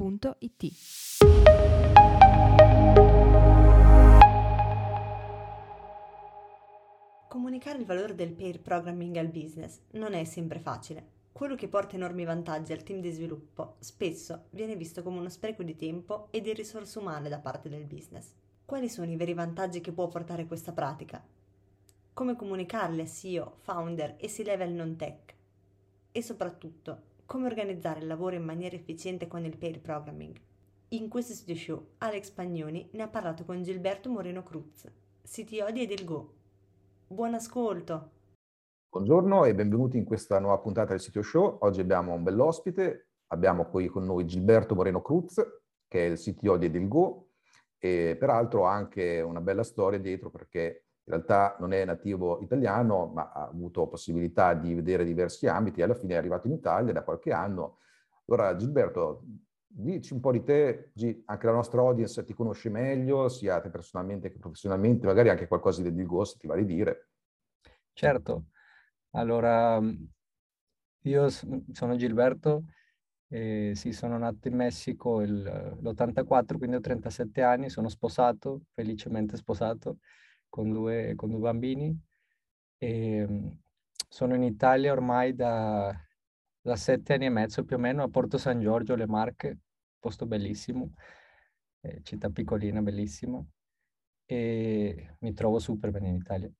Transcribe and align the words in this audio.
www.it. 0.00 0.72
Comunicare 7.28 7.78
il 7.78 7.84
valore 7.84 8.14
del 8.14 8.32
pair 8.32 8.60
programming 8.60 9.16
al 9.16 9.28
business 9.28 9.80
non 9.92 10.14
è 10.14 10.24
sempre 10.24 10.58
facile. 10.58 11.18
Quello 11.32 11.54
che 11.54 11.68
porta 11.68 11.96
enormi 11.96 12.24
vantaggi 12.24 12.72
al 12.72 12.82
team 12.82 13.00
di 13.00 13.10
sviluppo 13.10 13.76
spesso 13.78 14.46
viene 14.50 14.74
visto 14.74 15.02
come 15.02 15.18
uno 15.18 15.28
spreco 15.28 15.62
di 15.62 15.76
tempo 15.76 16.28
e 16.30 16.40
di 16.40 16.52
risorse 16.52 16.98
umane 16.98 17.28
da 17.28 17.38
parte 17.38 17.68
del 17.68 17.84
business. 17.84 18.32
Quali 18.64 18.88
sono 18.88 19.10
i 19.10 19.16
veri 19.16 19.34
vantaggi 19.34 19.80
che 19.80 19.92
può 19.92 20.08
portare 20.08 20.46
questa 20.46 20.72
pratica? 20.72 21.22
Come 22.12 22.36
comunicarli 22.36 23.00
a 23.00 23.06
CEO, 23.06 23.54
founder 23.58 24.16
e 24.18 24.28
C-level 24.28 24.72
non 24.72 24.96
tech? 24.96 25.34
E 26.12 26.22
soprattutto, 26.22 27.09
come 27.30 27.46
organizzare 27.46 28.00
il 28.00 28.08
lavoro 28.08 28.34
in 28.34 28.42
maniera 28.42 28.74
efficiente 28.74 29.28
con 29.28 29.44
il 29.44 29.56
pair 29.56 29.80
programming. 29.80 30.36
In 30.88 31.08
questo 31.08 31.32
studio 31.32 31.54
show 31.54 31.86
Alex 31.98 32.30
Pagnoni 32.30 32.88
ne 32.94 33.02
ha 33.04 33.06
parlato 33.06 33.44
con 33.44 33.62
Gilberto 33.62 34.10
Moreno 34.10 34.42
Cruz, 34.42 34.90
CTO 35.22 35.70
di 35.70 35.82
Edelgo. 35.82 36.34
Buon 37.06 37.34
ascolto! 37.34 38.10
Buongiorno 38.88 39.44
e 39.44 39.54
benvenuti 39.54 39.96
in 39.96 40.02
questa 40.02 40.40
nuova 40.40 40.58
puntata 40.58 40.90
del 40.90 41.00
sito 41.00 41.22
show. 41.22 41.58
Oggi 41.60 41.78
abbiamo 41.78 42.14
un 42.14 42.24
bell'ospite, 42.24 43.10
abbiamo 43.28 43.66
qui 43.66 43.86
con 43.86 44.04
noi 44.04 44.26
Gilberto 44.26 44.74
Moreno 44.74 45.00
Cruz, 45.00 45.40
che 45.86 46.06
è 46.06 46.10
il 46.10 46.18
CTO 46.18 46.56
di 46.56 46.66
Edelgo 46.66 47.28
e 47.78 48.16
peraltro 48.18 48.66
ha 48.66 48.72
anche 48.72 49.20
una 49.20 49.40
bella 49.40 49.62
storia 49.62 50.00
dietro 50.00 50.30
perché 50.30 50.86
in 51.04 51.12
realtà 51.12 51.56
non 51.58 51.72
è 51.72 51.84
nativo 51.84 52.40
italiano, 52.40 53.06
ma 53.06 53.32
ha 53.32 53.48
avuto 53.48 53.88
possibilità 53.88 54.54
di 54.54 54.74
vedere 54.74 55.04
diversi 55.04 55.46
ambiti 55.46 55.82
alla 55.82 55.94
fine 55.94 56.14
è 56.14 56.16
arrivato 56.16 56.46
in 56.46 56.52
Italia 56.52 56.92
da 56.92 57.02
qualche 57.02 57.32
anno. 57.32 57.78
Allora, 58.26 58.54
Gilberto, 58.54 59.24
dici 59.66 60.12
un 60.12 60.20
po' 60.20 60.30
di 60.30 60.42
te, 60.42 60.92
anche 61.24 61.46
la 61.46 61.52
nostra 61.52 61.80
audience 61.80 62.22
ti 62.24 62.34
conosce 62.34 62.70
meglio, 62.70 63.28
sia 63.28 63.60
te 63.60 63.70
personalmente 63.70 64.30
che 64.30 64.38
professionalmente, 64.38 65.06
magari 65.06 65.30
anche 65.30 65.48
qualcosa 65.48 65.82
di 65.82 65.92
Dilgo 65.92 66.24
se 66.24 66.36
ti 66.38 66.46
va 66.46 66.54
di 66.54 66.64
dire. 66.64 67.08
Certo, 67.92 68.44
allora 69.10 69.80
io 71.02 71.28
sono 71.28 71.96
Gilberto, 71.96 72.64
e 73.28 73.72
sì, 73.74 73.92
sono 73.92 74.18
nato 74.18 74.48
in 74.48 74.56
Messico 74.56 75.20
l'84, 75.20 76.58
quindi 76.58 76.76
ho 76.76 76.80
37 76.80 77.42
anni, 77.42 77.68
sono 77.68 77.88
sposato, 77.88 78.62
felicemente 78.74 79.36
sposato 79.36 79.98
con 80.50 80.70
due, 80.72 81.14
con 81.16 81.30
due 81.30 81.38
bambini. 81.40 81.98
E 82.76 83.16
ehm, 83.16 83.58
sono 84.08 84.34
in 84.34 84.42
Italia 84.42 84.92
ormai 84.92 85.34
da, 85.34 85.96
da 86.60 86.76
sette 86.76 87.14
anni 87.14 87.26
e 87.26 87.30
mezzo 87.30 87.64
più 87.64 87.76
o 87.76 87.78
meno 87.78 88.02
a 88.02 88.08
Porto 88.08 88.36
San 88.38 88.60
Giorgio, 88.60 88.96
le 88.96 89.06
Marche, 89.06 89.58
posto 89.98 90.26
bellissimo, 90.26 90.92
eh, 91.80 92.00
città 92.02 92.28
piccolina, 92.30 92.82
bellissima, 92.82 93.42
e 94.26 95.16
mi 95.20 95.32
trovo 95.32 95.58
super 95.58 95.90
bene 95.90 96.08
in 96.08 96.16
Italia. 96.16 96.50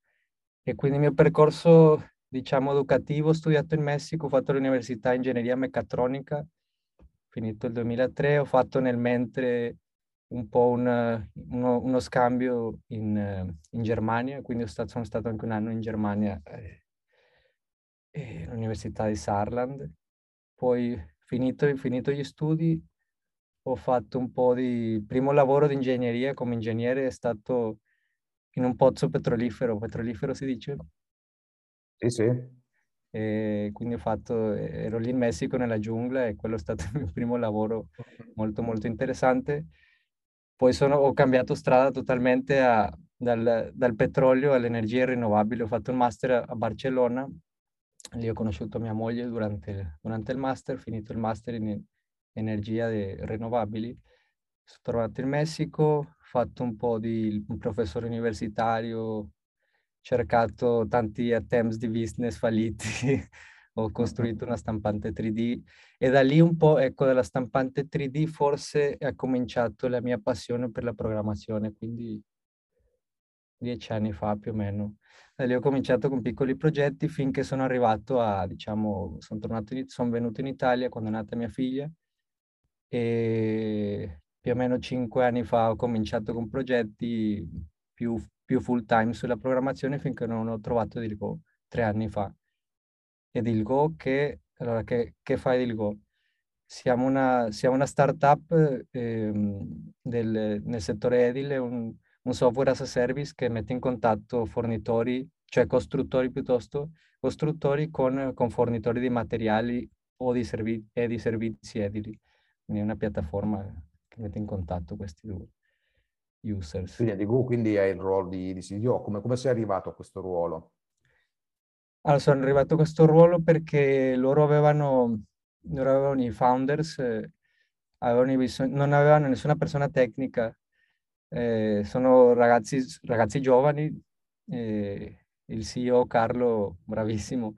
E 0.63 0.75
quindi 0.75 0.99
il 0.99 1.03
mio 1.05 1.15
percorso, 1.15 2.11
diciamo, 2.29 2.73
educativo, 2.73 3.31
ho 3.31 3.33
studiato 3.33 3.75
in 3.75 3.83
Messico, 3.83 4.27
ho 4.27 4.29
fatto 4.29 4.53
l'università 4.53 5.13
ingegneria 5.15 5.57
meccatronica, 5.57 6.47
finito 7.29 7.67
il 7.67 7.73
2003, 7.73 8.39
ho 8.39 8.45
fatto 8.45 8.81
nel 8.81 8.97
mentre 8.97 9.79
un 10.31 10.49
po' 10.49 10.69
un, 10.69 11.29
uno, 11.51 11.81
uno, 11.81 12.01
scambio 12.01 12.81
in, 12.89 13.53
in 13.71 13.83
Germania, 13.83 14.43
quindi 14.43 14.67
stato, 14.67 14.91
sono 14.91 15.05
stato 15.05 15.29
anche 15.29 15.45
un 15.45 15.51
anno 15.51 15.71
in 15.71 15.81
Germania 15.81 16.41
eh, 16.45 16.85
eh, 18.11 18.45
all'Università 18.45 19.07
di 19.07 19.17
Saarland. 19.17 19.91
Poi, 20.55 20.97
finito, 21.25 21.75
finito 21.77 22.13
gli 22.13 22.25
studi, 22.25 22.81
ho 23.63 23.75
fatto 23.77 24.19
un 24.19 24.33
po' 24.33 24.55
di... 24.55 25.03
primo 25.07 25.33
lavoro 25.33 25.67
di 25.67 25.75
ingegneria 25.75 26.35
come 26.35 26.55
ingegnere 26.55 27.07
è 27.07 27.11
stato 27.11 27.79
in 28.55 28.65
un 28.65 28.77
pozzo 28.77 29.09
petrolifero, 29.11 29.79
petrolifero 29.79 30.35
si 30.35 30.47
dice? 30.47 30.77
Sì, 31.97 32.09
sì. 32.09 32.59
E 33.13 33.71
quindi 33.73 33.95
ho 33.95 33.99
fatto, 33.99 34.55
ero 34.55 34.99
lì 34.99 35.11
in 35.11 35.19
Messico 35.19 35.57
nella 35.57 35.79
giungla 35.81 36.27
e 36.27 36.37
quello 36.37 36.55
è 36.55 36.59
stato 36.59 36.85
il 36.85 37.03
mio 37.03 37.11
primo 37.13 37.37
lavoro 37.37 37.89
molto 38.37 38.63
molto 38.63 38.87
interessante. 38.87 39.67
Poi 40.61 40.75
sono, 40.75 40.97
ho 40.97 41.15
cambiato 41.15 41.55
strada 41.55 41.91
totalmente 41.91 42.61
a, 42.61 42.95
dal, 43.17 43.71
dal, 43.73 43.95
petrolio 43.95 44.53
alle 44.53 44.67
energie 44.67 45.07
rinnovabili. 45.07 45.63
Ho 45.63 45.67
fatto 45.67 45.91
un 45.91 45.97
master 45.97 46.45
a 46.47 46.55
Barcellona, 46.55 47.27
lì 48.17 48.29
ho 48.29 48.35
conosciuto 48.35 48.79
mia 48.79 48.93
moglie 48.93 49.27
durante, 49.27 49.99
durante 50.03 50.33
il 50.33 50.37
master, 50.37 50.77
finito 50.77 51.13
il 51.13 51.19
master 51.19 51.55
in 51.55 51.83
energia 52.35 52.91
rinnovabili. 52.91 53.99
Sono 54.63 54.81
tornato 54.83 55.23
in 55.23 55.29
Messico, 55.29 55.83
ho 55.83 56.15
fatto 56.19 56.63
un 56.63 56.77
po' 56.77 56.99
di 56.99 57.43
un 57.49 57.57
professore 57.57 58.05
universitario, 58.05 59.31
cercato 60.03 60.87
tanti 60.91 61.33
attempts 61.33 61.79
di 61.79 61.89
business 61.89 62.37
falliti 62.37 62.87
ho 63.85 63.91
costruito 63.91 64.45
una 64.45 64.57
stampante 64.57 65.13
3D 65.13 65.61
e 65.99 66.11
da 66.11 66.23
lì 66.23 66.41
un 66.41 66.57
po', 66.57 66.79
ecco, 66.79 67.05
dalla 67.05 67.23
stampante 67.23 67.89
3D 67.89 68.27
forse 68.27 68.97
è 68.97 69.15
cominciato 69.15 69.89
la 69.89 70.01
mia 70.01 70.19
passione 70.19 70.71
per 70.71 70.85
la 70.85 70.93
programmazione, 70.93 71.73
quindi 71.73 72.23
dieci 73.57 73.93
anni 73.93 74.13
fa 74.13 74.37
più 74.37 74.53
o 74.53 74.55
meno. 74.55 74.97
Da 75.35 75.45
lì 75.45 75.55
ho 75.55 75.61
cominciato 75.61 76.09
con 76.09 76.23
piccoli 76.23 76.57
progetti 76.57 77.09
finché 77.09 77.43
sono 77.43 77.63
arrivato 77.63 78.21
a, 78.21 78.47
diciamo, 78.47 79.17
sono 79.21 79.41
tornato, 79.41 79.75
in, 79.75 79.89
sono 79.89 80.11
venuto 80.11 80.41
in 80.41 80.47
Italia 80.47 80.89
quando 80.89 81.11
è 81.11 81.13
nata 81.13 81.37
mia 81.37 81.49
figlia. 81.49 81.91
E 82.89 84.21
più 84.41 84.53
o 84.53 84.55
meno 84.55 84.79
cinque 84.79 85.25
anni 85.27 85.45
fa 85.45 85.71
ho 85.71 85.77
cominciato 85.77 86.33
con 86.33 86.49
progetti 86.49 87.47
più, 87.93 88.21
più 88.45 88.61
full 88.61 88.85
time 88.85 89.13
sulla 89.13 89.37
programmazione 89.37 89.99
finché 89.99 90.27
non 90.27 90.49
ho 90.49 90.59
trovato 90.61 90.99
Dilgo 90.99 91.41
tre 91.69 91.83
anni 91.85 92.09
fa 92.09 92.33
ed 93.31 93.47
il 93.47 93.63
Go 93.63 93.95
che, 93.97 94.41
allora, 94.59 94.83
che, 94.83 95.15
che 95.23 95.37
fa 95.37 95.55
il 95.55 95.75
Go? 95.75 95.97
Siamo 96.65 97.07
una, 97.07 97.51
siamo 97.51 97.75
una 97.75 97.87
startup 97.87 98.85
eh, 98.91 99.33
del, 100.01 100.63
nel 100.65 100.81
settore 100.81 101.27
edile, 101.27 101.57
un, 101.57 101.93
un 102.23 102.35
software 102.35 102.71
as 102.71 102.81
a 102.81 102.87
service 102.87 103.33
che 103.35 103.49
mette 103.49 103.73
in 103.73 103.81
contatto 103.81 104.45
fornitori, 104.45 105.29
cioè 105.45 105.67
costruttori 105.67 106.31
piuttosto, 106.31 106.91
costruttori 107.19 107.91
con, 107.91 108.33
con 108.35 108.51
fornitori 108.51 109.01
di 109.01 109.11
materiali 109.11 109.89
o 110.19 110.33
di, 110.33 110.45
servi- 110.45 110.87
e 110.93 111.09
di 111.09 111.19
servizi 111.19 111.81
edili. 111.81 112.17
Quindi 112.65 112.83
è 112.83 112.85
una 112.85 112.97
piattaforma 112.97 113.63
che 114.07 114.21
mette 114.21 114.39
in 114.39 114.47
contatto 114.47 114.97
questi 114.97 115.27
due 115.27 115.49
users. 116.43 116.97
Quindi 116.97 117.25
quindi 117.27 117.75
è 117.75 117.85
il 117.85 117.99
ruolo 117.99 118.29
di, 118.29 118.53
di 118.55 118.61
CDO. 118.61 119.01
Come, 119.01 119.21
come 119.21 119.37
sei 119.37 119.51
arrivato 119.51 119.89
a 119.89 119.95
questo 119.95 120.21
ruolo? 120.21 120.73
Allora, 122.03 122.19
sono 122.19 122.43
arrivato 122.43 122.75
a 122.75 122.77
questo 122.79 123.05
ruolo 123.05 123.43
perché 123.43 124.17
loro 124.17 124.43
avevano, 124.43 125.23
loro 125.73 125.91
avevano 125.91 126.23
i 126.23 126.31
founders, 126.31 126.99
eh, 126.99 127.31
avevano 127.99 128.35
bisogno, 128.39 128.75
non 128.77 128.95
avevano 128.95 129.29
nessuna 129.29 129.55
persona 129.55 129.89
tecnica, 129.91 130.57
eh, 131.29 131.83
sono 131.85 132.33
ragazzi, 132.33 132.83
ragazzi 133.03 133.43
giovani, 133.43 134.03
eh, 134.47 135.27
il 135.45 135.65
CEO 135.67 136.07
Carlo, 136.07 136.79
bravissimo, 136.85 137.55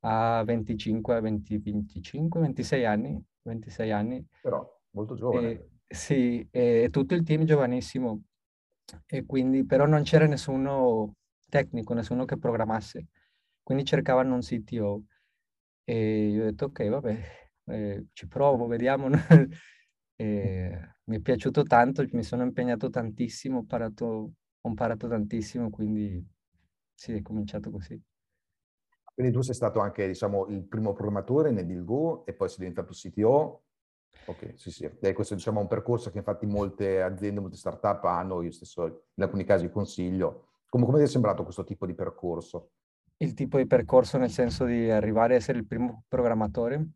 ha 0.00 0.40
25, 0.44 1.20
20, 1.20 1.58
25, 1.58 2.40
26 2.40 2.84
anni, 2.84 3.20
26 3.42 3.90
anni. 3.90 4.24
Però 4.40 4.64
molto 4.90 5.16
giovane. 5.16 5.68
sì, 5.88 6.46
e 6.52 6.88
tutto 6.92 7.14
il 7.14 7.24
team 7.24 7.42
giovanissimo, 7.42 8.22
e 9.06 9.26
quindi, 9.26 9.66
però 9.66 9.86
non 9.86 10.04
c'era 10.04 10.26
nessuno 10.26 11.16
tecnico, 11.48 11.92
nessuno 11.92 12.24
che 12.24 12.38
programmasse 12.38 13.08
quindi 13.70 13.86
cercavano 13.86 14.34
un 14.34 14.40
CTO 14.40 15.04
e 15.84 16.28
io 16.30 16.42
ho 16.42 16.44
detto 16.46 16.64
ok, 16.64 16.88
vabbè, 16.88 17.18
eh, 17.66 18.06
ci 18.12 18.26
provo, 18.26 18.66
vediamo. 18.66 19.08
e 20.16 20.78
mi 21.04 21.16
è 21.16 21.20
piaciuto 21.20 21.62
tanto, 21.62 22.04
mi 22.10 22.24
sono 22.24 22.42
impegnato 22.42 22.90
tantissimo, 22.90 23.58
ho 23.58 23.60
imparato, 23.60 24.32
ho 24.60 24.68
imparato 24.68 25.06
tantissimo, 25.06 25.70
quindi 25.70 26.20
sì, 26.92 27.12
è 27.12 27.22
cominciato 27.22 27.70
così. 27.70 27.96
Quindi 29.14 29.32
tu 29.32 29.40
sei 29.40 29.54
stato 29.54 29.78
anche, 29.78 30.04
diciamo, 30.08 30.48
il 30.48 30.64
primo 30.64 30.92
programmatore 30.92 31.52
nel 31.52 31.84
Go 31.84 32.26
e 32.26 32.32
poi 32.32 32.48
sei 32.48 32.58
diventato 32.58 32.92
CTO? 32.92 33.62
Ok, 34.24 34.54
sì, 34.56 34.72
sì. 34.72 34.90
E 35.00 35.12
questo 35.12 35.36
diciamo, 35.36 35.60
è 35.60 35.62
un 35.62 35.68
percorso 35.68 36.10
che 36.10 36.18
infatti 36.18 36.44
molte 36.44 37.02
aziende, 37.02 37.38
molte 37.38 37.56
start-up 37.56 38.02
hanno, 38.02 38.42
io 38.42 38.50
stesso 38.50 39.04
in 39.14 39.22
alcuni 39.22 39.44
casi 39.44 39.70
consiglio. 39.70 40.48
Come, 40.68 40.86
come 40.86 40.98
ti 40.98 41.04
è 41.04 41.06
sembrato 41.06 41.44
questo 41.44 41.62
tipo 41.62 41.86
di 41.86 41.94
percorso? 41.94 42.70
Il 43.22 43.34
tipo 43.34 43.58
di 43.58 43.66
percorso 43.66 44.16
nel 44.16 44.30
senso 44.30 44.64
di 44.64 44.90
arrivare 44.90 45.34
a 45.34 45.36
essere 45.36 45.58
il 45.58 45.66
primo 45.66 46.04
programmatore? 46.08 46.92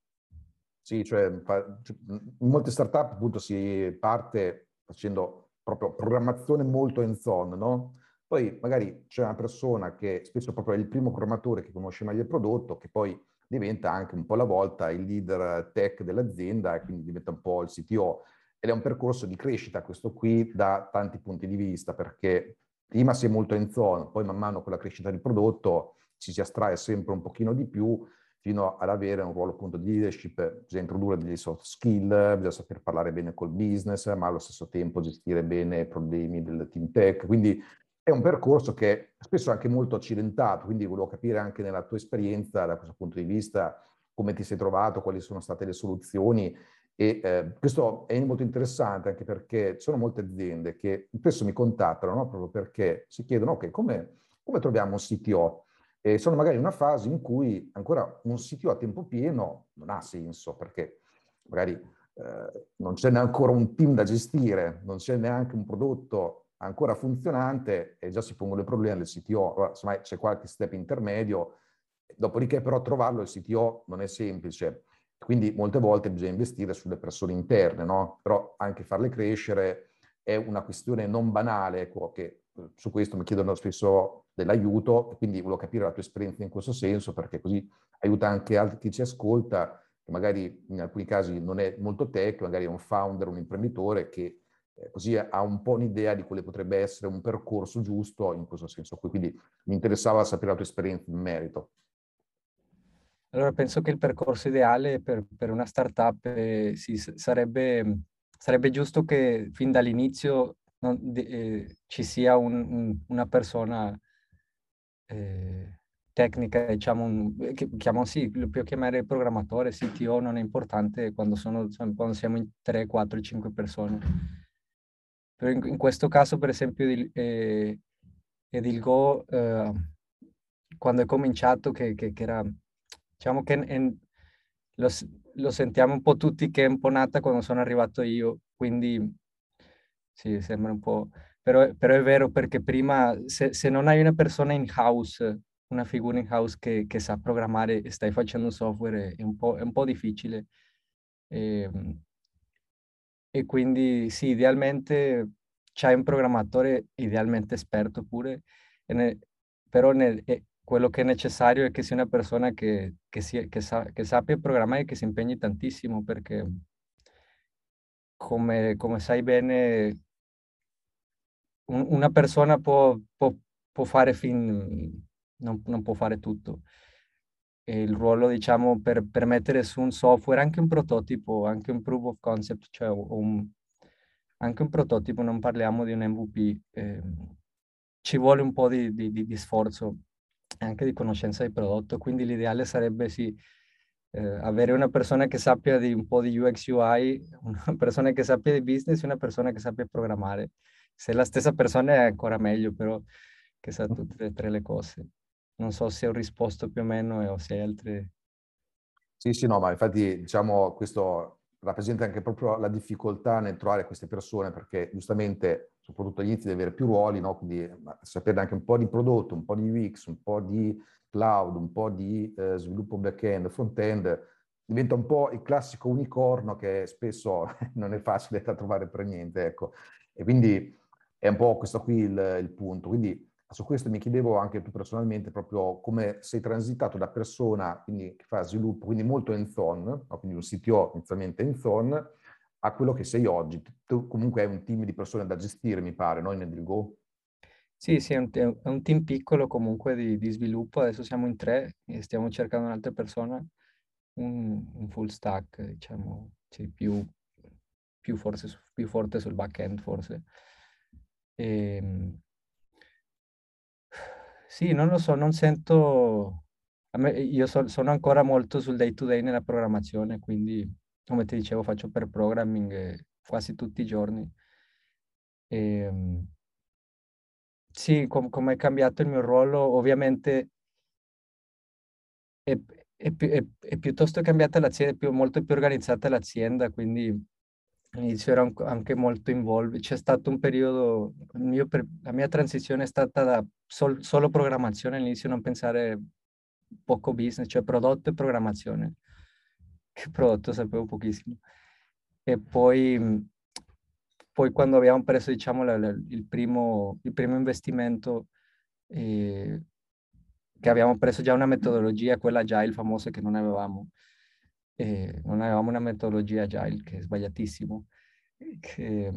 Sì, 0.80 1.04
cioè 1.04 1.26
in 1.26 2.48
molte 2.48 2.70
start-up 2.70 3.12
appunto 3.12 3.38
si 3.38 3.94
parte 4.00 4.68
facendo 4.86 5.50
proprio 5.62 5.94
programmazione 5.94 6.62
molto 6.62 7.02
hands-on, 7.02 7.50
no? 7.58 7.98
Poi 8.26 8.58
magari 8.62 9.04
c'è 9.06 9.22
una 9.22 9.34
persona 9.34 9.94
che 9.94 10.22
spesso 10.24 10.54
proprio 10.54 10.74
è 10.74 10.78
il 10.78 10.88
primo 10.88 11.10
programmatore 11.10 11.62
che 11.62 11.72
conosce 11.72 12.04
meglio 12.04 12.22
il 12.22 12.26
prodotto, 12.26 12.78
che 12.78 12.88
poi 12.88 13.22
diventa 13.46 13.90
anche 13.90 14.14
un 14.14 14.24
po' 14.24 14.32
alla 14.32 14.44
volta 14.44 14.90
il 14.90 15.04
leader 15.04 15.72
tech 15.74 16.02
dell'azienda 16.02 16.74
e 16.74 16.80
quindi 16.80 17.04
diventa 17.04 17.32
un 17.32 17.42
po' 17.42 17.62
il 17.62 17.68
CTO. 17.68 18.22
Ed 18.58 18.70
è 18.70 18.72
un 18.72 18.80
percorso 18.80 19.26
di 19.26 19.36
crescita 19.36 19.82
questo 19.82 20.14
qui 20.14 20.50
da 20.54 20.88
tanti 20.90 21.18
punti 21.18 21.46
di 21.46 21.56
vista, 21.56 21.92
perché 21.92 22.56
prima 22.86 23.12
si 23.12 23.26
è 23.26 23.28
molto 23.28 23.54
in 23.54 23.70
zona, 23.70 24.06
poi 24.06 24.24
man 24.24 24.38
mano 24.38 24.62
con 24.62 24.72
la 24.72 24.78
crescita 24.78 25.10
del 25.10 25.20
prodotto 25.20 25.96
ci 26.18 26.32
si 26.32 26.40
astrae 26.40 26.76
sempre 26.76 27.12
un 27.12 27.20
pochino 27.20 27.52
di 27.52 27.66
più 27.66 28.06
fino 28.44 28.76
ad 28.76 28.90
avere 28.90 29.22
un 29.22 29.32
ruolo 29.32 29.52
appunto 29.52 29.78
di 29.78 29.90
leadership, 29.90 30.60
bisogna 30.64 30.82
introdurre 30.82 31.16
degli 31.16 31.36
soft 31.36 31.64
skill, 31.64 32.08
bisogna 32.08 32.50
saper 32.50 32.82
parlare 32.82 33.10
bene 33.10 33.32
col 33.32 33.48
business, 33.48 34.14
ma 34.14 34.26
allo 34.26 34.38
stesso 34.38 34.68
tempo 34.68 35.00
gestire 35.00 35.42
bene 35.42 35.80
i 35.80 35.86
problemi 35.86 36.42
del 36.42 36.68
team 36.70 36.90
tech. 36.90 37.24
Quindi 37.24 37.58
è 38.02 38.10
un 38.10 38.20
percorso 38.20 38.74
che 38.74 39.14
spesso 39.18 39.48
è 39.48 39.54
anche 39.54 39.68
molto 39.68 39.96
accidentato, 39.96 40.66
quindi 40.66 40.84
volevo 40.84 41.06
capire 41.06 41.38
anche 41.38 41.62
nella 41.62 41.84
tua 41.84 41.96
esperienza, 41.96 42.66
da 42.66 42.76
questo 42.76 42.94
punto 42.98 43.18
di 43.18 43.24
vista, 43.24 43.82
come 44.12 44.34
ti 44.34 44.42
sei 44.42 44.58
trovato, 44.58 45.00
quali 45.00 45.20
sono 45.20 45.40
state 45.40 45.64
le 45.64 45.72
soluzioni. 45.72 46.54
E 46.94 47.20
eh, 47.24 47.54
questo 47.58 48.06
è 48.06 48.22
molto 48.22 48.42
interessante 48.42 49.08
anche 49.08 49.24
perché 49.24 49.76
ci 49.76 49.80
sono 49.80 49.96
molte 49.96 50.20
aziende 50.20 50.76
che 50.76 51.08
spesso 51.16 51.46
mi 51.46 51.52
contattano 51.52 52.14
no? 52.14 52.28
proprio 52.28 52.50
perché 52.50 53.06
si 53.08 53.24
chiedono, 53.24 53.52
ok, 53.52 53.70
come, 53.70 54.18
come 54.42 54.60
troviamo 54.60 54.92
un 54.92 54.98
CTO? 54.98 55.63
E 56.06 56.18
sono 56.18 56.36
magari 56.36 56.56
in 56.56 56.60
una 56.60 56.70
fase 56.70 57.08
in 57.08 57.22
cui 57.22 57.70
ancora 57.72 58.20
un 58.24 58.36
CTO 58.36 58.70
a 58.70 58.76
tempo 58.76 59.04
pieno 59.04 59.68
non 59.74 59.88
ha 59.88 60.02
senso, 60.02 60.54
perché 60.54 61.00
magari 61.44 61.72
eh, 61.72 62.66
non 62.76 62.92
c'è 62.92 63.10
ancora 63.14 63.52
un 63.52 63.74
team 63.74 63.94
da 63.94 64.02
gestire, 64.02 64.82
non 64.84 64.98
c'è 64.98 65.16
neanche 65.16 65.54
un 65.54 65.64
prodotto 65.64 66.48
ancora 66.58 66.94
funzionante 66.94 67.96
e 67.98 68.10
già 68.10 68.20
si 68.20 68.36
pongono 68.36 68.60
i 68.60 68.64
problemi 68.64 68.98
del 68.98 69.06
CTO, 69.06 69.68
insomma 69.70 69.98
c'è 70.00 70.18
qualche 70.18 70.46
step 70.46 70.74
intermedio, 70.74 71.54
dopodiché 72.14 72.60
però 72.60 72.82
trovarlo 72.82 73.22
il 73.22 73.28
CTO 73.28 73.84
non 73.86 74.02
è 74.02 74.06
semplice, 74.06 74.84
quindi 75.16 75.52
molte 75.52 75.78
volte 75.78 76.10
bisogna 76.10 76.32
investire 76.32 76.74
sulle 76.74 76.98
persone 76.98 77.32
interne, 77.32 77.82
no? 77.82 78.18
però 78.20 78.56
anche 78.58 78.84
farle 78.84 79.08
crescere 79.08 79.92
è 80.22 80.36
una 80.36 80.60
questione 80.60 81.06
non 81.06 81.32
banale, 81.32 81.80
ecco, 81.80 82.12
che 82.12 82.42
eh, 82.54 82.70
su 82.74 82.90
questo 82.90 83.16
mi 83.16 83.24
chiedono 83.24 83.54
spesso 83.54 84.23
dell'aiuto, 84.34 85.14
quindi 85.16 85.40
volevo 85.40 85.60
capire 85.60 85.84
la 85.84 85.92
tua 85.92 86.02
esperienza 86.02 86.42
in 86.42 86.48
questo 86.48 86.72
senso, 86.72 87.12
perché 87.12 87.40
così 87.40 87.66
aiuta 88.00 88.28
anche 88.28 88.56
altri 88.56 88.78
chi 88.78 88.90
ci 88.90 89.00
ascolta, 89.00 89.80
che 90.02 90.10
magari 90.10 90.64
in 90.68 90.80
alcuni 90.80 91.04
casi 91.04 91.40
non 91.40 91.58
è 91.58 91.76
molto 91.78 92.10
tech, 92.10 92.42
magari 92.42 92.64
è 92.64 92.68
un 92.68 92.78
founder, 92.78 93.28
un 93.28 93.38
imprenditore 93.38 94.08
che 94.08 94.40
eh, 94.74 94.90
così 94.90 95.16
ha 95.16 95.40
un 95.40 95.62
po' 95.62 95.72
un'idea 95.72 96.14
di 96.14 96.22
quale 96.22 96.42
potrebbe 96.42 96.78
essere 96.78 97.06
un 97.06 97.20
percorso 97.20 97.80
giusto 97.80 98.32
in 98.34 98.46
questo 98.46 98.66
senso 98.66 98.96
qui. 98.96 99.08
Quindi 99.08 99.40
mi 99.64 99.74
interessava 99.74 100.24
sapere 100.24 100.48
la 100.48 100.56
tua 100.56 100.64
esperienza 100.64 101.10
in 101.10 101.18
merito. 101.18 101.70
Allora, 103.30 103.52
penso 103.52 103.80
che 103.80 103.90
il 103.90 103.98
percorso 103.98 104.48
ideale 104.48 105.00
per, 105.00 105.24
per 105.36 105.50
una 105.50 105.64
startup 105.64 106.24
eh, 106.26 106.74
sì, 106.76 106.96
sarebbe, 106.96 107.98
sarebbe 108.38 108.70
giusto 108.70 109.04
che 109.04 109.50
fin 109.52 109.72
dall'inizio 109.72 110.56
non, 110.78 111.12
eh, 111.14 111.78
ci 111.86 112.04
sia 112.04 112.36
un, 112.36 112.54
un, 112.54 112.98
una 113.08 113.26
persona 113.26 113.98
eh, 115.06 115.80
tecnica, 116.12 116.66
diciamo, 116.66 117.04
un, 117.04 117.54
che, 117.54 117.68
chiamo, 117.76 118.04
sì, 118.04 118.30
lo 118.34 118.48
puoi 118.48 118.64
chiamare 118.64 119.04
programmatore, 119.04 119.70
CTO, 119.70 120.20
non 120.20 120.36
è 120.36 120.40
importante 120.40 121.12
quando, 121.12 121.34
sono, 121.34 121.68
quando 121.76 122.12
siamo 122.12 122.36
in 122.38 122.48
3, 122.62 122.86
4, 122.86 123.20
5 123.20 123.52
persone. 123.52 123.98
Però 125.36 125.50
in, 125.50 125.60
in 125.66 125.76
questo 125.76 126.08
caso, 126.08 126.38
per 126.38 126.50
esempio, 126.50 126.86
di, 126.86 127.10
eh, 127.12 127.78
Edilgo, 128.48 129.26
eh, 129.26 129.72
quando 130.78 131.02
è 131.02 131.06
cominciato, 131.06 131.72
che, 131.72 131.94
che, 131.94 132.12
che 132.12 132.22
era, 132.22 132.42
diciamo 133.16 133.42
che 133.42 133.52
in, 133.54 133.96
lo, 134.76 134.88
lo, 135.34 135.50
sentiamo 135.50 135.94
un 135.94 136.02
po' 136.02 136.16
tutti 136.16 136.50
che 136.50 136.64
è 136.64 136.68
un 136.68 136.78
po' 136.78 136.90
nata 136.90 137.20
quando 137.20 137.40
sono 137.40 137.60
arrivato 137.60 138.02
io, 138.02 138.38
quindi 138.54 139.14
sì, 140.12 140.40
sembra 140.40 140.72
un 140.72 140.80
po'... 140.80 141.08
Però, 141.44 141.74
però 141.74 141.94
è 141.94 142.02
vero 142.02 142.30
perché 142.30 142.62
prima, 142.62 143.14
se, 143.26 143.52
se, 143.52 143.68
non 143.68 143.86
hai 143.86 144.00
una 144.00 144.14
persona 144.14 144.54
in 144.54 144.66
house, 144.74 145.40
una 145.68 145.84
figura 145.84 146.18
in 146.18 146.26
house 146.30 146.56
che, 146.58 146.86
che 146.88 146.98
sa 146.98 147.18
programmare 147.18 147.82
e 147.82 147.90
stai 147.90 148.12
facendo 148.12 148.50
software, 148.50 149.14
è 149.14 149.22
un 149.22 149.36
po', 149.36 149.56
è 149.58 149.60
un 149.62 149.72
po 149.72 149.84
difficile. 149.84 150.46
E, 151.28 151.60
ehm, 151.62 152.00
e 153.30 153.44
quindi 153.44 154.08
sì, 154.10 154.28
idealmente 154.28 155.28
c'hai 155.72 155.94
un 155.94 156.02
programmatore 156.04 156.86
idealmente 156.94 157.54
esperto 157.54 158.04
pure, 158.04 158.42
nel, 158.86 159.18
però 159.68 159.92
nel, 159.92 160.22
eh, 160.24 160.44
quello 160.62 160.88
che 160.88 161.02
è 161.02 161.04
necessario 161.04 161.66
è 161.66 161.70
che 161.70 161.82
sia 161.82 161.96
una 161.96 162.06
persona 162.06 162.52
che, 162.52 162.94
che, 163.08 163.20
sia, 163.20 163.44
che, 163.48 163.60
sa, 163.60 163.84
che 163.92 164.04
sappia 164.04 164.38
programmare 164.38 164.82
e 164.82 164.84
che 164.86 164.94
si 164.94 165.04
impegni 165.04 165.36
tantissimo 165.36 166.02
perché 166.04 166.46
come, 168.16 168.76
come 168.76 168.98
sai 169.00 169.22
bene 169.22 170.03
una 171.66 172.10
persona 172.10 172.58
può, 172.58 172.98
può, 173.16 173.34
può 173.72 173.84
fare 173.84 174.12
fin, 174.14 175.02
non, 175.36 175.62
non 175.66 175.82
può 175.82 175.94
fare 175.94 176.18
tutto 176.18 176.62
e 177.64 177.82
il 177.82 177.94
ruolo, 177.94 178.28
diciamo, 178.28 178.80
per, 178.80 179.02
per 179.10 179.24
mettere 179.24 179.62
su 179.62 179.80
un 179.80 179.90
software, 179.90 180.40
anche 180.40 180.60
un 180.60 180.68
prototipo, 180.68 181.46
anche 181.46 181.70
un 181.70 181.80
proof 181.82 182.04
of 182.04 182.16
concept, 182.20 182.66
cioè 182.70 182.88
un, 182.88 183.46
anche 184.38 184.62
un 184.62 184.68
prototipo, 184.68 185.22
non 185.22 185.40
parliamo 185.40 185.84
di 185.84 185.92
un 185.92 186.04
MVP, 186.04 186.60
eh, 186.72 187.02
ci 188.02 188.18
vuole 188.18 188.42
un 188.42 188.52
po' 188.52 188.68
di, 188.68 188.92
di, 188.94 189.10
di, 189.10 189.36
sforzo 189.36 189.96
anche 190.58 190.84
di 190.84 190.92
conoscenza 190.92 191.42
del 191.42 191.52
prodotto, 191.52 191.96
quindi 191.96 192.26
l'ideale 192.26 192.66
sarebbe 192.66 193.08
sì, 193.08 193.34
eh, 194.10 194.20
avere 194.42 194.72
una 194.72 194.88
persona 194.88 195.26
che 195.26 195.38
sappia 195.38 195.78
di 195.78 195.92
un 195.94 196.06
po' 196.06 196.20
di 196.20 196.36
UX 196.36 196.66
UI, 196.68 197.22
una 197.44 197.76
persona 197.78 198.12
che 198.12 198.22
sappia 198.24 198.52
di 198.52 198.62
business 198.62 199.02
e 199.02 199.06
una 199.06 199.16
persona 199.16 199.52
che 199.52 199.58
sappia 199.58 199.86
programmare. 199.90 200.50
Se 200.94 201.12
la 201.12 201.24
stessa 201.24 201.52
persona 201.52 201.94
è 201.94 201.98
ancora 202.04 202.38
meglio, 202.38 202.72
però 202.72 203.00
che 203.60 203.70
sa 203.70 203.86
tutte 203.86 204.24
e 204.24 204.32
tre 204.32 204.50
le 204.50 204.62
cose. 204.62 205.06
Non 205.56 205.72
so 205.72 205.88
se 205.88 206.06
ho 206.06 206.12
risposto 206.12 206.68
più 206.68 206.82
o 206.82 206.84
meno 206.84 207.24
o 207.30 207.38
se 207.38 207.54
hai 207.54 207.60
altre... 207.60 208.10
Sì, 209.16 209.32
sì, 209.32 209.46
no, 209.46 209.58
ma 209.58 209.70
infatti 209.70 210.20
diciamo 210.20 210.74
questo 210.74 211.38
rappresenta 211.64 212.04
anche 212.04 212.20
proprio 212.20 212.56
la 212.58 212.68
difficoltà 212.68 213.40
nel 213.40 213.56
trovare 213.56 213.86
queste 213.86 214.06
persone 214.06 214.50
perché 214.50 214.90
giustamente, 214.92 215.72
soprattutto 215.80 216.20
all'inizio, 216.20 216.50
devi 216.50 216.60
avere 216.60 216.74
più 216.74 216.86
ruoli, 216.86 217.20
no? 217.20 217.36
quindi 217.36 217.68
sapere 218.02 218.40
anche 218.40 218.54
un 218.54 218.64
po' 218.64 218.76
di 218.76 218.86
prodotto, 218.86 219.34
un 219.34 219.44
po' 219.44 219.54
di 219.56 219.68
UX, 219.68 220.06
un 220.06 220.22
po' 220.22 220.40
di 220.40 220.78
cloud, 221.10 221.56
un 221.56 221.72
po' 221.72 221.90
di 221.90 222.32
eh, 222.36 222.58
sviluppo 222.58 222.98
back-end, 222.98 223.48
front-end, 223.48 224.28
diventa 224.64 224.94
un 224.94 225.06
po' 225.06 225.30
il 225.30 225.42
classico 225.42 225.88
unicorno 225.88 226.56
che 226.56 226.86
spesso 226.86 227.46
non 227.74 227.94
è 227.94 228.00
facile 228.00 228.42
da 228.42 228.54
trovare 228.54 228.88
per 228.88 229.04
niente, 229.04 229.46
ecco. 229.46 229.72
E 230.12 230.22
quindi 230.22 230.76
è 231.24 231.28
un 231.28 231.36
po' 231.36 231.56
questo 231.56 231.80
qui 231.80 232.00
il, 232.00 232.38
il 232.38 232.50
punto. 232.50 232.88
Quindi 232.88 233.32
su 233.48 233.64
questo 233.64 233.88
mi 233.88 233.98
chiedevo 233.98 234.36
anche 234.36 234.60
tu 234.60 234.70
personalmente 234.70 235.30
proprio 235.30 235.80
come 235.80 236.18
sei 236.20 236.40
transitato 236.40 236.98
da 236.98 237.08
persona 237.08 237.80
quindi, 237.82 238.14
che 238.14 238.24
fa 238.26 238.42
sviluppo, 238.42 238.84
quindi 238.84 239.04
molto 239.04 239.32
hands-on, 239.32 239.84
no? 239.84 240.18
quindi 240.18 240.36
un 240.36 240.42
CTO 240.42 240.90
inizialmente 240.94 241.42
hands-on, 241.42 242.08
a 242.58 242.72
quello 242.74 242.92
che 242.92 243.04
sei 243.04 243.24
oggi. 243.24 243.62
Tu 243.86 244.06
comunque 244.06 244.42
hai 244.42 244.48
un 244.48 244.64
team 244.64 244.84
di 244.84 244.92
persone 244.92 245.24
da 245.24 245.36
gestire, 245.36 245.80
mi 245.80 245.94
pare, 245.94 246.20
no? 246.20 246.32
In 246.32 246.42
Edilgo? 246.42 246.96
Sì, 247.74 248.00
sì, 248.00 248.12
è 248.12 248.18
un, 248.18 248.30
è 248.30 248.68
un 248.68 248.82
team 248.82 249.02
piccolo 249.04 249.46
comunque 249.46 249.94
di, 249.94 250.18
di, 250.18 250.30
sviluppo, 250.30 250.80
adesso 250.80 251.02
siamo 251.02 251.26
in 251.26 251.36
tre 251.36 251.76
e 251.86 252.02
stiamo 252.02 252.28
cercando 252.28 252.66
un'altra 252.66 252.92
persona, 252.92 253.42
un, 254.18 254.62
un 254.74 254.88
full 254.90 255.06
stack, 255.06 255.62
diciamo, 255.62 256.32
sì, 256.50 256.68
più, 256.68 257.02
più, 258.00 258.16
forse, 258.16 258.48
più 258.74 258.86
forte 258.86 259.20
sul 259.20 259.34
back-end 259.34 259.80
forse. 259.80 260.22
E, 261.38 261.76
ehm, 261.78 262.18
sì, 264.46 264.72
non 264.72 264.88
lo 264.88 264.98
so, 264.98 265.14
non 265.14 265.32
sento... 265.32 266.44
Me, 266.96 267.10
io 267.10 267.46
so, 267.46 267.66
sono 267.66 267.90
ancora 267.90 268.22
molto 268.22 268.60
sul 268.60 268.76
day 268.76 268.94
to 268.94 269.04
day 269.04 269.20
nella 269.20 269.40
programmazione, 269.40 270.20
quindi 270.20 270.64
come 271.04 271.24
ti 271.24 271.34
dicevo 271.36 271.62
faccio 271.64 271.88
per 271.90 272.06
programming 272.08 272.70
eh, 272.72 273.06
quasi 273.26 273.54
tutti 273.56 273.80
i 273.82 273.86
giorni. 273.86 274.24
E, 275.50 275.58
ehm, 275.86 276.26
sì, 277.70 278.06
com- 278.06 278.30
come 278.30 278.54
è 278.54 278.56
cambiato 278.56 279.02
il 279.02 279.08
mio 279.08 279.20
ruolo, 279.20 279.60
ovviamente 279.76 280.48
è, 282.42 282.56
è, 282.96 283.12
è, 283.16 283.44
è 283.60 283.76
piuttosto 283.78 284.20
cambiata 284.22 284.60
l'azienda, 284.60 284.94
è 284.94 284.96
più, 284.96 285.10
molto 285.12 285.42
più 285.44 285.54
organizzata 285.54 286.08
l'azienda, 286.08 286.70
quindi 286.70 287.12
all'inizio 287.94 288.32
ero 288.32 288.52
anche 288.64 288.94
molto 288.94 289.30
involto. 289.30 289.78
C'è 289.78 289.96
stato 289.96 290.30
un 290.30 290.38
periodo, 290.38 291.14
mio, 291.34 291.68
la 292.02 292.12
mia 292.12 292.28
transizione 292.28 292.84
è 292.84 292.86
stata 292.86 293.22
da 293.22 293.44
sol, 293.66 294.02
solo 294.02 294.28
programmazione, 294.30 294.96
all'inizio 294.96 295.28
non 295.28 295.40
pensare 295.40 296.00
poco 296.84 297.12
business, 297.14 297.48
cioè 297.48 297.62
prodotto 297.62 298.10
e 298.10 298.14
programmazione. 298.14 298.94
Che 299.92 300.10
prodotto 300.10 300.52
sapevo 300.52 300.84
pochissimo. 300.84 301.38
E 302.22 302.40
poi, 302.40 303.28
poi 304.32 304.50
quando 304.50 304.76
abbiamo 304.76 305.02
preso, 305.04 305.30
diciamo, 305.30 305.62
la, 305.62 305.78
la, 305.78 305.88
il, 305.88 306.26
primo, 306.26 306.98
il 307.02 307.12
primo 307.12 307.36
investimento, 307.36 308.28
eh, 308.88 309.62
che 310.60 310.70
abbiamo 310.70 310.96
preso 310.98 311.22
già 311.22 311.34
una 311.34 311.46
metodologia, 311.46 312.16
quella 312.16 312.40
agile 312.40 312.72
famosa 312.72 313.10
che 313.10 313.20
non 313.20 313.34
avevamo, 313.34 313.88
eh, 314.76 315.20
non 315.24 315.40
avevamo 315.40 315.70
una 315.70 315.78
metodologia 315.80 316.42
agile 316.42 316.82
che 316.82 316.98
è 316.98 317.00
sbagliatissimo. 317.00 317.86
Che, 318.60 319.12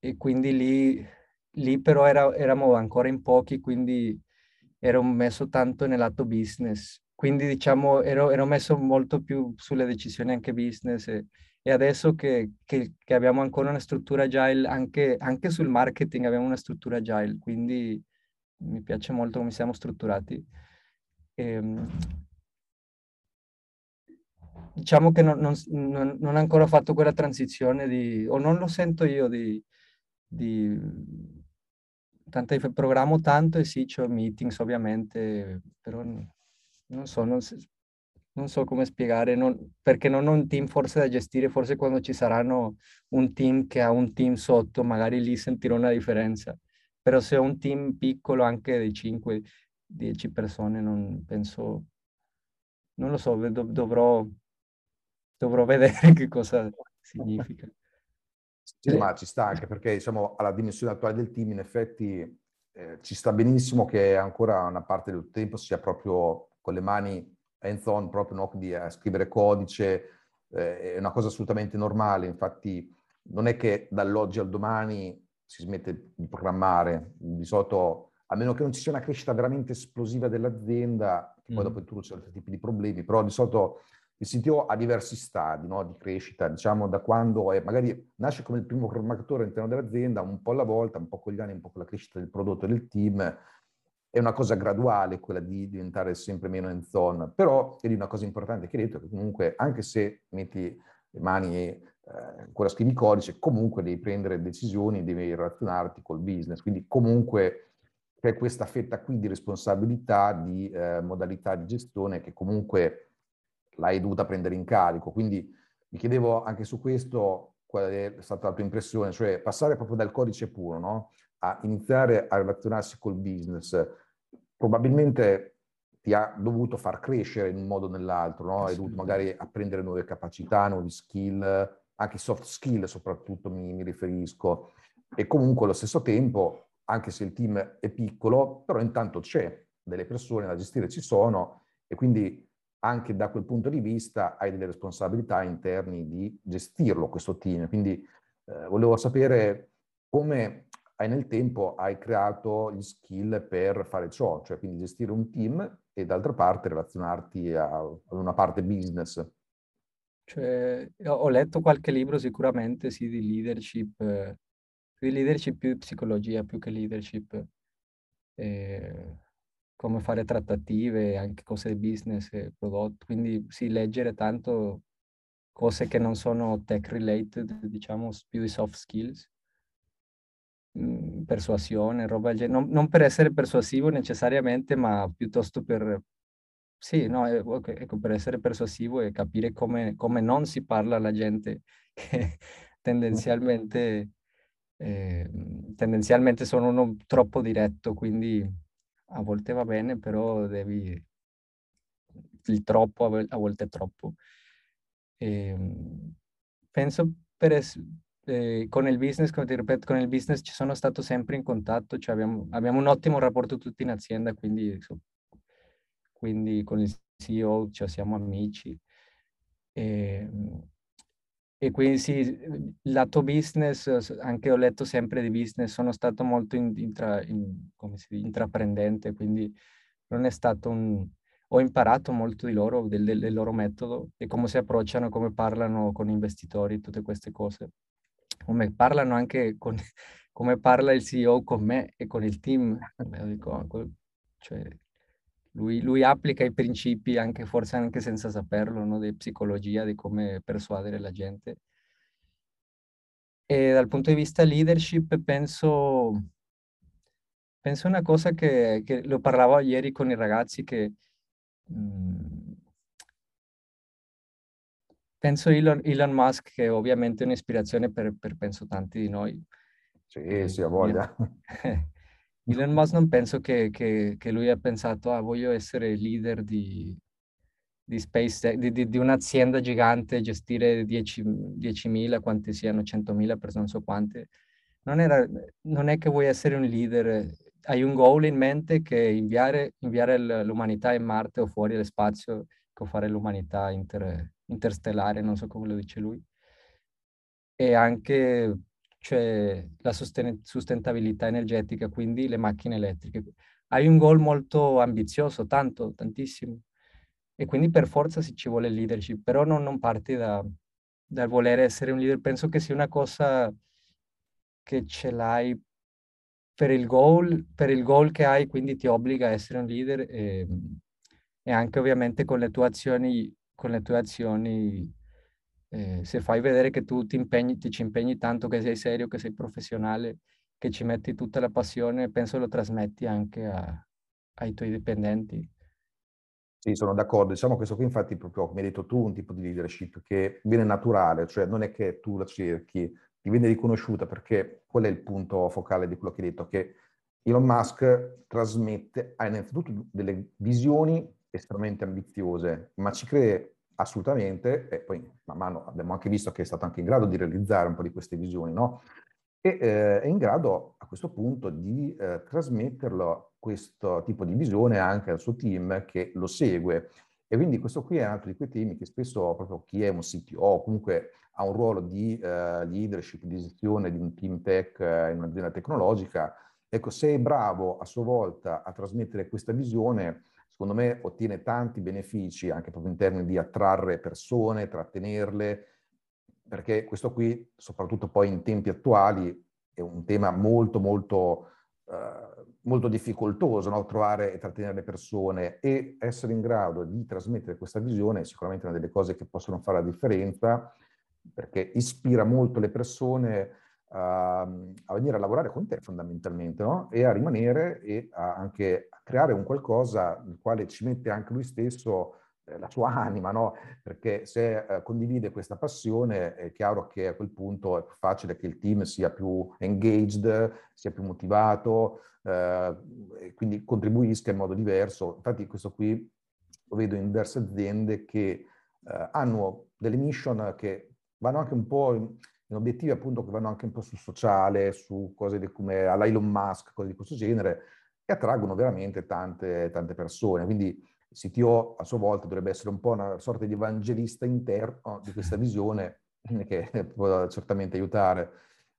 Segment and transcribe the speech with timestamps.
[0.00, 1.06] e quindi lì,
[1.52, 4.18] lì però era, eravamo ancora in pochi, quindi
[4.78, 7.00] ero messo tanto nel lato business.
[7.14, 11.26] Quindi diciamo ero, ero messo molto più sulle decisioni anche business e,
[11.62, 16.46] e adesso che, che, che, abbiamo ancora una struttura agile, anche, anche sul marketing abbiamo
[16.46, 18.00] una struttura agile, quindi
[18.58, 20.44] mi piace molto come siamo strutturati.
[21.34, 21.88] E, ehm,
[24.78, 25.54] diciamo che non, non,
[26.20, 29.62] non, ho ancora fatto quella transizione di, o non lo sento io di,
[30.26, 30.78] di
[32.30, 37.38] tanto programmo tanto e sì, ho meetings ovviamente, però non so, non,
[38.32, 42.00] non so come spiegare, non, perché non ho un team forse da gestire, forse quando
[42.00, 42.76] ci saranno
[43.08, 46.56] un team che ha un team sotto, magari lì sentirò una differenza,
[47.02, 51.84] però se ho un team piccolo anche di 5-10 persone, non penso,
[52.94, 54.26] non lo so, dov- dovrò
[55.38, 56.68] dovrò vedere che cosa
[57.00, 57.66] significa.
[58.80, 62.38] Sì, ma ci sta anche perché diciamo alla dimensione attuale del team in effetti
[62.72, 67.36] eh, ci sta benissimo che ancora una parte del tempo sia proprio con le mani
[67.60, 68.50] hands-on, proprio no?
[68.54, 70.04] di a scrivere codice,
[70.50, 72.94] eh, è una cosa assolutamente normale, infatti
[73.30, 78.62] non è che dall'oggi al domani si smette di programmare, di solito, a meno che
[78.62, 81.66] non ci sia una crescita veramente esplosiva dell'azienda, che poi mm.
[81.66, 83.80] dopo introduce altri tipi di problemi, però di solito
[84.20, 88.58] il CTO ha diversi stadi no, di crescita, diciamo da quando è, magari nasce come
[88.58, 91.60] il primo programmatore all'interno dell'azienda, un po' alla volta, un po' con gli anni, un
[91.60, 93.38] po' con la crescita del prodotto e del team.
[94.10, 98.24] È una cosa graduale quella di diventare sempre meno in zone, però è una cosa
[98.24, 100.76] importante che hai detto, che comunque anche se metti
[101.10, 106.60] le mani e eh, ancora scrivi codice, comunque devi prendere decisioni, devi relazionarti col business,
[106.60, 107.74] quindi comunque
[108.20, 113.07] c'è questa fetta qui di responsabilità, di eh, modalità di gestione che comunque
[113.78, 115.10] l'hai dovuta prendere in carico.
[115.10, 115.54] Quindi
[115.88, 120.10] mi chiedevo anche su questo qual è stata la tua impressione, cioè passare proprio dal
[120.10, 121.10] codice puro no?
[121.40, 123.86] a iniziare a relazionarsi col business.
[124.56, 125.56] Probabilmente
[126.00, 128.64] ti ha dovuto far crescere in un modo o nell'altro, no?
[128.64, 134.72] hai dovuto magari apprendere nuove capacità, nuovi skill, anche soft skill soprattutto mi, mi riferisco.
[135.14, 140.06] E comunque allo stesso tempo, anche se il team è piccolo, però intanto c'è, delle
[140.06, 142.47] persone da gestire ci sono e quindi
[142.80, 147.68] anche da quel punto di vista hai delle responsabilità interni di gestirlo questo team.
[147.68, 148.06] Quindi
[148.44, 149.70] eh, volevo sapere
[150.08, 155.30] come hai nel tempo hai creato gli skill per fare ciò, cioè quindi gestire un
[155.30, 159.24] team e d'altra parte relazionarti a, una parte business.
[160.24, 164.36] Cioè, ho letto qualche libro sicuramente sì di leadership, eh,
[164.98, 167.44] di leadership più psicologia più che leadership.
[168.34, 169.16] Eh,
[169.78, 174.82] come fare trattative, anche cose di business prodotto, quindi sì, leggere tanto
[175.52, 179.30] cose che non sono tech related, diciamo più di soft skills,
[180.78, 186.02] mm, persuasione, roba del genere, non, non, per essere persuasivo necessariamente, ma piuttosto per,
[186.76, 191.62] sì, no, ecco, per essere persuasivo e capire come, come non si parla alla gente
[191.94, 192.38] che
[192.80, 194.10] tendenzialmente,
[194.76, 195.30] eh,
[195.76, 198.66] tendenzialmente sono uno troppo diretto, quindi
[199.08, 201.02] a volte va bene, però devi...
[202.46, 204.14] Il troppo, a volte troppo.
[205.20, 206.14] E, ehm,
[206.70, 207.80] penso per es-
[208.26, 211.42] eh, con il business, come ti ripeto, con il business ci sono stato sempre in
[211.42, 214.78] contatto, cioè abbiamo, abbiamo un ottimo rapporto tutti in azienda, quindi,
[216.12, 218.76] quindi con il CEO cioè siamo amici.
[219.72, 220.68] E, ehm,
[221.58, 222.38] e quindi sì,
[222.82, 223.88] lato business,
[224.20, 229.52] anche ho letto sempre di business, sono stato molto in, intra, in, dice, intraprendente, quindi
[230.08, 231.06] non è stato un...
[231.52, 235.92] Ho imparato molto di loro, del, del, loro metodo e come si approcciano, come parlano
[235.92, 237.70] con investitori, tutte queste cose.
[238.44, 239.74] Come parlano anche con...
[240.32, 242.78] come parla il CEO con me e con il team.
[243.24, 243.66] Dico,
[244.36, 244.62] cioè,
[245.52, 248.98] lui, lui, applica i principi anche forse anche senza saperlo, no?
[248.98, 251.56] di psicologia, di come persuadere la gente.
[253.46, 256.22] E dal punto di vista leadership penso,
[257.60, 260.92] penso una cosa che, che lo parlavo ieri con i ragazzi che
[261.64, 262.52] mh, mm,
[265.18, 269.42] penso Elon, Elon, Musk che è ovviamente un'ispirazione per, per, penso tanti di noi.
[270.06, 271.14] Sì, sì, ha voglia.
[272.50, 276.96] Elon Musk non penso che, che, che, lui ha pensato, ah, voglio essere leader di,
[277.84, 283.68] di, space, di, di, di un'azienda gigante, gestire 10.000, 10 quanti siano, 100.000 persone, non
[283.68, 284.28] so quante.
[284.84, 285.26] Non, era,
[285.62, 287.30] non è che vuoi essere un leader,
[287.64, 292.46] hai un goal in mente che inviare, inviare l'umanità in Marte o fuori dallo spazio,
[292.72, 296.22] o fare l'umanità inter, interstellare, non so come lo dice lui.
[297.56, 298.56] E anche
[299.08, 303.22] cioè, la sosten- sustentabilità energetica, quindi le macchine elettriche.
[303.68, 306.60] Hai un goal molto ambizioso, tanto, tantissimo.
[307.34, 310.44] E quindi per forza si ci vuole leadership, però non, non parti da,
[311.06, 312.20] dal volere essere un leader.
[312.20, 313.50] Penso che sia una cosa
[314.62, 315.58] che ce l'hai
[316.54, 320.00] per il goal, per il goal che hai, quindi ti obbliga a essere un leader
[320.00, 320.46] e,
[321.42, 324.92] e anche ovviamente con le tue azioni, con le tue azioni
[325.68, 329.06] eh, se fai vedere che tu ti impegni, ti ci impegni tanto, che sei serio,
[329.08, 330.18] che sei professionale,
[330.58, 333.86] che ci metti tutta la passione, penso lo trasmetti anche a,
[334.34, 335.48] ai tuoi dipendenti.
[336.60, 337.32] Sì, sono d'accordo.
[337.32, 340.64] Diciamo questo qui infatti proprio, come hai detto tu, un tipo di leadership che viene
[340.64, 345.00] naturale, cioè non è che tu la cerchi, ti viene riconosciuta perché qual è il
[345.02, 346.74] punto focale di quello che hai detto, che
[347.22, 355.00] Elon Musk trasmette, ha innanzitutto delle visioni estremamente ambiziose, ma ci crede assolutamente, e poi
[355.24, 357.82] man mano abbiamo anche visto che è stato anche in grado di realizzare un po'
[357.82, 358.82] di queste visioni, no?
[359.40, 364.78] E eh, è in grado a questo punto di eh, trasmetterlo questo tipo di visione
[364.78, 366.90] anche al suo team che lo segue.
[367.28, 369.88] E quindi questo qui è un altro di quei temi che spesso proprio chi è
[369.88, 374.40] un CTO o comunque ha un ruolo di uh, leadership, di gestione di un team
[374.40, 376.34] tech uh, in un'azienda tecnologica,
[376.68, 380.24] ecco, se è bravo a sua volta a trasmettere questa visione,
[380.58, 385.66] secondo me ottiene tanti benefici anche proprio in termini di attrarre persone, trattenerle,
[386.48, 391.50] perché questo qui, soprattutto poi in tempi attuali, è un tema molto, molto,
[391.84, 393.86] uh, molto difficoltoso, no?
[393.86, 398.66] trovare e trattenere le persone e essere in grado di trasmettere questa visione è sicuramente
[398.66, 400.74] una delle cose che possono fare la differenza,
[401.32, 403.50] perché ispira molto le persone
[403.88, 406.90] a, a venire a lavorare con te fondamentalmente, no?
[406.90, 411.32] E a rimanere e a anche a creare un qualcosa nel quale ci mette anche
[411.32, 413.54] lui stesso eh, la sua anima, no?
[413.82, 418.36] Perché se eh, condivide questa passione è chiaro che a quel punto è più facile
[418.36, 422.76] che il team sia più engaged, sia più motivato, eh,
[423.20, 425.14] e quindi contribuisca in modo diverso.
[425.16, 426.10] Infatti questo qui
[426.70, 428.46] lo vedo in diverse aziende che
[428.86, 432.16] eh, hanno delle mission che vanno anche un po' in
[432.56, 436.72] obiettivi appunto che vanno anche un po' sul sociale, su cose di, come alla Musk,
[436.72, 437.62] cose di questo genere,
[438.04, 440.44] e attraggono veramente tante, tante persone.
[440.44, 445.00] Quindi il CTO a sua volta dovrebbe essere un po' una sorta di evangelista interno
[445.04, 446.00] di questa visione
[446.46, 448.30] che può certamente aiutare.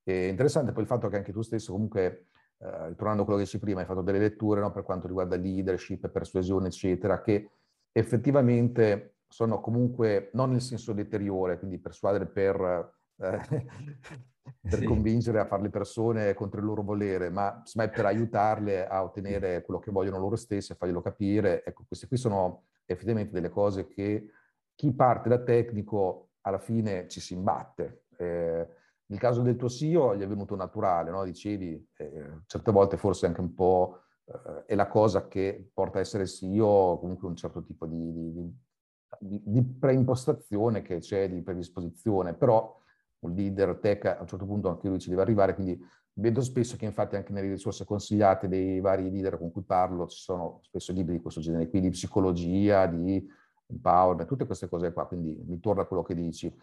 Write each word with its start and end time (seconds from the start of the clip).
È 0.03 0.11
interessante 0.11 0.71
poi 0.71 0.81
il 0.81 0.87
fatto 0.87 1.07
che 1.07 1.17
anche 1.17 1.31
tu 1.31 1.43
stesso 1.43 1.71
comunque, 1.71 2.29
eh, 2.57 2.95
tornando 2.95 3.21
a 3.21 3.25
quello 3.25 3.37
che 3.37 3.43
dici 3.45 3.59
prima, 3.59 3.81
hai 3.81 3.85
fatto 3.85 4.01
delle 4.01 4.19
letture 4.19 4.61
no, 4.61 4.71
per 4.71 4.83
quanto 4.83 5.05
riguarda 5.05 5.35
leadership, 5.35 6.09
persuasione, 6.09 6.67
eccetera, 6.67 7.21
che 7.21 7.51
effettivamente 7.91 9.17
sono 9.27 9.59
comunque 9.59 10.31
non 10.33 10.51
nel 10.51 10.61
senso 10.61 10.91
deteriore, 10.91 11.59
quindi 11.59 11.77
persuadere 11.77 12.25
per 12.25 12.97
eh, 13.19 13.39
per 14.61 14.79
sì. 14.79 14.85
convincere 14.85 15.39
a 15.39 15.45
fare 15.45 15.63
le 15.63 15.69
persone 15.69 16.33
contro 16.33 16.59
il 16.59 16.65
loro 16.65 16.81
volere, 16.81 17.29
ma 17.29 17.61
per 17.73 18.05
aiutarle 18.05 18.87
a 18.87 19.03
ottenere 19.03 19.61
quello 19.61 19.79
che 19.79 19.91
vogliono 19.91 20.19
loro 20.19 20.35
stessi, 20.35 20.71
a 20.71 20.75
farglielo 20.75 21.01
capire. 21.01 21.63
Ecco, 21.63 21.83
queste 21.87 22.07
qui 22.07 22.17
sono 22.17 22.65
effettivamente 22.85 23.33
delle 23.33 23.49
cose 23.49 23.87
che 23.87 24.31
chi 24.73 24.93
parte 24.93 25.29
da 25.29 25.39
tecnico 25.39 26.29
alla 26.41 26.59
fine 26.59 27.07
ci 27.07 27.19
si 27.19 27.33
imbatte. 27.33 28.05
Eh, 28.17 28.67
nel 29.05 29.19
caso 29.19 29.41
del 29.41 29.55
tuo 29.55 29.69
CEO 29.69 30.15
gli 30.15 30.21
è 30.21 30.27
venuto 30.27 30.55
naturale, 30.55 31.09
no? 31.09 31.23
dicevi, 31.23 31.89
eh, 31.97 32.41
certe 32.45 32.71
volte 32.71 32.97
forse 32.97 33.25
anche 33.25 33.41
un 33.41 33.53
po' 33.53 34.01
eh, 34.25 34.65
è 34.65 34.75
la 34.75 34.87
cosa 34.87 35.27
che 35.27 35.71
porta 35.73 35.97
a 35.97 36.01
essere 36.01 36.27
CEO, 36.27 36.99
comunque 36.99 37.27
un 37.27 37.35
certo 37.35 37.63
tipo 37.63 37.87
di, 37.87 38.13
di, 38.13 38.53
di, 39.19 39.41
di 39.43 39.63
preimpostazione 39.63 40.81
che 40.81 40.99
c'è, 40.99 41.27
di 41.27 41.41
predisposizione, 41.41 42.35
però 42.35 42.77
un 43.19 43.33
leader 43.33 43.77
tech, 43.79 44.05
a 44.05 44.17
un 44.21 44.27
certo 44.27 44.45
punto 44.45 44.69
anche 44.69 44.87
lui 44.87 44.99
ci 44.99 45.09
deve 45.09 45.21
arrivare, 45.21 45.55
quindi 45.55 45.79
vedo 46.13 46.41
spesso 46.41 46.75
che 46.75 46.85
infatti 46.85 47.15
anche 47.15 47.31
nelle 47.31 47.49
risorse 47.49 47.85
consigliate 47.85 48.47
dei 48.47 48.79
vari 48.79 49.09
leader 49.09 49.37
con 49.37 49.51
cui 49.51 49.63
parlo 49.63 50.07
ci 50.07 50.19
sono 50.19 50.59
spesso 50.63 50.91
libri 50.91 51.15
di 51.15 51.21
questo 51.21 51.41
genere, 51.41 51.69
quindi 51.69 51.89
di 51.89 51.93
psicologia, 51.93 52.85
di 52.85 53.25
empowerment, 53.67 54.27
tutte 54.27 54.45
queste 54.45 54.67
cose 54.67 54.91
qua, 54.91 55.07
quindi 55.07 55.41
mi 55.45 55.59
torna 55.59 55.83
a 55.83 55.85
quello 55.85 56.03
che 56.03 56.15
dici. 56.15 56.53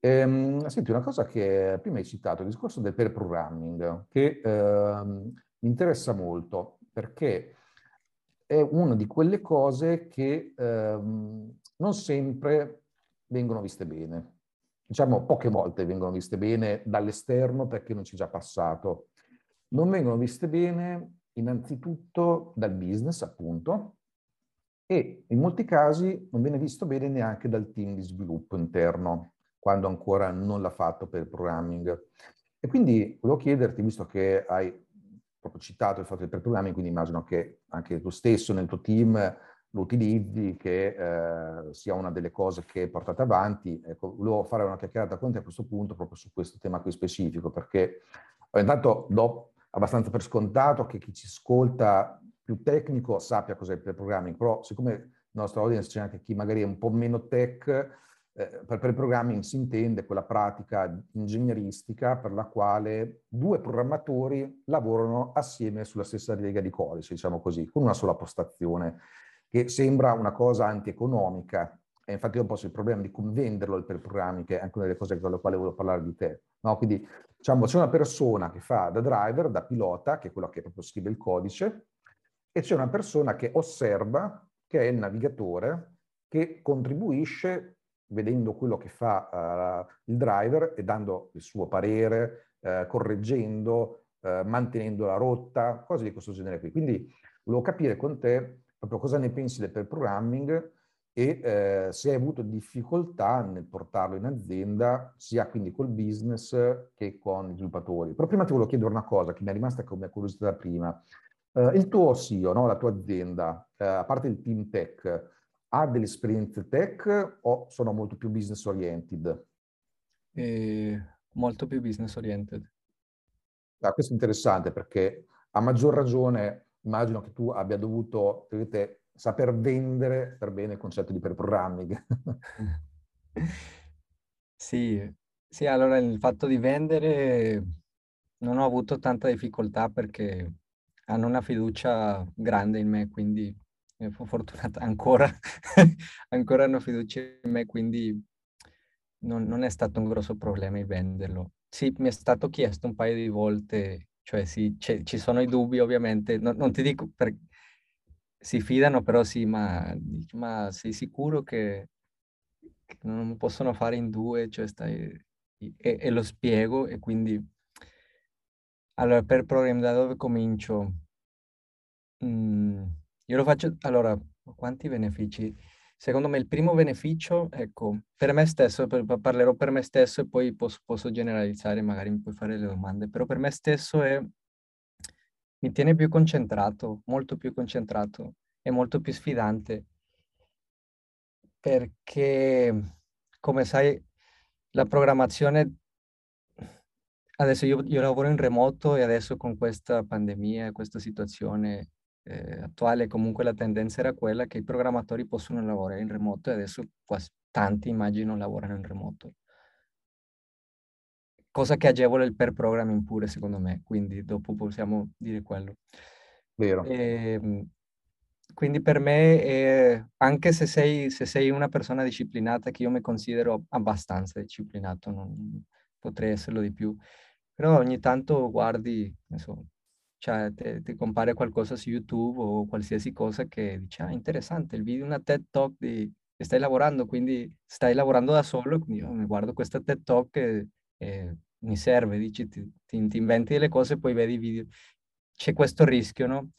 Ehm, 0.00 0.66
senti, 0.66 0.90
una 0.90 1.02
cosa 1.02 1.24
che 1.24 1.78
prima 1.80 1.98
hai 1.98 2.04
citato, 2.04 2.42
il 2.42 2.48
discorso 2.48 2.80
del 2.80 2.94
pair 2.94 3.12
programming, 3.12 4.06
che 4.08 4.40
ehm, 4.42 5.32
mi 5.60 5.68
interessa 5.68 6.12
molto 6.12 6.78
perché 6.92 7.56
è 8.46 8.60
una 8.60 8.94
di 8.94 9.06
quelle 9.06 9.40
cose 9.40 10.08
che 10.08 10.52
ehm, 10.56 11.58
non 11.76 11.94
sempre 11.94 12.82
vengono 13.26 13.62
viste 13.62 13.86
bene 13.86 14.33
diciamo 14.86 15.24
poche 15.24 15.48
volte 15.48 15.84
vengono 15.84 16.12
viste 16.12 16.38
bene 16.38 16.82
dall'esterno 16.84 17.66
perché 17.66 17.94
non 17.94 18.04
ci 18.04 18.14
è 18.14 18.18
già 18.18 18.28
passato. 18.28 19.08
Non 19.68 19.90
vengono 19.90 20.16
viste 20.16 20.48
bene 20.48 21.18
innanzitutto 21.32 22.52
dal 22.56 22.72
business, 22.72 23.22
appunto, 23.22 23.96
e 24.86 25.24
in 25.28 25.38
molti 25.38 25.64
casi 25.64 26.28
non 26.30 26.42
viene 26.42 26.58
visto 26.58 26.86
bene 26.86 27.08
neanche 27.08 27.48
dal 27.48 27.72
team 27.72 27.94
di 27.94 28.02
sviluppo 28.02 28.56
interno, 28.56 29.32
quando 29.58 29.88
ancora 29.88 30.30
non 30.30 30.60
l'ha 30.60 30.70
fatto 30.70 31.06
per 31.08 31.22
il 31.22 31.28
programming. 31.28 32.08
E 32.60 32.68
quindi 32.68 33.18
volevo 33.20 33.40
chiederti, 33.40 33.82
visto 33.82 34.06
che 34.06 34.44
hai 34.46 34.72
proprio 35.40 35.60
citato 35.60 36.00
il 36.00 36.06
fatto 36.06 36.26
del 36.26 36.40
programming, 36.40 36.72
quindi 36.72 36.90
immagino 36.90 37.24
che 37.24 37.60
anche 37.68 38.00
tu 38.00 38.10
stesso 38.10 38.52
nel 38.52 38.66
tuo 38.66 38.80
team 38.80 39.36
lo 39.74 39.80
utilizzi, 39.80 40.56
che 40.56 40.86
eh, 40.96 41.74
sia 41.74 41.94
una 41.94 42.10
delle 42.10 42.30
cose 42.30 42.64
che 42.64 42.88
portate 42.88 43.22
avanti. 43.22 43.82
Ecco, 43.84 44.14
volevo 44.14 44.44
fare 44.44 44.62
una 44.62 44.76
chiacchierata 44.76 45.18
con 45.18 45.32
te 45.32 45.38
a 45.38 45.42
questo 45.42 45.64
punto 45.64 45.94
proprio 45.94 46.16
su 46.16 46.32
questo 46.32 46.58
tema 46.60 46.80
qui 46.80 46.92
specifico, 46.92 47.50
perché 47.50 48.02
intanto 48.52 49.06
do 49.10 49.50
abbastanza 49.70 50.10
per 50.10 50.22
scontato 50.22 50.86
che 50.86 50.98
chi 50.98 51.12
ci 51.12 51.26
ascolta 51.26 52.20
più 52.42 52.62
tecnico 52.62 53.18
sappia 53.18 53.56
cos'è 53.56 53.74
il 53.74 53.80
programming, 53.80 54.36
però 54.36 54.62
siccome 54.62 54.90
nel 54.90 55.10
nostro 55.30 55.62
audience 55.62 55.88
c'è 55.88 56.00
anche 56.00 56.20
chi 56.20 56.34
magari 56.34 56.62
è 56.62 56.64
un 56.64 56.78
po' 56.78 56.90
meno 56.90 57.26
tech, 57.26 57.66
eh, 58.36 58.46
per, 58.64 58.78
per 58.78 58.90
il 58.90 58.94
programming 58.94 59.42
si 59.42 59.56
intende 59.56 60.04
quella 60.04 60.22
pratica 60.22 60.96
ingegneristica 61.12 62.16
per 62.16 62.32
la 62.32 62.44
quale 62.44 63.22
due 63.26 63.58
programmatori 63.60 64.62
lavorano 64.66 65.32
assieme 65.32 65.84
sulla 65.84 66.04
stessa 66.04 66.34
riga 66.34 66.60
di 66.60 66.70
codice, 66.70 67.14
diciamo 67.14 67.40
così, 67.40 67.66
con 67.66 67.82
una 67.82 67.94
sola 67.94 68.14
postazione, 68.14 68.98
che 69.54 69.68
sembra 69.68 70.12
una 70.14 70.32
cosa 70.32 70.66
antieconomica, 70.66 71.78
e 72.04 72.14
infatti 72.14 72.38
io 72.38 72.44
posso 72.44 72.66
il 72.66 72.72
problema 72.72 73.02
di 73.02 73.12
convenderlo 73.12 73.80
per 73.84 74.00
programmi, 74.00 74.42
che 74.42 74.58
è 74.58 74.60
anche 74.60 74.78
una 74.78 74.86
delle 74.88 74.98
cose 74.98 75.20
con 75.20 75.30
le 75.30 75.38
quali 75.38 75.54
volevo 75.54 75.76
parlare 75.76 76.02
di 76.02 76.12
te. 76.16 76.42
No? 76.62 76.76
Quindi 76.76 77.06
diciamo, 77.36 77.66
c'è 77.66 77.76
una 77.76 77.88
persona 77.88 78.50
che 78.50 78.58
fa 78.58 78.88
da 78.88 79.00
driver, 79.00 79.48
da 79.50 79.62
pilota, 79.62 80.18
che 80.18 80.26
è 80.26 80.32
quello 80.32 80.48
che 80.48 80.60
proprio 80.60 80.82
scrive 80.82 81.08
il 81.08 81.16
codice, 81.16 81.86
e 82.50 82.60
c'è 82.62 82.74
una 82.74 82.88
persona 82.88 83.36
che 83.36 83.52
osserva, 83.54 84.44
che 84.66 84.80
è 84.80 84.84
il 84.86 84.98
navigatore, 84.98 85.98
che 86.26 86.58
contribuisce 86.60 87.76
vedendo 88.08 88.54
quello 88.54 88.76
che 88.76 88.88
fa 88.88 89.86
uh, 89.86 90.10
il 90.10 90.16
driver 90.16 90.74
e 90.76 90.82
dando 90.82 91.30
il 91.34 91.42
suo 91.42 91.68
parere, 91.68 92.54
uh, 92.58 92.88
correggendo, 92.88 94.06
uh, 94.18 94.44
mantenendo 94.44 95.06
la 95.06 95.14
rotta, 95.14 95.84
cose 95.86 96.02
di 96.02 96.12
questo 96.12 96.32
genere 96.32 96.58
qui. 96.58 96.72
Quindi 96.72 97.08
volevo 97.44 97.62
capire 97.62 97.94
con 97.94 98.18
te 98.18 98.62
proprio 98.86 98.98
cosa 98.98 99.18
ne 99.18 99.30
pensi 99.30 99.60
del 99.60 99.70
pair 99.70 99.86
programming 99.86 100.72
e 101.16 101.40
eh, 101.42 101.88
se 101.92 102.10
hai 102.10 102.16
avuto 102.16 102.42
difficoltà 102.42 103.40
nel 103.40 103.64
portarlo 103.64 104.16
in 104.16 104.24
azienda, 104.24 105.14
sia 105.16 105.46
quindi 105.46 105.70
col 105.70 105.88
business 105.88 106.50
che 106.94 107.18
con 107.18 107.50
i 107.50 107.54
sviluppatori. 107.54 108.14
Però 108.14 108.26
prima 108.26 108.44
ti 108.44 108.50
volevo 108.50 108.68
chiedere 108.68 108.90
una 108.90 109.04
cosa 109.04 109.32
che 109.32 109.44
mi 109.44 109.50
è 109.50 109.52
rimasta 109.52 109.84
come 109.84 110.08
curiosità 110.08 110.46
da 110.46 110.54
prima. 110.54 111.02
Uh, 111.52 111.70
il 111.74 111.86
tuo 111.88 112.12
CEO, 112.16 112.52
no, 112.52 112.66
la 112.66 112.76
tua 112.76 112.90
azienda, 112.90 113.64
uh, 113.76 113.84
a 113.84 114.04
parte 114.04 114.26
il 114.26 114.40
team 114.40 114.68
tech, 114.68 115.30
ha 115.68 115.86
delle 115.86 116.04
esperienze 116.04 116.66
tech 116.66 117.38
o 117.42 117.66
sono 117.68 117.92
molto 117.92 118.16
più 118.16 118.28
business 118.28 118.64
oriented? 118.64 119.46
Eh, 120.32 121.00
molto 121.34 121.66
più 121.68 121.80
business 121.80 122.16
oriented. 122.16 122.68
Ah, 123.80 123.92
questo 123.92 124.12
è 124.12 124.14
interessante 124.14 124.72
perché 124.72 125.26
a 125.50 125.60
maggior 125.60 125.94
ragione 125.94 126.63
immagino 126.84 127.20
che 127.20 127.32
tu 127.32 127.50
abbia 127.50 127.76
dovuto 127.76 128.46
te, 128.70 129.00
saper 129.12 129.54
vendere 129.54 130.36
per 130.38 130.50
bene 130.50 130.74
il 130.74 130.78
concetto 130.78 131.12
di 131.12 131.20
per 131.20 131.34
programming. 131.34 132.04
sì, 134.56 135.14
sì, 135.48 135.66
allora 135.66 135.98
il 135.98 136.18
fatto 136.18 136.46
di 136.46 136.56
vendere 136.56 137.62
non 138.38 138.58
ho 138.58 138.64
avuto 138.64 138.98
tanta 138.98 139.28
difficoltà 139.28 139.88
perché 139.88 140.52
hanno 141.06 141.26
una 141.26 141.40
fiducia 141.40 142.24
grande 142.34 142.78
in 142.78 142.88
me, 142.88 143.08
quindi 143.08 143.54
eh, 143.98 144.10
fortunata 144.10 144.80
ancora, 144.80 145.30
ancora 146.30 146.64
hanno 146.64 146.80
fiducia 146.80 147.20
in 147.20 147.50
me, 147.50 147.66
quindi 147.66 148.24
non, 149.20 149.44
non, 149.44 149.62
è 149.62 149.68
stato 149.70 150.00
un 150.00 150.08
grosso 150.08 150.36
problema 150.36 150.78
il 150.78 150.86
venderlo. 150.86 151.52
Sì, 151.68 151.92
mi 151.98 152.08
è 152.08 152.12
stato 152.12 152.48
chiesto 152.48 152.86
un 152.86 152.94
paio 152.94 153.14
di 153.14 153.28
volte, 153.28 154.08
cioè 154.24 154.44
sì, 154.44 154.76
ci 154.78 155.18
sono 155.18 155.40
i 155.40 155.46
dubbi 155.46 155.78
ovviamente, 155.78 156.38
no, 156.38 156.52
non 156.52 156.72
ti 156.72 156.82
dico 156.82 157.08
per, 157.14 157.32
si 158.38 158.60
fidano, 158.60 159.02
però 159.02 159.22
sì, 159.22 159.44
ma, 159.46 159.94
ma 160.32 160.70
sei 160.72 160.92
sicuro 160.92 161.42
che, 161.42 161.88
che, 162.84 162.96
non 163.02 163.36
possono 163.36 163.72
fare 163.74 163.96
in 163.96 164.10
due, 164.10 164.48
cioè 164.50 164.66
stai, 164.66 165.10
e, 165.58 165.98
e 166.00 166.10
lo 166.10 166.22
spiego 166.22 166.86
e 166.86 166.98
quindi 166.98 167.40
allora, 168.96 169.22
per 169.22 169.44
programma 169.44 169.80
da 169.82 169.92
dove 169.92 170.16
comincio? 170.16 170.92
Mm, 172.24 172.84
io 173.26 173.36
lo 173.36 173.44
faccio, 173.44 173.76
allora, 173.82 174.18
quanti 174.56 174.88
benefici? 174.88 175.54
Secondo 176.04 176.28
me 176.28 176.36
il 176.36 176.46
primo 176.46 176.74
beneficio, 176.74 177.48
ecco, 177.50 178.00
per 178.14 178.34
me 178.34 178.44
stesso, 178.44 178.86
per, 178.86 179.06
parlerò 179.06 179.54
per 179.54 179.70
me 179.70 179.80
stesso 179.80 180.20
e 180.20 180.28
poi 180.28 180.54
posso, 180.54 180.80
posso, 180.84 181.10
generalizzare, 181.10 181.80
magari 181.80 182.10
mi 182.10 182.20
puoi 182.20 182.34
fare 182.34 182.58
le 182.58 182.66
domande, 182.66 183.08
però 183.08 183.24
per 183.24 183.38
me 183.38 183.50
stesso 183.50 184.02
è, 184.02 184.22
mi 185.60 185.72
tiene 185.72 185.94
più 185.94 186.10
concentrato, 186.10 187.00
molto 187.06 187.38
più 187.38 187.54
concentrato 187.54 188.34
e 188.60 188.70
molto 188.70 189.00
più 189.00 189.14
sfidante, 189.14 189.86
perché, 191.58 192.98
come 193.40 193.64
sai, 193.64 193.98
la 194.72 194.84
programmazione 194.84 195.76
Adesso 197.36 197.64
io, 197.66 197.82
io, 197.82 198.00
lavoro 198.02 198.28
in 198.28 198.36
remoto 198.36 198.94
e 198.94 199.02
adesso 199.02 199.36
con 199.36 199.56
questa 199.56 200.04
pandemia, 200.04 200.70
questa 200.70 200.98
situazione 201.00 201.93
eh, 202.24 202.62
attuale, 202.62 203.06
comunque 203.06 203.44
la 203.44 203.54
tendenza 203.54 204.00
era 204.00 204.12
quella 204.12 204.46
che 204.46 204.58
i 204.58 204.64
programmatori 204.64 205.26
possono 205.26 205.64
lavorare 205.64 206.00
in 206.00 206.08
remoto 206.08 206.50
e 206.50 206.54
adesso 206.54 206.82
quasi 207.04 207.28
tanti 207.50 207.88
immagino 207.88 208.36
lavorano 208.36 208.76
in 208.76 208.82
remoto. 208.82 209.34
Cosa 211.50 211.76
che 211.76 211.88
agevola 211.88 212.24
il 212.24 212.34
per 212.34 212.52
programming 212.52 213.04
pure 213.04 213.28
secondo 213.28 213.58
me, 213.58 213.80
quindi 213.84 214.24
dopo 214.24 214.54
possiamo 214.54 215.12
dire 215.16 215.40
quello. 215.42 215.76
Vero. 216.56 216.82
E, 216.84 217.32
ehm, 217.32 217.68
quindi 218.54 218.80
per 218.80 218.98
me, 218.98 219.42
eh, 219.42 220.06
anche 220.18 220.52
se 220.52 220.66
sei, 220.66 221.10
se 221.10 221.26
sei 221.26 221.50
una 221.50 221.68
persona 221.68 222.02
disciplinata, 222.02 222.70
che 222.70 222.82
io 222.82 222.90
mi 222.90 223.00
considero 223.00 223.64
abbastanza 223.68 224.40
disciplinato, 224.40 225.10
non 225.10 225.62
potrei 225.98 226.32
esserlo 226.32 226.60
di 226.60 226.72
più, 226.72 226.96
però 227.54 227.78
ogni 227.78 227.98
tanto 228.00 228.50
guardi, 228.50 229.12
insomma, 229.28 229.62
cioè 230.24 230.54
ti, 230.54 230.82
ti 230.82 230.94
compare 230.94 231.34
qualcosa 231.34 231.76
su 231.76 231.90
YouTube 231.90 232.40
o 232.40 232.66
qualsiasi 232.66 233.12
cosa 233.12 233.44
che 233.44 233.80
dici, 233.80 234.00
ah, 234.00 234.10
interessante, 234.10 234.74
il 234.74 234.82
video, 234.82 235.04
una 235.04 235.20
TED 235.20 235.44
Talk 235.50 235.74
di, 235.78 236.10
che 236.34 236.44
stai 236.44 236.58
lavorando, 236.58 237.04
quindi 237.04 237.52
stai 237.66 237.92
lavorando 237.92 238.32
da 238.32 238.42
solo, 238.42 238.78
quindi 238.78 239.02
io 239.02 239.12
mi 239.12 239.26
guardo 239.26 239.52
questa 239.52 239.80
TED 239.82 240.02
Talk 240.02 240.34
e, 240.36 240.68
e 240.96 241.36
mi 241.58 241.76
serve, 241.76 242.16
dici, 242.16 242.48
ti, 242.48 242.66
ti, 242.86 243.06
ti, 243.06 243.16
inventi 243.18 243.52
delle 243.52 243.68
cose 243.68 243.94
e 243.94 243.98
poi 243.98 244.14
vedi 244.14 244.32
i 244.32 244.38
video. 244.38 244.64
C'è 245.36 245.52
questo 245.52 245.84
rischio, 245.84 246.26
no? 246.26 246.52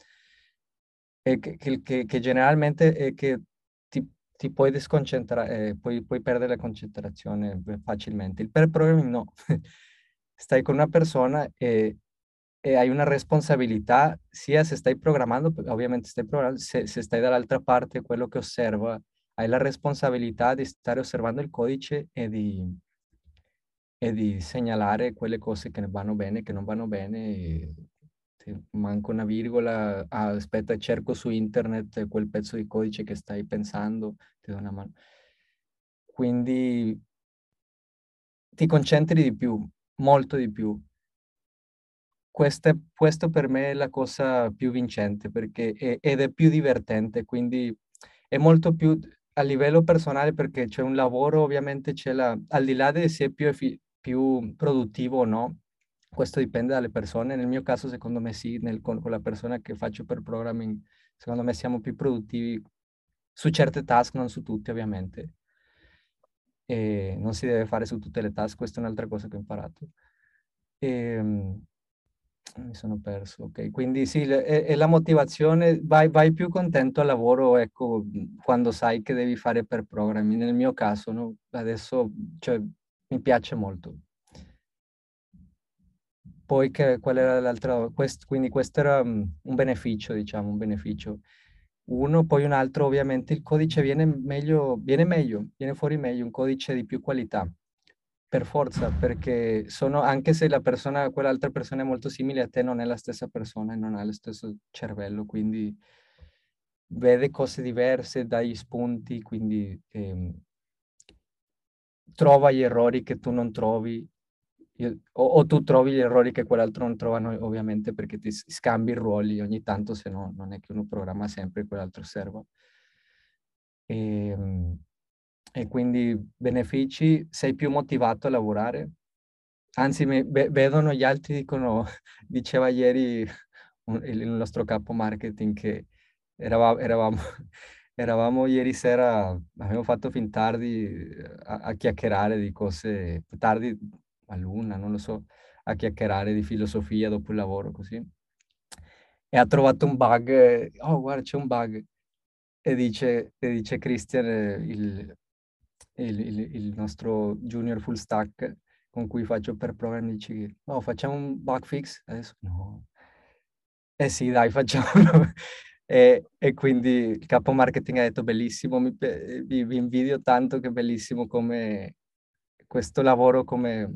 Che, 1.20 1.40
che, 1.40 1.82
che, 1.82 2.04
che 2.04 2.20
generalmente 2.20 2.92
è 2.94 3.14
che 3.14 3.40
ti, 3.88 4.08
ti 4.36 4.52
puoi 4.52 4.70
desconcentrare, 4.70 5.70
eh, 5.70 5.76
puoi, 5.76 6.04
puoi 6.04 6.22
perdere 6.22 6.54
la 6.54 6.56
concentrazione 6.56 7.60
facilmente. 7.82 8.42
Il 8.42 8.50
per 8.52 8.68
programming 8.70 9.08
no. 9.08 9.32
stai 10.36 10.62
con 10.62 10.74
una 10.74 10.86
persona 10.86 11.50
e, 11.56 11.96
e, 12.66 12.74
hai 12.74 12.88
una 12.88 13.04
responsabilità, 13.04 14.18
sia 14.28 14.64
se 14.64 14.74
stai 14.74 14.98
programmando, 14.98 15.52
ovviamente 15.68 16.08
stai 16.08 16.24
programmando, 16.24 16.60
se, 16.60 16.88
se 16.88 17.00
stai 17.00 17.20
dall'altra 17.20 17.60
parte, 17.60 18.02
quello 18.02 18.26
che 18.26 18.38
osserva, 18.38 19.00
hai 19.34 19.46
la 19.46 19.58
responsabilità 19.58 20.52
di 20.54 20.64
stare 20.64 20.98
osservando 20.98 21.40
il 21.40 21.48
codice 21.48 22.08
e 22.12 22.28
di, 22.28 22.76
e 23.98 24.12
di 24.12 24.40
segnalare 24.40 25.12
quelle 25.12 25.38
cose 25.38 25.70
che 25.70 25.86
vanno 25.86 26.16
bene, 26.16 26.42
che 26.42 26.52
non 26.52 26.64
vanno 26.64 26.88
bene. 26.88 27.72
manca 28.70 29.12
una 29.12 29.24
virgola, 29.24 30.04
aspetta, 30.08 30.76
cerco 30.76 31.14
su 31.14 31.30
internet 31.30 32.08
quel 32.08 32.28
pezzo 32.28 32.56
di 32.56 32.66
codice 32.66 33.04
che 33.04 33.14
stai 33.14 33.44
pensando, 33.46 34.16
ti 34.40 34.50
do 34.50 34.56
una 34.56 34.72
mano. 34.72 34.92
Quindi 36.04 37.00
ti 38.56 38.66
concentri 38.66 39.22
di 39.22 39.36
più, 39.36 39.64
molto 39.96 40.36
di 40.36 40.50
più. 40.50 40.76
Questa, 42.36 42.76
questo 42.94 43.30
per 43.30 43.48
me 43.48 43.70
è 43.70 43.72
la 43.72 43.88
cosa 43.88 44.50
più 44.50 44.70
vincente 44.70 45.30
perché 45.30 45.72
è, 45.72 45.96
ed 45.98 46.20
è 46.20 46.28
più 46.30 46.50
divertente, 46.50 47.24
quindi 47.24 47.74
è 48.28 48.36
molto 48.36 48.74
più 48.74 48.98
a 49.34 49.42
livello 49.42 49.82
personale 49.82 50.34
perché 50.34 50.66
c'è 50.66 50.82
un 50.82 50.94
lavoro, 50.94 51.40
ovviamente 51.42 51.94
c'è 51.94 52.12
la, 52.12 52.38
al 52.48 52.64
di 52.66 52.74
là 52.74 52.92
di 52.92 53.08
se 53.08 53.24
è 53.26 53.30
più, 53.30 53.50
più 53.98 54.54
produttivo 54.54 55.20
o 55.20 55.24
no, 55.24 55.60
questo 56.10 56.38
dipende 56.40 56.74
dalle 56.74 56.90
persone, 56.90 57.36
nel 57.36 57.46
mio 57.46 57.62
caso 57.62 57.88
secondo 57.88 58.20
me 58.20 58.34
sì, 58.34 58.58
nel, 58.58 58.82
con, 58.82 59.00
con 59.00 59.10
la 59.12 59.20
persona 59.20 59.58
che 59.60 59.74
faccio 59.74 60.04
per 60.04 60.20
programming, 60.20 60.78
secondo 61.16 61.42
me 61.42 61.54
siamo 61.54 61.80
più 61.80 61.94
produttivi 61.96 62.62
su 63.32 63.48
certe 63.48 63.82
task, 63.82 64.12
non 64.14 64.28
su 64.28 64.42
tutte 64.42 64.72
ovviamente 64.72 65.36
e 66.66 67.16
non 67.18 67.32
si 67.32 67.46
deve 67.46 67.64
fare 67.64 67.86
su 67.86 67.98
tutte 67.98 68.20
le 68.20 68.32
task, 68.32 68.58
questa 68.58 68.80
è 68.80 68.82
un'altra 68.82 69.06
cosa 69.06 69.26
che 69.26 69.36
ho 69.36 69.38
imparato. 69.38 69.88
E, 70.78 70.88
ehm, 70.88 71.62
mi 72.56 72.74
sono 72.74 72.98
perso, 72.98 73.44
ok. 73.44 73.70
Quindi 73.70 74.06
sì, 74.06 74.22
è, 74.22 74.64
è 74.64 74.74
la 74.74 74.86
motivazione, 74.86 75.80
vai, 75.82 76.08
vai, 76.08 76.32
più 76.32 76.48
contento 76.48 77.00
al 77.00 77.06
lavoro, 77.06 77.56
ecco, 77.56 78.04
quando 78.42 78.72
sai 78.72 79.02
che 79.02 79.14
devi 79.14 79.36
fare 79.36 79.64
per 79.64 79.84
programmi. 79.84 80.36
Nel 80.36 80.54
mio 80.54 80.72
caso, 80.72 81.12
no? 81.12 81.34
Adesso, 81.50 82.10
cioè, 82.38 82.58
mi 82.58 83.20
piace 83.20 83.54
molto. 83.54 83.98
Poi 86.46 86.70
che, 86.70 86.98
qual 87.00 87.16
era 87.18 87.40
l'altra, 87.40 87.88
quest, 87.92 88.24
quindi 88.24 88.48
questo 88.48 88.80
era 88.80 89.00
um, 89.00 89.28
un 89.42 89.54
beneficio, 89.54 90.12
diciamo, 90.12 90.48
un 90.48 90.56
beneficio 90.56 91.18
uno, 91.86 92.24
poi 92.24 92.44
un 92.44 92.52
altro, 92.52 92.86
ovviamente 92.86 93.32
il 93.32 93.42
codice 93.42 93.82
viene 93.82 94.04
meglio, 94.06 94.76
viene 94.80 95.04
meglio, 95.04 95.48
viene 95.56 95.74
fuori 95.74 95.96
meglio, 95.96 96.24
un 96.24 96.30
codice 96.30 96.74
di 96.74 96.84
più 96.84 97.00
qualità, 97.00 97.48
per 98.36 98.44
forza, 98.44 98.90
perché 98.90 99.64
sono, 99.70 100.02
anche 100.02 100.34
se 100.34 100.46
la 100.46 100.60
persona, 100.60 101.08
quell'altra 101.08 101.48
persona 101.48 101.80
è 101.80 101.84
molto 101.86 102.10
simile 102.10 102.42
a 102.42 102.48
te, 102.48 102.62
non 102.62 102.80
è 102.80 102.84
la 102.84 102.96
stessa 102.96 103.28
persona 103.28 103.72
e 103.72 103.76
non 103.76 103.94
ha 103.94 104.04
lo 104.04 104.12
stesso 104.12 104.54
cervello, 104.70 105.24
quindi 105.24 105.74
vede 106.88 107.30
cose 107.30 107.62
diverse, 107.62 108.26
dà 108.26 108.42
gli 108.42 108.54
spunti, 108.54 109.22
quindi 109.22 109.80
eh, 109.90 110.34
trova 112.14 112.50
gli 112.50 112.60
errori 112.60 113.02
che 113.02 113.18
tu 113.18 113.30
non 113.30 113.50
trovi 113.52 114.06
io, 114.78 114.98
o, 115.12 115.24
o, 115.24 115.46
tu 115.46 115.62
trovi 115.62 115.92
gli 115.92 115.98
errori 115.98 116.30
che 116.30 116.44
quell'altro 116.44 116.84
non 116.86 116.98
trova, 116.98 117.16
ovviamente 117.42 117.94
perché 117.94 118.18
ti 118.18 118.30
scambi 118.30 118.90
i 118.90 118.94
ruoli 118.94 119.40
ogni 119.40 119.62
tanto, 119.62 119.94
se 119.94 120.10
no 120.10 120.34
non 120.36 120.52
è 120.52 120.60
che 120.60 120.72
uno 120.72 120.84
programma 120.86 121.26
sempre 121.26 121.62
e 121.62 121.66
quell'altro 121.66 122.02
serva. 122.02 122.44
E, 125.56 125.68
quindi 125.68 126.14
benefici, 126.36 127.26
sei 127.30 127.54
più 127.54 127.70
motivato 127.70 128.26
a 128.26 128.30
lavorare. 128.30 128.90
Anzi, 129.78 130.04
mi, 130.04 130.22
be, 130.22 130.50
vedono 130.50 130.92
gli 130.92 131.02
altri, 131.02 131.34
dicono, 131.34 131.86
diceva 132.28 132.68
ieri 132.68 133.26
un, 133.84 134.02
il 134.04 134.28
nostro 134.28 134.64
capo 134.64 134.92
marketing 134.92 135.54
che 135.54 135.86
eravamo, 136.36 136.78
eravamo, 136.78 137.16
eravamo 137.94 138.44
ieri 138.46 138.74
sera, 138.74 139.30
abbiamo 139.58 139.82
fatto 139.82 140.10
fin 140.10 140.28
tardi 140.30 140.84
eh, 140.84 141.24
a, 141.44 141.54
a 141.56 141.74
chiacchierare 141.74 142.38
di 142.38 142.52
cose, 142.52 143.24
tardi 143.38 143.74
a 144.26 144.36
luna, 144.36 144.76
non 144.76 144.90
lo 144.90 144.98
so, 144.98 145.24
a 145.64 145.74
chiacchierare 145.74 146.34
di 146.34 146.42
filosofia 146.42 147.08
dopo 147.08 147.30
il 147.30 147.38
lavoro 147.38 147.70
così. 147.70 147.96
E 149.28 149.38
ha 149.38 149.46
trovato 149.46 149.86
un 149.86 149.96
bug, 149.96 150.70
oh 150.80 151.00
guarda 151.00 151.22
c'è 151.22 151.36
un 151.36 151.46
bug, 151.46 151.82
e 152.60 152.74
dice, 152.74 153.32
e 153.38 153.50
dice 153.50 153.78
Christian, 153.78 154.26
il, 154.68 155.16
il, 155.96 156.20
il, 156.20 156.54
il, 156.54 156.74
nostro 156.74 157.36
junior 157.36 157.80
full 157.80 157.94
stack 157.94 158.56
con 158.90 159.06
cui 159.06 159.24
faccio 159.24 159.56
per 159.56 159.74
programmi, 159.74 160.12
dice, 160.12 160.56
no, 160.64 160.80
facciamo 160.80 161.14
un 161.14 161.42
bug 161.42 161.64
fix? 161.64 162.02
Adesso 162.06 162.34
no. 162.40 162.86
Eh 163.96 164.08
sì, 164.08 164.30
dai, 164.30 164.50
facciamolo. 164.50 165.32
e, 165.86 166.24
e, 166.38 166.54
quindi 166.54 166.88
il 166.88 167.26
capo 167.26 167.52
marketing 167.52 167.98
ha 167.98 168.02
detto, 168.02 168.22
bellissimo, 168.22 168.78
mi, 168.78 168.94
vi, 168.98 169.64
vi 169.64 169.76
invidio 169.76 170.20
tanto 170.22 170.60
che 170.60 170.70
bellissimo 170.70 171.26
come 171.26 171.96
questo 172.66 173.02
lavoro 173.02 173.44
come, 173.44 173.90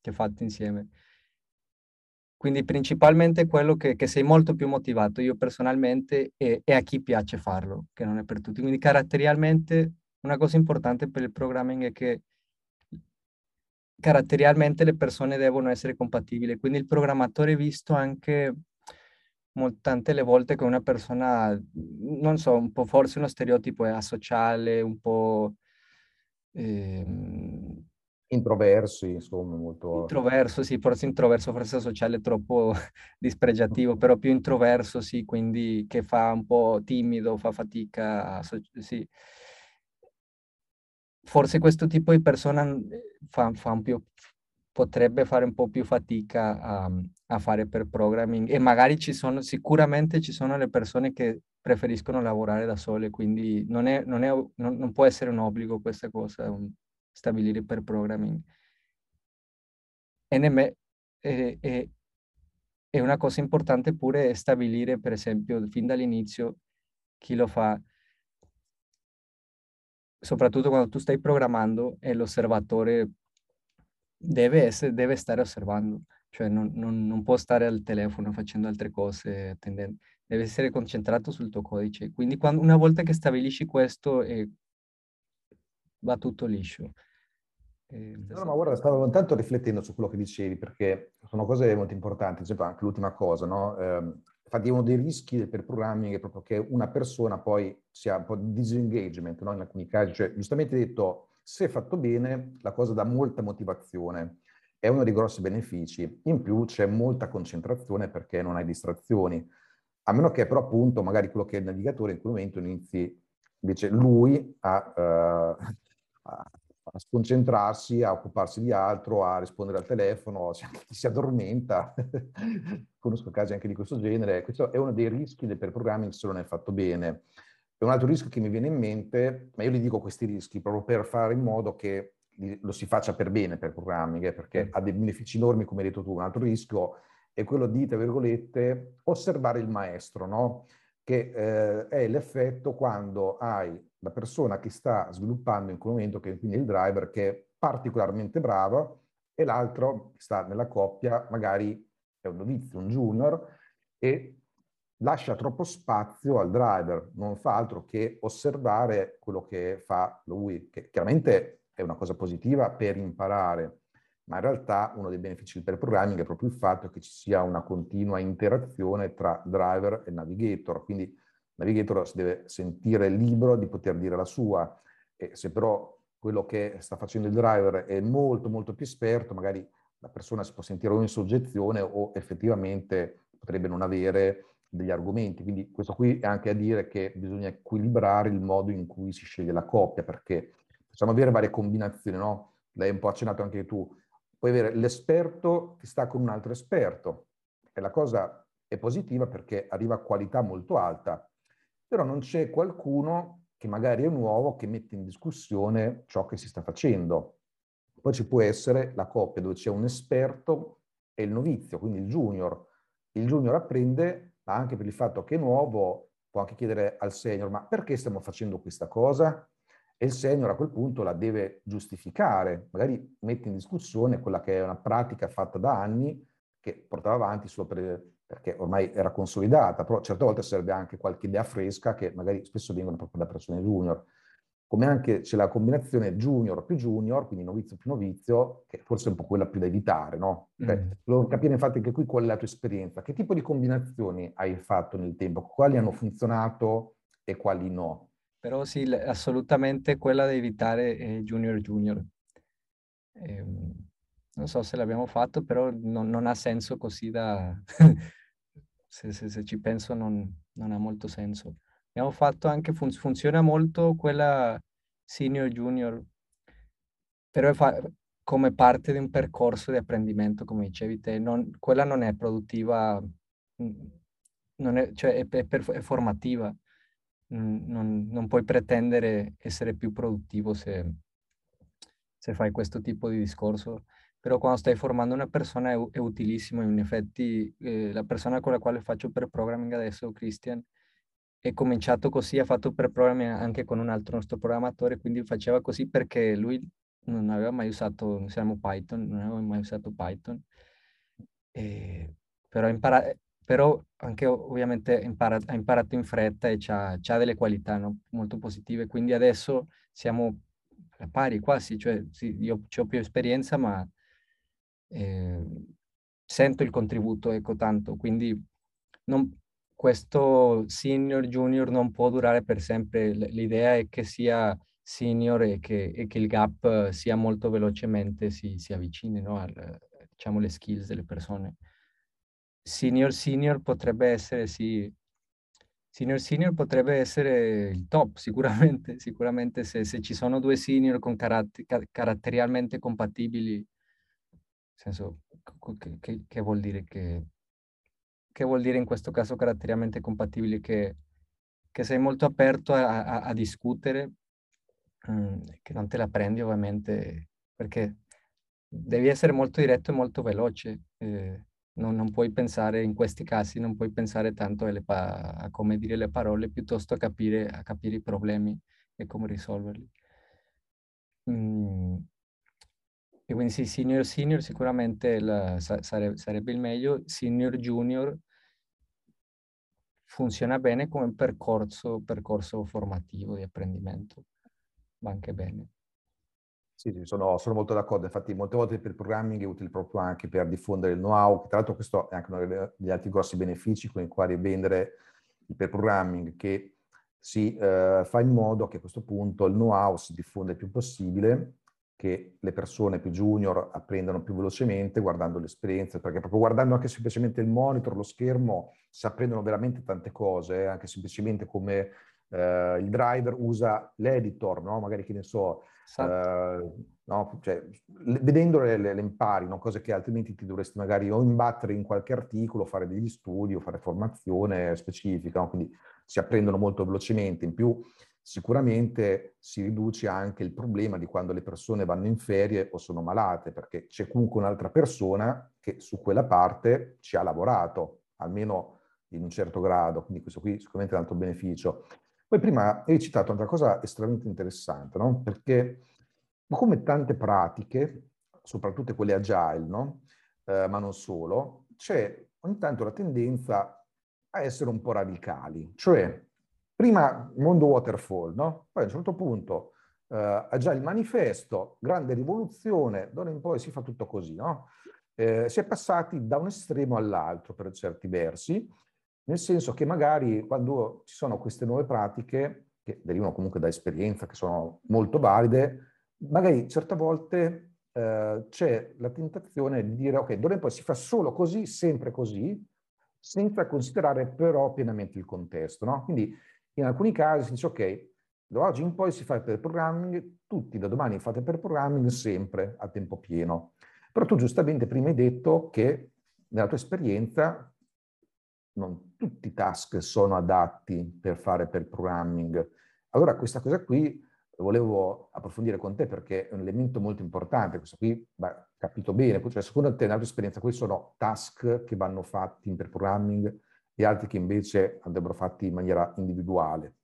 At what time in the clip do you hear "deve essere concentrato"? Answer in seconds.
80.26-81.30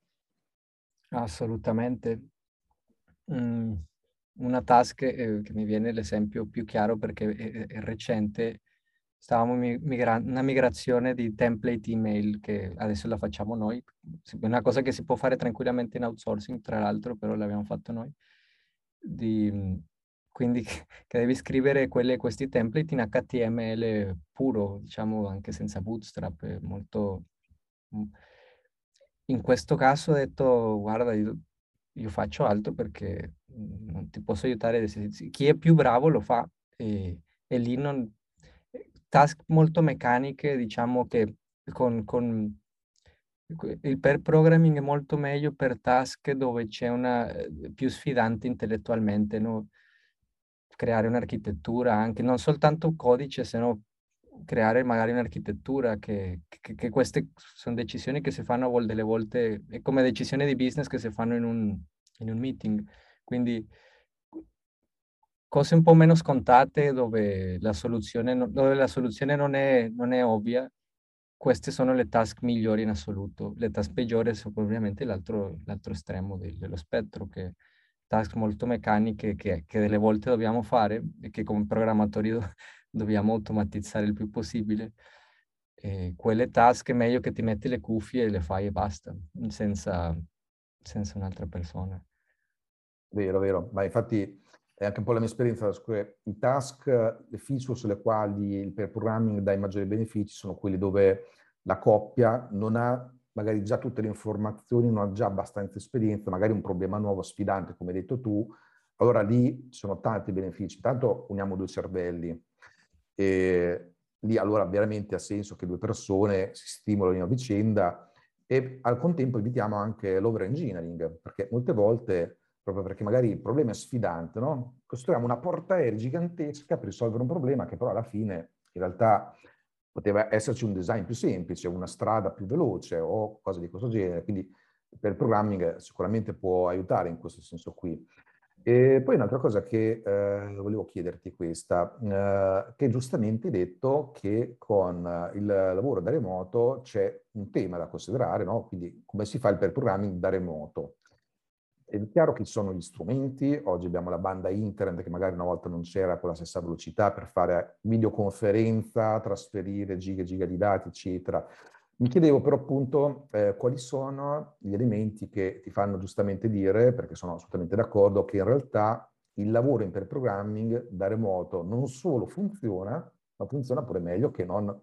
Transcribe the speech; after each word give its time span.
Assolutamente. 1.09 2.29
Mm, 3.33 3.73
una 4.35 4.63
task 4.63 5.03
eh, 5.03 5.41
che 5.43 5.53
mi 5.55 5.65
viene 5.65 5.91
l'esempio 5.91 6.47
più 6.47 6.65
chiaro 6.65 6.97
perché 6.97 7.35
è, 7.35 7.81
recente, 7.81 8.61
stavamo 9.19 9.55
migrando, 9.55 10.31
una 10.31 10.43
migrazione 10.43 11.15
di 11.15 11.35
template 11.35 11.91
email 11.91 12.39
che 12.39 12.73
adesso 12.77 13.09
la 13.09 13.19
facciamo 13.19 13.57
noi, 13.57 13.83
una 14.43 14.63
cosa 14.63 14.81
che 14.81 14.93
si 14.93 15.05
può 15.05 15.17
fare 15.17 15.35
tranquillamente 15.35 15.97
in 15.97 16.05
outsourcing, 16.05 16.61
tra 16.61 16.79
l'altro, 16.79 17.17
però 17.17 17.35
l'abbiamo 17.35 17.65
fatto 17.65 17.91
noi. 17.91 18.13
Di, 19.01 19.83
quindi 20.35 20.65
che 20.65 21.19
devi 21.19 21.33
scrivere 21.37 21.87
quelle, 21.87 22.17
questi 22.17 22.49
template 22.49 22.93
in 22.93 23.09
HTML 23.09 24.17
puro, 24.33 24.81
diciamo 24.83 25.29
anche 25.29 25.53
senza 25.53 25.81
bootstrap, 25.81 26.59
molto... 26.61 27.23
In 29.27 29.41
questo 29.41 29.77
caso 29.77 30.11
ho 30.11 30.15
detto, 30.15 30.81
guarda, 30.81 31.15
io, 31.15 31.37
io 31.93 32.09
faccio 32.09 32.45
altro 32.45 32.73
perché 32.73 33.35
non 33.55 34.11
ti 34.11 34.21
posso 34.21 34.47
aiutare. 34.47 34.85
Chi 35.31 35.47
è 35.47 35.55
più 35.55 35.75
bravo 35.75 36.09
lo 36.09 36.19
fa 36.19 36.47
e, 36.77 37.21
e 37.47 37.59
lì 37.59 37.77
non, 37.77 38.13
task 39.09 39.41
molto 39.47 39.83
meccaniche, 39.83 40.57
diciamo 40.57 41.07
che 41.07 41.37
con, 41.71 42.05
con 42.05 42.59
il 43.83 44.01
per 44.01 44.21
programming 44.21 44.79
è 44.79 44.81
molto 44.81 45.17
meglio 45.17 45.53
per 45.53 45.79
task 45.79 46.33
dove 46.33 46.67
c'è 46.67 46.89
una 46.89 47.31
eh, 47.31 47.71
più 47.73 47.89
sfidante 47.89 48.49
intellettualmente, 48.49 49.39
no? 49.39 49.69
Creare 50.77 51.07
un'architettura 51.07 51.95
anche, 51.95 52.23
non 52.23 52.39
soltanto 52.39 52.95
codice, 52.97 53.45
se 53.45 53.59
no 53.59 53.83
creare 54.45 54.83
magari 54.83 55.13
un'architettura 55.13 55.97
che, 55.97 56.41
che, 56.49 56.75
che, 56.75 56.91
queste 56.91 57.29
sono 57.37 57.77
decisioni 57.77 58.21
che 58.21 58.31
si 58.31 58.43
fanno 58.43 58.85
delle 58.85 59.03
volte, 59.03 59.65
è 59.69 59.81
come 59.81 60.03
decisioni 60.03 60.45
di 60.47 60.57
business 60.57 60.87
che 60.87 60.99
si 60.99 61.11
fanno 61.11 61.37
in 61.37 61.45
un, 61.45 61.79
in 62.19 62.31
un 62.31 62.39
meeting. 62.39 62.83
Quindi 63.23 63.67
cose 65.49 65.75
un 65.77 65.83
po' 65.83 65.95
meno 65.95 66.15
scontate 66.15 66.93
dove 66.93 67.59
la 67.61 67.73
soluzione, 67.73 68.37
dove 68.51 68.75
la 68.75 68.89
soluzione 68.89 69.37
non, 69.37 69.55
è, 69.55 69.89
non 69.89 70.13
è 70.13 70.25
ovvia, 70.25 70.69
queste 71.37 71.71
sono 71.71 71.95
le 71.95 72.09
task 72.09 72.43
migliori 72.43 72.83
in 72.83 72.89
assoluto. 72.89 73.55
Le 73.59 73.71
task 73.71 73.93
peggiori 73.93 74.35
sono 74.35 74.55
ovviamente 74.57 75.05
l'altro, 75.05 75.61
l'altro 75.65 75.93
estremo 75.93 76.39
dello 76.39 76.77
spettro, 76.77 77.29
che 77.29 77.53
task 78.07 78.35
molto 78.35 78.67
meccaniche 78.67 79.35
che, 79.35 79.65
che, 79.67 79.81
delle 79.81 79.97
volte 79.97 80.31
dobbiamo 80.31 80.63
fare 80.63 81.03
e 81.21 81.31
che 81.31 81.43
come 81.43 81.67
programmatori 81.67 82.31
do, 82.31 82.41
dobbiamo 82.91 83.33
automatizzare 83.35 84.07
il 84.07 84.13
più 84.13 84.31
possibile. 84.31 84.93
E 85.75 86.15
quelle 86.17 86.51
task 86.51 86.91
è 86.91 86.93
meglio 86.95 87.21
che 87.21 87.33
ti 87.33 87.43
metti 87.43 87.69
le 87.69 87.81
cuffie 87.81 88.25
e 88.25 88.31
le 88.31 88.41
fai 88.41 88.67
e 88.67 88.71
basta, 88.71 89.15
senza, 89.49 90.17
senza 90.83 91.19
un'altra 91.19 91.47
persona. 91.47 92.03
Vero, 93.09 93.39
vero. 93.39 93.69
Ma 93.73 93.85
infatti 93.85 94.43
è 94.75 94.85
anche 94.87 94.99
un 94.99 95.05
po' 95.05 95.13
la 95.13 95.21
mia 95.21 95.29
esperienza, 95.29 95.71
i 96.25 96.39
task, 96.39 96.87
le 96.87 97.39
feature 97.39 97.79
sulle 97.79 98.01
quali 98.01 98.55
il 98.55 98.73
programming 98.73 99.41
dà 99.41 99.53
i 99.53 99.59
maggiori 99.59 99.87
benefici 99.87 100.35
sono 100.35 100.55
quelli 100.55 100.79
dove 100.79 101.27
la 101.63 101.79
coppia 101.79 102.49
non 102.51 102.77
ha 102.77 103.13
magari 103.35 103.63
già 103.63 103.79
tutte 103.79 104.01
le 104.01 104.09
informazioni, 104.09 104.91
non 104.91 105.09
ha 105.09 105.13
già 105.13 105.27
abbastanza 105.27 105.79
esperienza, 105.79 106.31
magari 106.31 106.53
un 106.53 106.61
problema 106.61 106.99
nuovo, 106.99 107.23
sfidante, 107.23 107.75
come 107.77 107.93
hai 107.93 108.01
detto 108.01 108.21
tu, 108.21 108.47
allora 108.97 109.23
lì 109.23 109.69
ci 109.71 109.79
sono 109.79 110.01
tanti 110.01 110.33
benefici. 110.33 110.81
Tanto 110.81 111.27
uniamo 111.29 111.57
due 111.57 111.67
cervelli 111.67 112.45
e 113.15 113.95
lì 114.21 114.37
allora 114.37 114.65
veramente 114.65 115.15
ha 115.15 115.19
senso 115.19 115.57
che 115.57 115.67
due 115.67 115.79
persone 115.79 116.51
si 116.55 116.67
stimolino 116.67 117.25
a 117.25 117.29
vicenda 117.29 118.11
e 118.47 118.79
al 118.83 118.99
contempo 118.99 119.39
evitiamo 119.39 119.77
anche 119.77 120.19
l'over 120.21 120.43
engineering, 120.43 121.19
perché 121.21 121.49
molte 121.51 121.73
volte 121.73 122.39
proprio 122.63 122.85
perché 122.85 123.05
magari 123.05 123.29
il 123.29 123.41
problema 123.41 123.73
è 123.73 123.75
sfidante, 123.75 124.41
no? 124.41 124.81
Costruiamo 124.87 125.25
una 125.25 125.37
portaerei 125.37 125.99
gigantesca 125.99 126.77
per 126.77 126.87
risolvere 126.87 127.23
un 127.23 127.29
problema 127.29 127.67
che 127.67 127.77
però 127.77 127.91
alla 127.91 128.03
fine 128.03 128.53
in 128.73 128.81
realtà 128.81 129.35
poteva 129.95 130.27
esserci 130.35 130.65
un 130.65 130.73
design 130.73 131.05
più 131.05 131.15
semplice, 131.15 131.69
una 131.69 131.87
strada 131.87 132.33
più 132.33 132.47
veloce 132.47 132.99
o 132.99 133.39
cose 133.41 133.61
di 133.61 133.71
questo 133.71 133.89
genere. 133.89 134.25
Quindi 134.25 134.51
per 134.99 135.13
il 135.13 135.17
programming 135.17 135.77
sicuramente 135.77 136.33
può 136.33 136.67
aiutare 136.67 137.09
in 137.09 137.17
questo 137.17 137.41
senso 137.43 137.71
qui. 137.75 138.05
E 138.61 139.03
poi 139.05 139.15
un'altra 139.15 139.39
cosa 139.39 139.63
che 139.63 140.03
eh, 140.05 140.55
volevo 140.57 140.85
chiederti 140.87 141.37
questa, 141.37 141.97
eh, 142.03 142.75
che 142.75 142.89
giustamente 142.89 143.47
hai 143.47 143.53
detto 143.53 144.11
che 144.13 144.57
con 144.59 145.31
il 145.35 145.47
lavoro 145.47 146.01
da 146.01 146.11
remoto 146.11 146.81
c'è 146.83 147.23
un 147.33 147.51
tema 147.51 147.79
da 147.79 147.87
considerare, 147.87 148.43
no? 148.43 148.67
Quindi 148.67 149.03
come 149.07 149.27
si 149.27 149.39
fa 149.39 149.51
il 149.51 149.59
per 149.59 149.71
programming 149.71 150.19
da 150.19 150.29
remoto. 150.29 150.97
È 151.95 152.09
chiaro 152.09 152.33
che 152.33 152.45
ci 152.45 152.51
sono 152.51 152.75
gli 152.75 152.81
strumenti, 152.81 153.61
oggi 153.67 153.87
abbiamo 153.87 154.11
la 154.11 154.19
banda 154.19 154.49
internet 154.49 155.05
che 155.05 155.11
magari 155.11 155.35
una 155.35 155.45
volta 155.45 155.69
non 155.69 155.83
c'era 155.83 156.19
con 156.19 156.31
la 156.31 156.35
stessa 156.35 156.59
velocità 156.59 157.13
per 157.13 157.29
fare 157.29 157.77
videoconferenza, 157.83 159.21
trasferire 159.21 159.97
giga 159.97 160.23
e 160.23 160.25
giga 160.25 160.45
di 160.45 160.57
dati, 160.57 160.89
eccetera. 160.89 161.47
Mi 161.99 162.09
chiedevo 162.09 162.41
però 162.41 162.57
appunto 162.57 163.29
eh, 163.31 163.55
quali 163.57 163.79
sono 163.79 164.57
gli 164.59 164.75
elementi 164.75 165.29
che 165.29 165.61
ti 165.63 165.71
fanno 165.71 165.97
giustamente 165.97 166.49
dire, 166.49 166.93
perché 166.93 167.15
sono 167.15 167.35
assolutamente 167.35 167.77
d'accordo, 167.77 168.25
che 168.25 168.39
in 168.39 168.45
realtà 168.45 169.09
il 169.35 169.53
lavoro 169.53 169.85
in 169.85 169.93
programming 169.93 170.89
da 170.89 171.07
remoto 171.07 171.63
non 171.63 171.87
solo 171.87 172.27
funziona, 172.27 172.95
ma 173.37 173.47
funziona 173.47 173.85
pure 173.85 174.01
meglio 174.01 174.33
che 174.33 174.45
non 174.45 174.81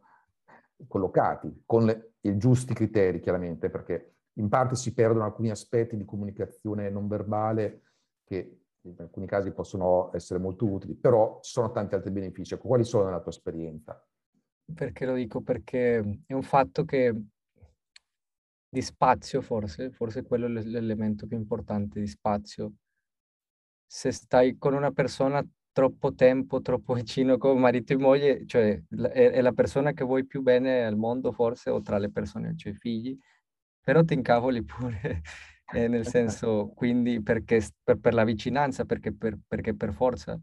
collocati, 0.87 1.63
con 1.65 1.83
le, 1.83 2.13
i 2.21 2.37
giusti 2.37 2.73
criteri 2.73 3.19
chiaramente, 3.19 3.69
perché 3.69 4.13
in 4.33 4.49
parte 4.49 4.75
si 4.75 4.93
perdono 4.93 5.25
alcuni 5.25 5.49
aspetti 5.49 5.97
di 5.97 6.05
comunicazione 6.05 6.89
non 6.89 7.07
verbale 7.07 7.81
che 8.23 8.61
in 8.83 8.95
alcuni 8.97 9.27
casi 9.27 9.51
possono 9.51 10.09
essere 10.13 10.39
molto 10.39 10.65
utili, 10.65 10.95
però 10.95 11.39
ci 11.41 11.51
sono 11.51 11.71
tanti 11.71 11.95
altri 11.95 12.11
benefici. 12.11 12.53
Ecco, 12.53 12.67
quali 12.67 12.83
sono 12.83 13.05
nella 13.05 13.21
tua 13.21 13.31
esperienza? 13.31 14.03
Perché 14.73 15.05
lo 15.05 15.13
dico? 15.13 15.41
Perché 15.41 16.19
è 16.25 16.33
un 16.33 16.43
fatto 16.43 16.83
che 16.83 17.15
di 18.73 18.81
spazio 18.81 19.41
forse, 19.41 19.91
forse 19.91 20.23
quello 20.23 20.45
è 20.45 20.63
l'elemento 20.63 21.27
più 21.27 21.37
importante 21.37 21.99
di 21.99 22.07
spazio. 22.07 22.73
Se 23.85 24.11
stai 24.11 24.57
con 24.57 24.73
una 24.73 24.91
persona 24.91 25.45
troppo 25.73 26.13
tempo, 26.13 26.61
troppo 26.61 26.93
vicino 26.93 27.37
come 27.37 27.59
marito 27.59 27.93
e 27.93 27.97
moglie, 27.97 28.45
cioè 28.45 28.81
è, 28.89 29.41
la 29.41 29.51
persona 29.51 29.91
che 29.91 30.05
vuoi 30.05 30.25
più 30.25 30.41
bene 30.41 30.85
al 30.85 30.95
mondo 30.95 31.31
forse 31.33 31.69
o 31.69 31.81
tra 31.81 31.97
le 31.97 32.09
persone, 32.09 32.55
cioè 32.55 32.73
figli, 32.73 33.17
però 33.81 34.03
ti 34.03 34.13
incavoli 34.13 34.63
pure, 34.63 35.21
eh, 35.73 35.87
nel 35.87 36.05
senso, 36.07 36.69
quindi 36.75 37.21
perché 37.21 37.61
per, 37.83 37.97
per 37.99 38.13
la 38.13 38.23
vicinanza, 38.23 38.85
perché 38.85 39.13
per, 39.13 39.37
perché 39.47 39.75
per 39.75 39.93
forza. 39.93 40.39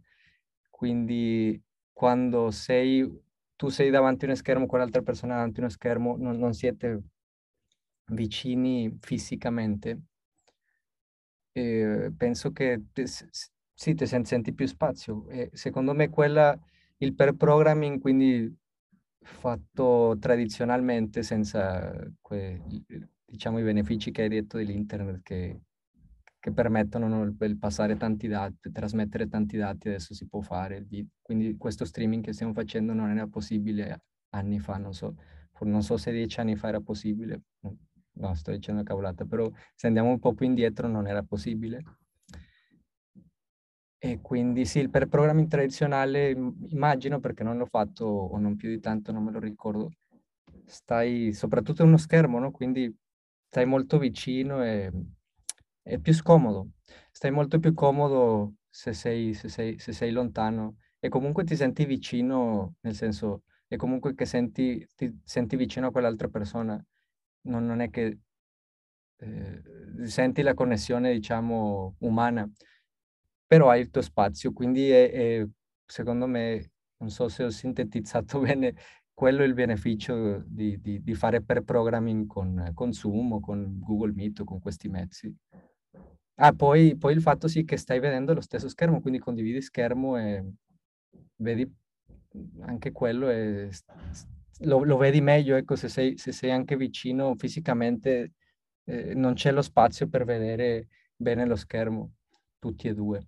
Quindi 0.71 1.61
quando 1.93 2.51
sei, 2.51 3.07
tu 3.57 3.69
sei 3.69 3.91
davanti 3.91 4.25
a 4.25 4.29
uno 4.29 4.37
schermo, 4.37 4.67
quell'altra 4.67 5.03
persona 5.03 5.35
davanti 5.35 5.59
a 5.61 5.63
uno 5.65 5.71
schermo, 5.73 6.17
non, 6.17 6.39
non 6.39 6.53
siete 6.55 7.03
vicini 8.19 8.99
fisicamente, 9.01 9.89
eh, 11.53 12.13
penso 12.17 12.51
che 12.53 12.85
te, 12.93 13.05
sì, 13.07 13.95
ti 13.95 14.07
senti 14.07 14.53
più 14.55 14.67
spazio. 14.67 15.29
E 15.29 15.51
secondo 15.53 15.93
me 15.95 16.09
quella, 16.09 16.59
il 16.99 17.15
per 17.15 17.35
programming, 17.35 18.01
quindi 18.01 18.55
fatto 19.21 20.17
tradizionalmente 20.21 21.23
senza 21.23 21.93
que, 22.21 22.63
diciamo, 23.29 23.59
i 23.59 23.63
benefici 23.63 24.11
che 24.11 24.23
hai 24.23 24.29
detto 24.29 24.57
dell'internet 24.57 25.23
che, 25.23 25.61
che 26.41 26.53
permettono 26.53 27.09
no, 27.09 27.23
il, 27.23 27.59
passare 27.59 27.97
tanti 27.97 28.27
dati, 28.27 28.73
trasmettere 28.73 29.29
tanti 29.29 29.57
dati, 29.59 29.89
adesso 29.89 30.15
si 30.15 30.27
può 30.27 30.41
fare. 30.41 30.87
Quindi 31.21 31.57
questo 31.57 31.85
streaming 31.85 32.25
che 32.25 32.33
stiamo 32.33 32.55
facendo 32.55 32.95
non 32.95 33.11
era 33.11 33.27
possibile 33.27 34.03
anni 34.31 34.59
fa, 34.59 34.79
non 34.79 34.95
so, 34.95 35.15
non 35.61 35.83
so 35.83 35.97
se 35.97 36.11
dieci 36.11 36.41
anni 36.41 36.57
fa 36.57 36.69
era 36.69 36.81
possibile, 36.81 37.43
no, 38.13 38.35
sto 38.35 38.51
dicendo 38.51 38.83
cavolata, 38.83 39.25
però 39.25 39.51
se 39.75 39.87
andiamo 39.87 40.11
un 40.11 40.19
po' 40.19 40.33
più 40.33 40.47
indietro 40.47 40.89
non 40.89 41.07
era 41.07 41.23
possibile. 41.23 41.83
E 44.01 44.21
quindi 44.21 44.65
sì, 44.65 44.79
il 44.79 44.91
per 44.91 45.09
programming 45.09 45.49
tradizionale, 45.49 46.31
immagino 46.31 47.19
perché 47.19 47.43
non 47.43 47.57
l'ho 47.59 47.67
fatto 47.67 48.05
o 48.05 48.39
non 48.39 48.55
più 48.55 48.69
di 48.69 48.79
tanto, 48.79 49.11
non 49.11 49.25
me 49.25 49.33
lo 49.33 49.41
ricordo, 49.41 49.91
stai 50.67 51.33
soprattutto 51.33 51.83
in 51.83 51.89
uno 51.89 51.97
schermo, 51.97 52.39
no? 52.39 52.53
Quindi 52.53 52.95
stai 53.49 53.67
molto 53.67 53.99
vicino 53.99 54.63
e 54.63 54.91
è 55.83 55.99
più 55.99 56.13
scomodo. 56.13 56.71
Stai 57.11 57.31
molto 57.31 57.59
più 57.59 57.75
comodo 57.75 58.55
se 58.69 58.93
sei, 58.93 59.35
se 59.35 59.49
sei, 59.49 59.79
se 59.79 59.93
sei 59.93 60.11
lontano 60.13 60.77
e 61.01 61.09
comunque 61.09 61.45
ti 61.45 61.57
senti 61.57 61.85
vicino, 61.85 62.75
nel 62.81 62.95
senso, 62.95 63.43
è 63.67 63.77
comunque 63.77 64.15
che 64.15 64.27
senti, 64.27 64.87
ti 64.95 65.21
senti 65.25 65.57
vicino 65.57 65.89
a 65.89 65.91
quell'altra 65.91 66.29
persona. 66.29 66.83
Non, 67.43 67.65
non 67.67 67.81
è 67.81 67.91
che 67.91 68.19
eh, 69.19 69.63
senti 70.07 70.43
la 70.43 70.55
connessione, 70.55 71.13
diciamo, 71.13 71.97
umana, 72.01 72.49
però 73.47 73.71
hai 73.71 73.81
il 73.81 73.91
tuo 73.91 74.03
spazio, 74.03 74.53
quindi 74.53 74.91
è, 74.91 75.11
è, 75.11 75.47
secondo 75.87 76.27
me, 76.27 76.71
non 76.99 77.11
so 77.11 77.29
se 77.29 77.45
ho 77.45 77.51
sintetizzato 77.51 78.41
bene 78.41 78.75
quello 79.19 79.43
è 79.43 79.47
il 79.47 79.55
beneficio 79.55 80.45
di, 80.47 80.81
di, 80.81 81.03
di 81.03 81.15
fare 81.17 81.43
per 81.43 81.63
programming 81.63 82.29
con, 82.29 82.71
con 82.73 82.93
Zoom 82.93 83.33
o 83.33 83.41
con 83.41 83.81
Google 83.81 84.13
Meet 84.13 84.39
o 84.39 84.45
con 84.45 84.61
questi 84.61 84.89
mezzi. 84.89 85.35
Ah, 86.37 86.53
poi, 86.53 86.97
poi 86.97 87.15
il 87.15 87.21
fatto 87.21 87.49
sì 87.49 87.65
che 87.65 87.77
stai 87.79 87.99
vedendo 87.99 88.33
lo 88.33 88.41
stesso 88.41 88.69
schermo, 88.69 89.01
quindi 89.01 89.19
condividi 89.19 89.61
schermo 89.61 90.17
e 90.17 90.45
vedi 91.35 91.69
anche 92.61 92.93
quello 92.93 93.29
è, 93.29 93.69
lo, 94.61 94.85
lo, 94.85 94.97
vedi 94.97 95.21
meglio, 95.21 95.57
ecco, 95.57 95.75
se 95.75 95.89
sei, 95.89 96.17
se 96.17 96.31
sei 96.31 96.53
anche 96.53 96.77
vicino 96.77 97.35
fisicamente, 97.35 98.35
eh, 98.85 99.15
non 99.15 99.35
c'è 99.35 99.51
lo 99.51 99.63
spazio 99.63 100.07
per 100.07 100.25
vedere 100.25 100.87
bene 101.17 101.45
lo 101.45 101.57
schermo, 101.57 102.13
tutti 102.61 102.87
e 102.87 102.95
due. 102.95 103.27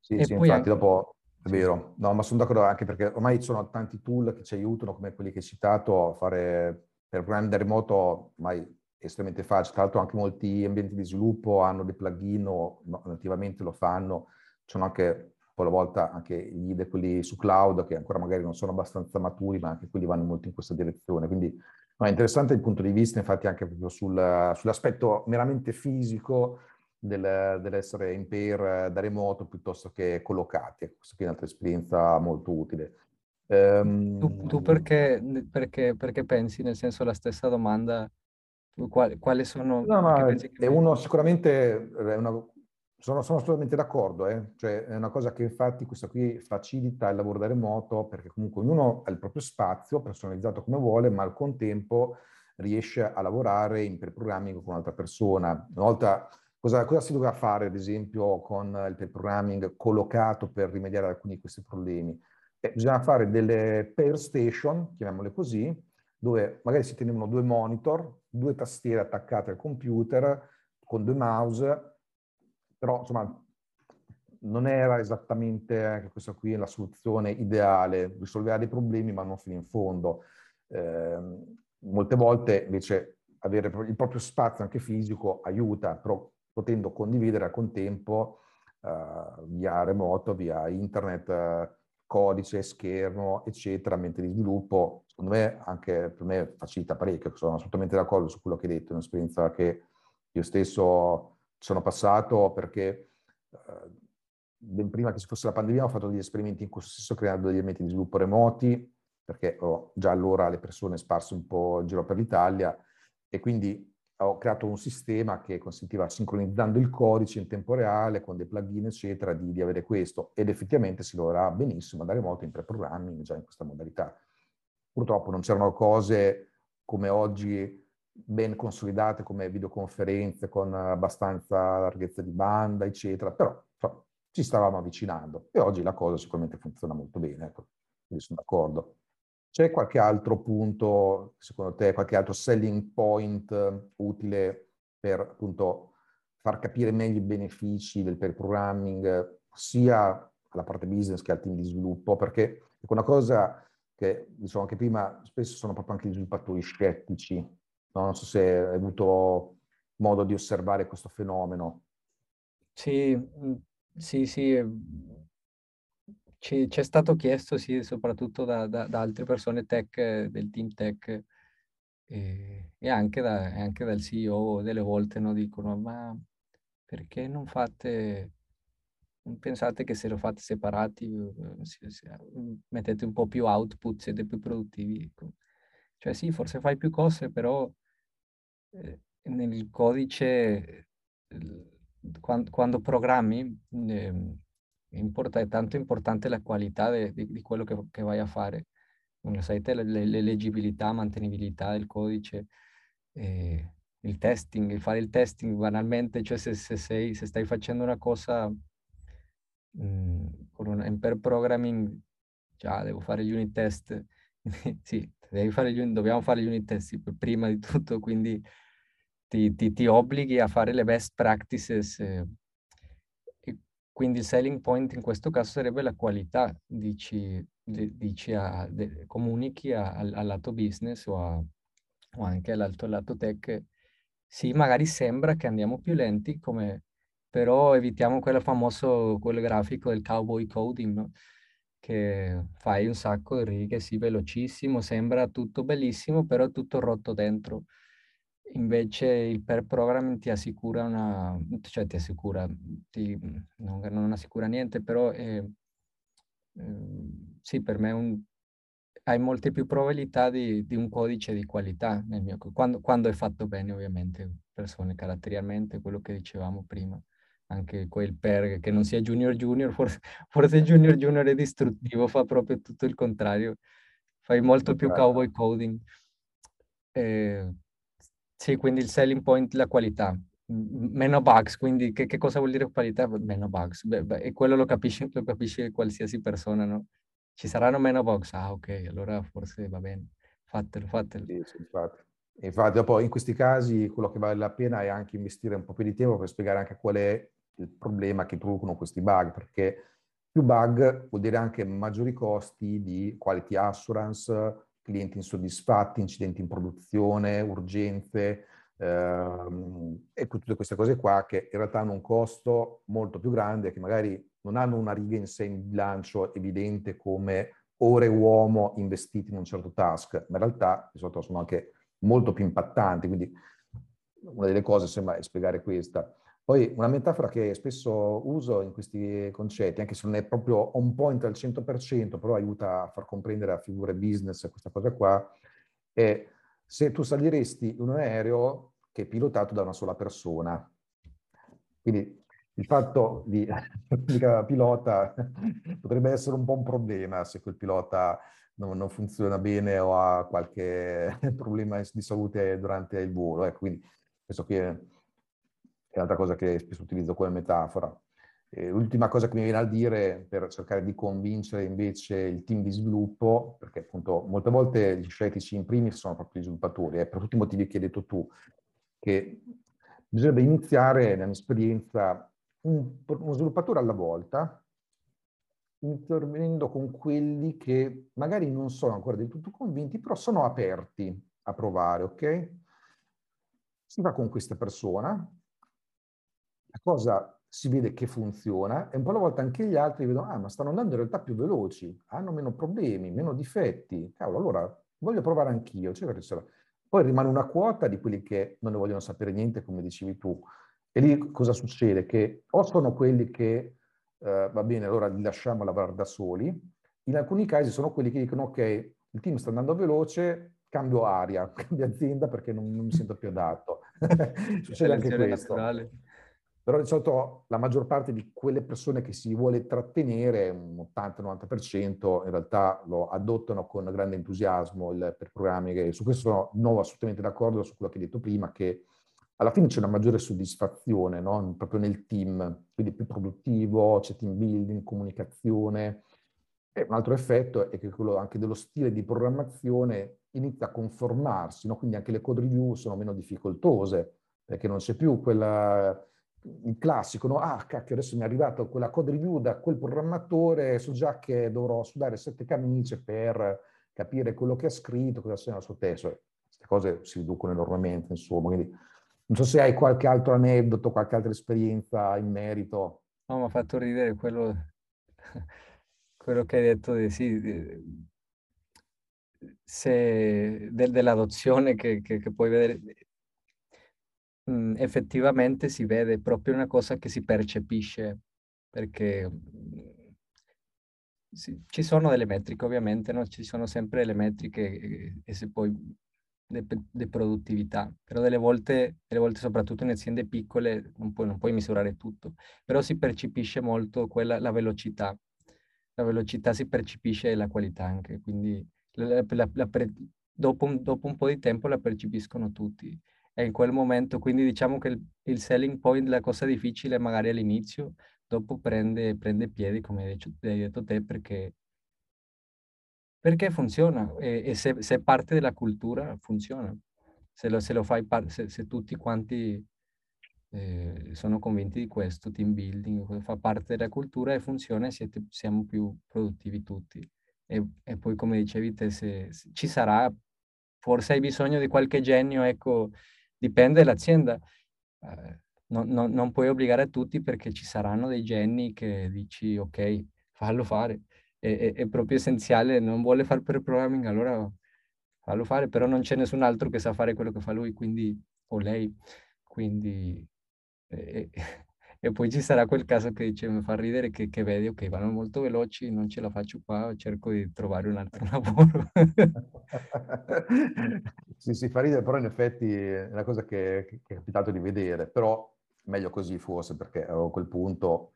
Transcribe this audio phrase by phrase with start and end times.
[0.00, 0.68] Sì, e sì infatti anche...
[0.68, 1.15] dopo
[1.46, 4.54] è vero, no, ma sono d'accordo anche perché ormai ci sono tanti tool che ci
[4.54, 8.66] aiutano, come quelli che hai citato, a fare per programmi da remoto ormai
[8.98, 9.74] estremamente facile.
[9.74, 14.26] Tra l'altro anche molti ambienti di sviluppo hanno dei plugin o nativamente lo fanno.
[14.64, 18.42] Ci sono anche poi alla volta anche gli IDE, quelli su cloud, che ancora magari
[18.42, 21.28] non sono abbastanza maturi, ma anche quelli vanno molto in questa direzione.
[21.28, 21.48] Quindi
[21.96, 26.58] no, è interessante il punto di vista, infatti, anche proprio sul, sull'aspetto meramente fisico
[27.06, 30.84] del, dell'essere in pair da remoto piuttosto che collocati.
[30.84, 32.94] Ecco, questa è un'altra esperienza molto utile.
[33.46, 38.10] Um, tu, tu perché, perché, perché, pensi, nel senso, la stessa domanda?
[38.88, 39.84] Quali, quali sono...
[39.86, 42.30] No, no, è uno sicuramente, è una,
[42.98, 44.52] sono, sono, assolutamente d'accordo, eh?
[44.56, 48.62] cioè è una cosa che infatti questa qui facilita il lavoro da remoto perché comunque
[48.62, 52.16] ognuno ha il proprio spazio personalizzato come vuole, ma al contempo
[52.56, 55.52] riesce a lavorare in pre-programming con un'altra persona.
[55.52, 56.28] Una volta,
[56.66, 61.40] cosa, cosa, si doveva fare ad esempio con il pre-programming collocato per rimediare alcuni di
[61.40, 62.20] questi problemi?
[62.58, 65.72] Eh, bisogna fare delle pair station, chiamiamole così,
[66.18, 70.54] dove magari si tenevano due monitor, due tastiere attaccate al computer
[70.84, 71.94] con due mouse
[72.78, 73.44] però insomma
[74.40, 79.64] non era esattamente questa qui la soluzione ideale, risolveva dei problemi ma non fino in
[79.64, 80.22] fondo.
[80.66, 81.18] Eh,
[81.78, 88.38] molte volte invece avere il proprio spazio anche fisico aiuta, però potendo condividere al contempo
[88.80, 91.70] eh, via remoto, via internet, eh,
[92.06, 97.94] codice, schermo, eccetera, ambiente di sviluppo, secondo me anche per me facilita parecchio, sono assolutamente
[97.94, 99.82] d'accordo su quello che hai detto, è un'esperienza che
[100.30, 103.10] io stesso sono passato perché
[103.50, 103.90] eh,
[104.56, 107.48] ben prima che ci fosse la pandemia ho fatto degli esperimenti in questo stesso creando
[107.48, 111.86] degli ambienti di sviluppo remoti, perché ho già allora le persone sparse un po' in
[111.86, 112.74] giro per l'Italia
[113.28, 118.36] e quindi ho creato un sistema che consentiva, sincronizzando il codice in tempo reale, con
[118.36, 120.30] dei plugin, eccetera, di, di avere questo.
[120.34, 124.16] Ed effettivamente si lavorava benissimo da remoto in pre-programming, già in questa modalità.
[124.92, 126.48] Purtroppo non c'erano cose
[126.84, 134.42] come oggi ben consolidate come videoconferenze con abbastanza larghezza di banda, eccetera, però insomma, ci
[134.42, 137.66] stavamo avvicinando e oggi la cosa sicuramente funziona molto bene, ecco.
[138.06, 138.96] quindi sono d'accordo.
[139.56, 143.50] C'è qualche altro punto, secondo te, qualche altro selling point
[143.96, 145.94] utile per appunto
[146.42, 151.54] far capire meglio i benefici del pair programming sia alla parte business che al team
[151.54, 152.16] di sviluppo?
[152.16, 152.42] Perché
[152.78, 157.36] ecco, una cosa che dicevo anche prima, spesso sono proprio anche gli sviluppatori scettici
[157.92, 159.60] non so se hai avuto
[160.02, 161.84] modo di osservare questo fenomeno.
[162.74, 163.54] Sì, mm,
[163.96, 165.25] sì, sì.
[166.38, 170.72] Ci, ci è stato chiesto, sì, soprattutto da, da, da, altre persone tech, del team
[170.74, 171.22] tech,
[172.06, 176.16] e, e anche, da, anche, dal CEO delle volte, no, dicono, ma
[176.84, 178.32] perché non fate,
[179.22, 184.38] non pensate che se lo fate separati, eh, mettete un po' più output, siete più
[184.38, 185.10] produttivi?
[185.98, 187.68] Cioè sì, forse fai più cose, però
[188.70, 190.88] eh, nel codice,
[192.20, 194.36] quando, quando programmi, eh,
[194.98, 198.66] importa, è tanto importante la qualità de, de, di quello che, che, vai a fare.
[199.20, 202.46] Come sapete, le, leggibilità, mantenibilità del codice,
[203.12, 207.98] eh, il testing, fare il testing banalmente, cioè se, se, sei, se stai facendo una
[207.98, 208.56] cosa mh,
[209.82, 211.98] mm, con in per programming,
[212.56, 214.04] già devo fare gli unit test,
[214.82, 215.10] sì,
[215.50, 218.40] fare gli, dobbiamo fare gli unit test prima di tutto, quindi
[219.28, 221.98] ti, ti, ti obblighi a fare le best practices.
[221.98, 222.26] Eh,
[223.96, 229.72] quindi il selling point in questo caso sarebbe la qualità, dici, dici a, de, comunichi
[229.72, 231.42] al, al, lato business o, a,
[232.18, 233.62] o anche all'altro lato tech.
[234.26, 236.82] Sì, magari sembra che andiamo più lenti, come,
[237.30, 241.12] però evitiamo quel famoso, quel grafico del cowboy coding, no?
[241.80, 247.64] che fai un sacco di righe, sì, velocissimo, sembra tutto bellissimo, però tutto rotto dentro.
[248.54, 252.48] Invece il pair programming ti assicura una, cioè ti assicura,
[252.90, 253.18] ti,
[253.56, 255.42] non, non assicura niente, però è,
[256.54, 257.10] eh,
[257.42, 258.20] sì, per me un,
[259.04, 263.12] hai molte più probabilità di, di, un codice di qualità nel mio, quando, quando è
[263.12, 267.00] fatto bene ovviamente, persone caratterialmente, quello che dicevamo prima,
[267.48, 272.24] anche quel per che non sia junior junior, forse, forse junior junior è distruttivo, fa
[272.24, 273.56] proprio tutto il contrario,
[274.22, 275.78] fai molto più cowboy coding.
[276.92, 277.54] Eh,
[278.36, 280.16] sì, quindi il selling point, la qualità.
[280.48, 283.08] Meno bugs, quindi che, che cosa vuol dire qualità?
[283.08, 283.84] Meno bugs.
[283.84, 286.86] Beh, beh, e quello lo capisce, lo capisce qualsiasi persona, no?
[287.36, 290.08] ci saranno meno box, ah ok, allora forse va bene,
[290.44, 291.26] fatelo, fatelo.
[291.26, 292.02] Sì, sì, infatti.
[292.40, 295.74] Infatti, dopo in questi casi quello che vale la pena è anche investire un po'
[295.74, 299.76] più di tempo per spiegare anche qual è il problema che producono questi bug, perché
[300.30, 307.40] più bug vuol dire anche maggiori costi di quality assurance, clienti insoddisfatti, incidenti in produzione,
[307.40, 308.44] urgenze
[308.76, 313.72] ehm, e tutte queste cose qua che in realtà hanno un costo molto più grande
[313.72, 319.32] che magari non hanno una riga in sé in bilancio evidente come ore uomo investiti
[319.32, 321.72] in un certo task, ma in realtà di solito sono anche
[322.04, 323.32] molto più impattanti, quindi
[324.20, 326.14] una delle cose sembra spiegare questa.
[326.46, 330.94] Poi una metafora che spesso uso in questi concetti, anche se non è proprio on
[330.94, 335.28] point al 100%, però aiuta a far comprendere a figure business questa cosa qua,
[335.92, 336.24] è
[336.64, 340.72] se tu saliresti in un aereo che è pilotato da una sola persona.
[341.82, 342.24] Quindi
[342.54, 343.44] il fatto di,
[344.46, 345.14] pilota
[345.82, 348.20] potrebbe essere un po' un problema se quel pilota
[348.54, 353.46] non, non, funziona bene o ha qualche problema di salute durante il volo.
[353.46, 353.82] Ecco, quindi
[354.24, 354.78] questo qui è
[355.96, 357.94] è un'altra cosa che spesso utilizzo come metafora.
[358.48, 362.70] L'ultima cosa che mi viene a dire per cercare di convincere invece il team di
[362.70, 367.20] sviluppo, perché appunto molte volte gli scettici in primis sono proprio gli sviluppatori, eh, per
[367.20, 368.26] tutti i motivi che hai detto tu,
[368.98, 369.42] che
[370.08, 372.32] bisognerebbe iniziare, nella mia esperienza,
[372.62, 374.64] un, uno sviluppatore alla volta,
[375.80, 381.52] intervenendo con quelli che magari non sono ancora del tutto convinti, però sono aperti a
[381.52, 382.50] provare, ok?
[383.84, 385.28] Si va con questa persona,
[386.76, 390.30] la cosa si vede che funziona e un po' alla volta anche gli altri vedono,
[390.30, 394.12] ah, ma stanno andando in realtà più veloci, hanno meno problemi, meno difetti.
[394.14, 396.46] Cavolo, allora voglio provare anch'io, eccetera, eccetera.
[396.88, 400.38] Poi rimane una quota di quelli che non ne vogliono sapere niente, come dicevi tu.
[400.92, 402.04] E lì cosa succede?
[402.04, 403.76] Che o sono quelli che,
[404.18, 406.46] eh, va bene, allora li lasciamo lavorare da soli,
[407.04, 408.58] in alcuni casi sono quelli che dicono, ok,
[409.10, 413.28] il team sta andando veloce, cambio aria, cambio azienda perché non, non mi sento più
[413.28, 413.80] adatto.
[414.62, 415.54] succede anche questo.
[415.54, 415.90] Naturale.
[416.66, 422.24] Però di solito la maggior parte di quelle persone che si vuole trattenere, un 80-90%,
[422.24, 426.80] in realtà lo adottano con grande entusiasmo il, per programmi che su questo sono nuovo
[426.80, 428.82] assolutamente d'accordo su quello che hai detto prima, che
[429.36, 431.54] alla fine c'è una maggiore soddisfazione no?
[431.56, 436.02] proprio nel team, quindi più produttivo, c'è team building, comunicazione.
[436.72, 441.68] E un altro effetto è che quello anche dello stile di programmazione inizia a conformarsi,
[441.68, 441.76] no?
[441.76, 444.14] quindi anche le code review sono meno difficoltose,
[444.44, 445.96] perché non c'è più quella
[446.64, 447.38] il classico, no?
[447.38, 451.50] ah cacchio adesso mi è arrivata quella code review da quel programmatore, so già che
[451.50, 453.60] dovrò sudare sette camicie per
[453.92, 456.20] capire quello che ha scritto, cosa sia nel suo testo.
[456.44, 458.70] Queste cose si riducono enormemente, insomma, quindi
[459.26, 463.02] non so se hai qualche altro aneddoto, qualche altra esperienza in merito.
[463.26, 464.54] No, mi ha fatto ridere quello,
[466.16, 468.06] quello che hai detto di sì, di,
[469.64, 472.80] se, de, dell'adozione che, che, che puoi vedere
[474.46, 478.18] mh, effettivamente si vede proprio una cosa che si percepisce,
[478.70, 480.14] perché mh,
[481.30, 483.26] sì, ci sono delle metriche ovviamente, no?
[483.26, 485.74] ci sono sempre le metriche e, se poi
[486.48, 491.52] di produttività, però delle volte, delle volte soprattutto in aziende piccole non puoi, non puoi
[491.52, 492.34] misurare tutto,
[492.64, 495.16] però si percepisce molto quella, la velocità,
[495.94, 499.68] la velocità si percepisce e la qualità anche, quindi la, la, la
[500.32, 502.96] dopo, un, dopo un po' di tempo la percepiscono tutti
[503.44, 507.94] in quel momento, quindi diciamo che il, il selling point, la cosa difficile magari all'inizio,
[508.26, 511.54] dopo prende, prende piedi, come hai detto, hai detto te, perché,
[513.20, 516.74] perché funziona e, e se, se, è parte della cultura funziona.
[517.32, 519.62] Se lo, se lo fai, se, se tutti quanti
[520.50, 525.64] eh, sono convinti di questo, team building fa parte della cultura e funziona siete, siamo
[525.64, 527.06] più produttivi tutti.
[527.46, 530.10] E, e poi come dicevi te, se, se, ci sarà,
[530.78, 532.90] forse hai bisogno di qualche genio, ecco,
[533.46, 534.38] dipende dall'azienda.
[535.00, 535.38] Eh,
[535.68, 540.04] non, non, non, puoi obbligare a tutti perché ci saranno dei geni che dici ok,
[540.32, 541.02] fallo fare.
[541.38, 544.50] È, è, è proprio essenziale, non vuole fare per programming, allora
[545.20, 548.16] fallo fare, però non c'è nessun altro che sa fare quello che fa lui, quindi,
[548.48, 548.94] o lei.
[549.42, 550.26] Quindi
[550.88, 551.30] eh,
[552.00, 554.88] e poi ci sarà quel caso che dice, mi fa ridere che, che vedi, ok,
[554.88, 558.90] vanno molto veloci, non ce la faccio qua, cerco di trovare un altro lavoro.
[561.36, 564.58] sì, sì, fa ridere, però in effetti è una cosa che, che è capitato di
[564.58, 565.52] vedere, però
[565.84, 568.14] meglio così forse, perché a quel punto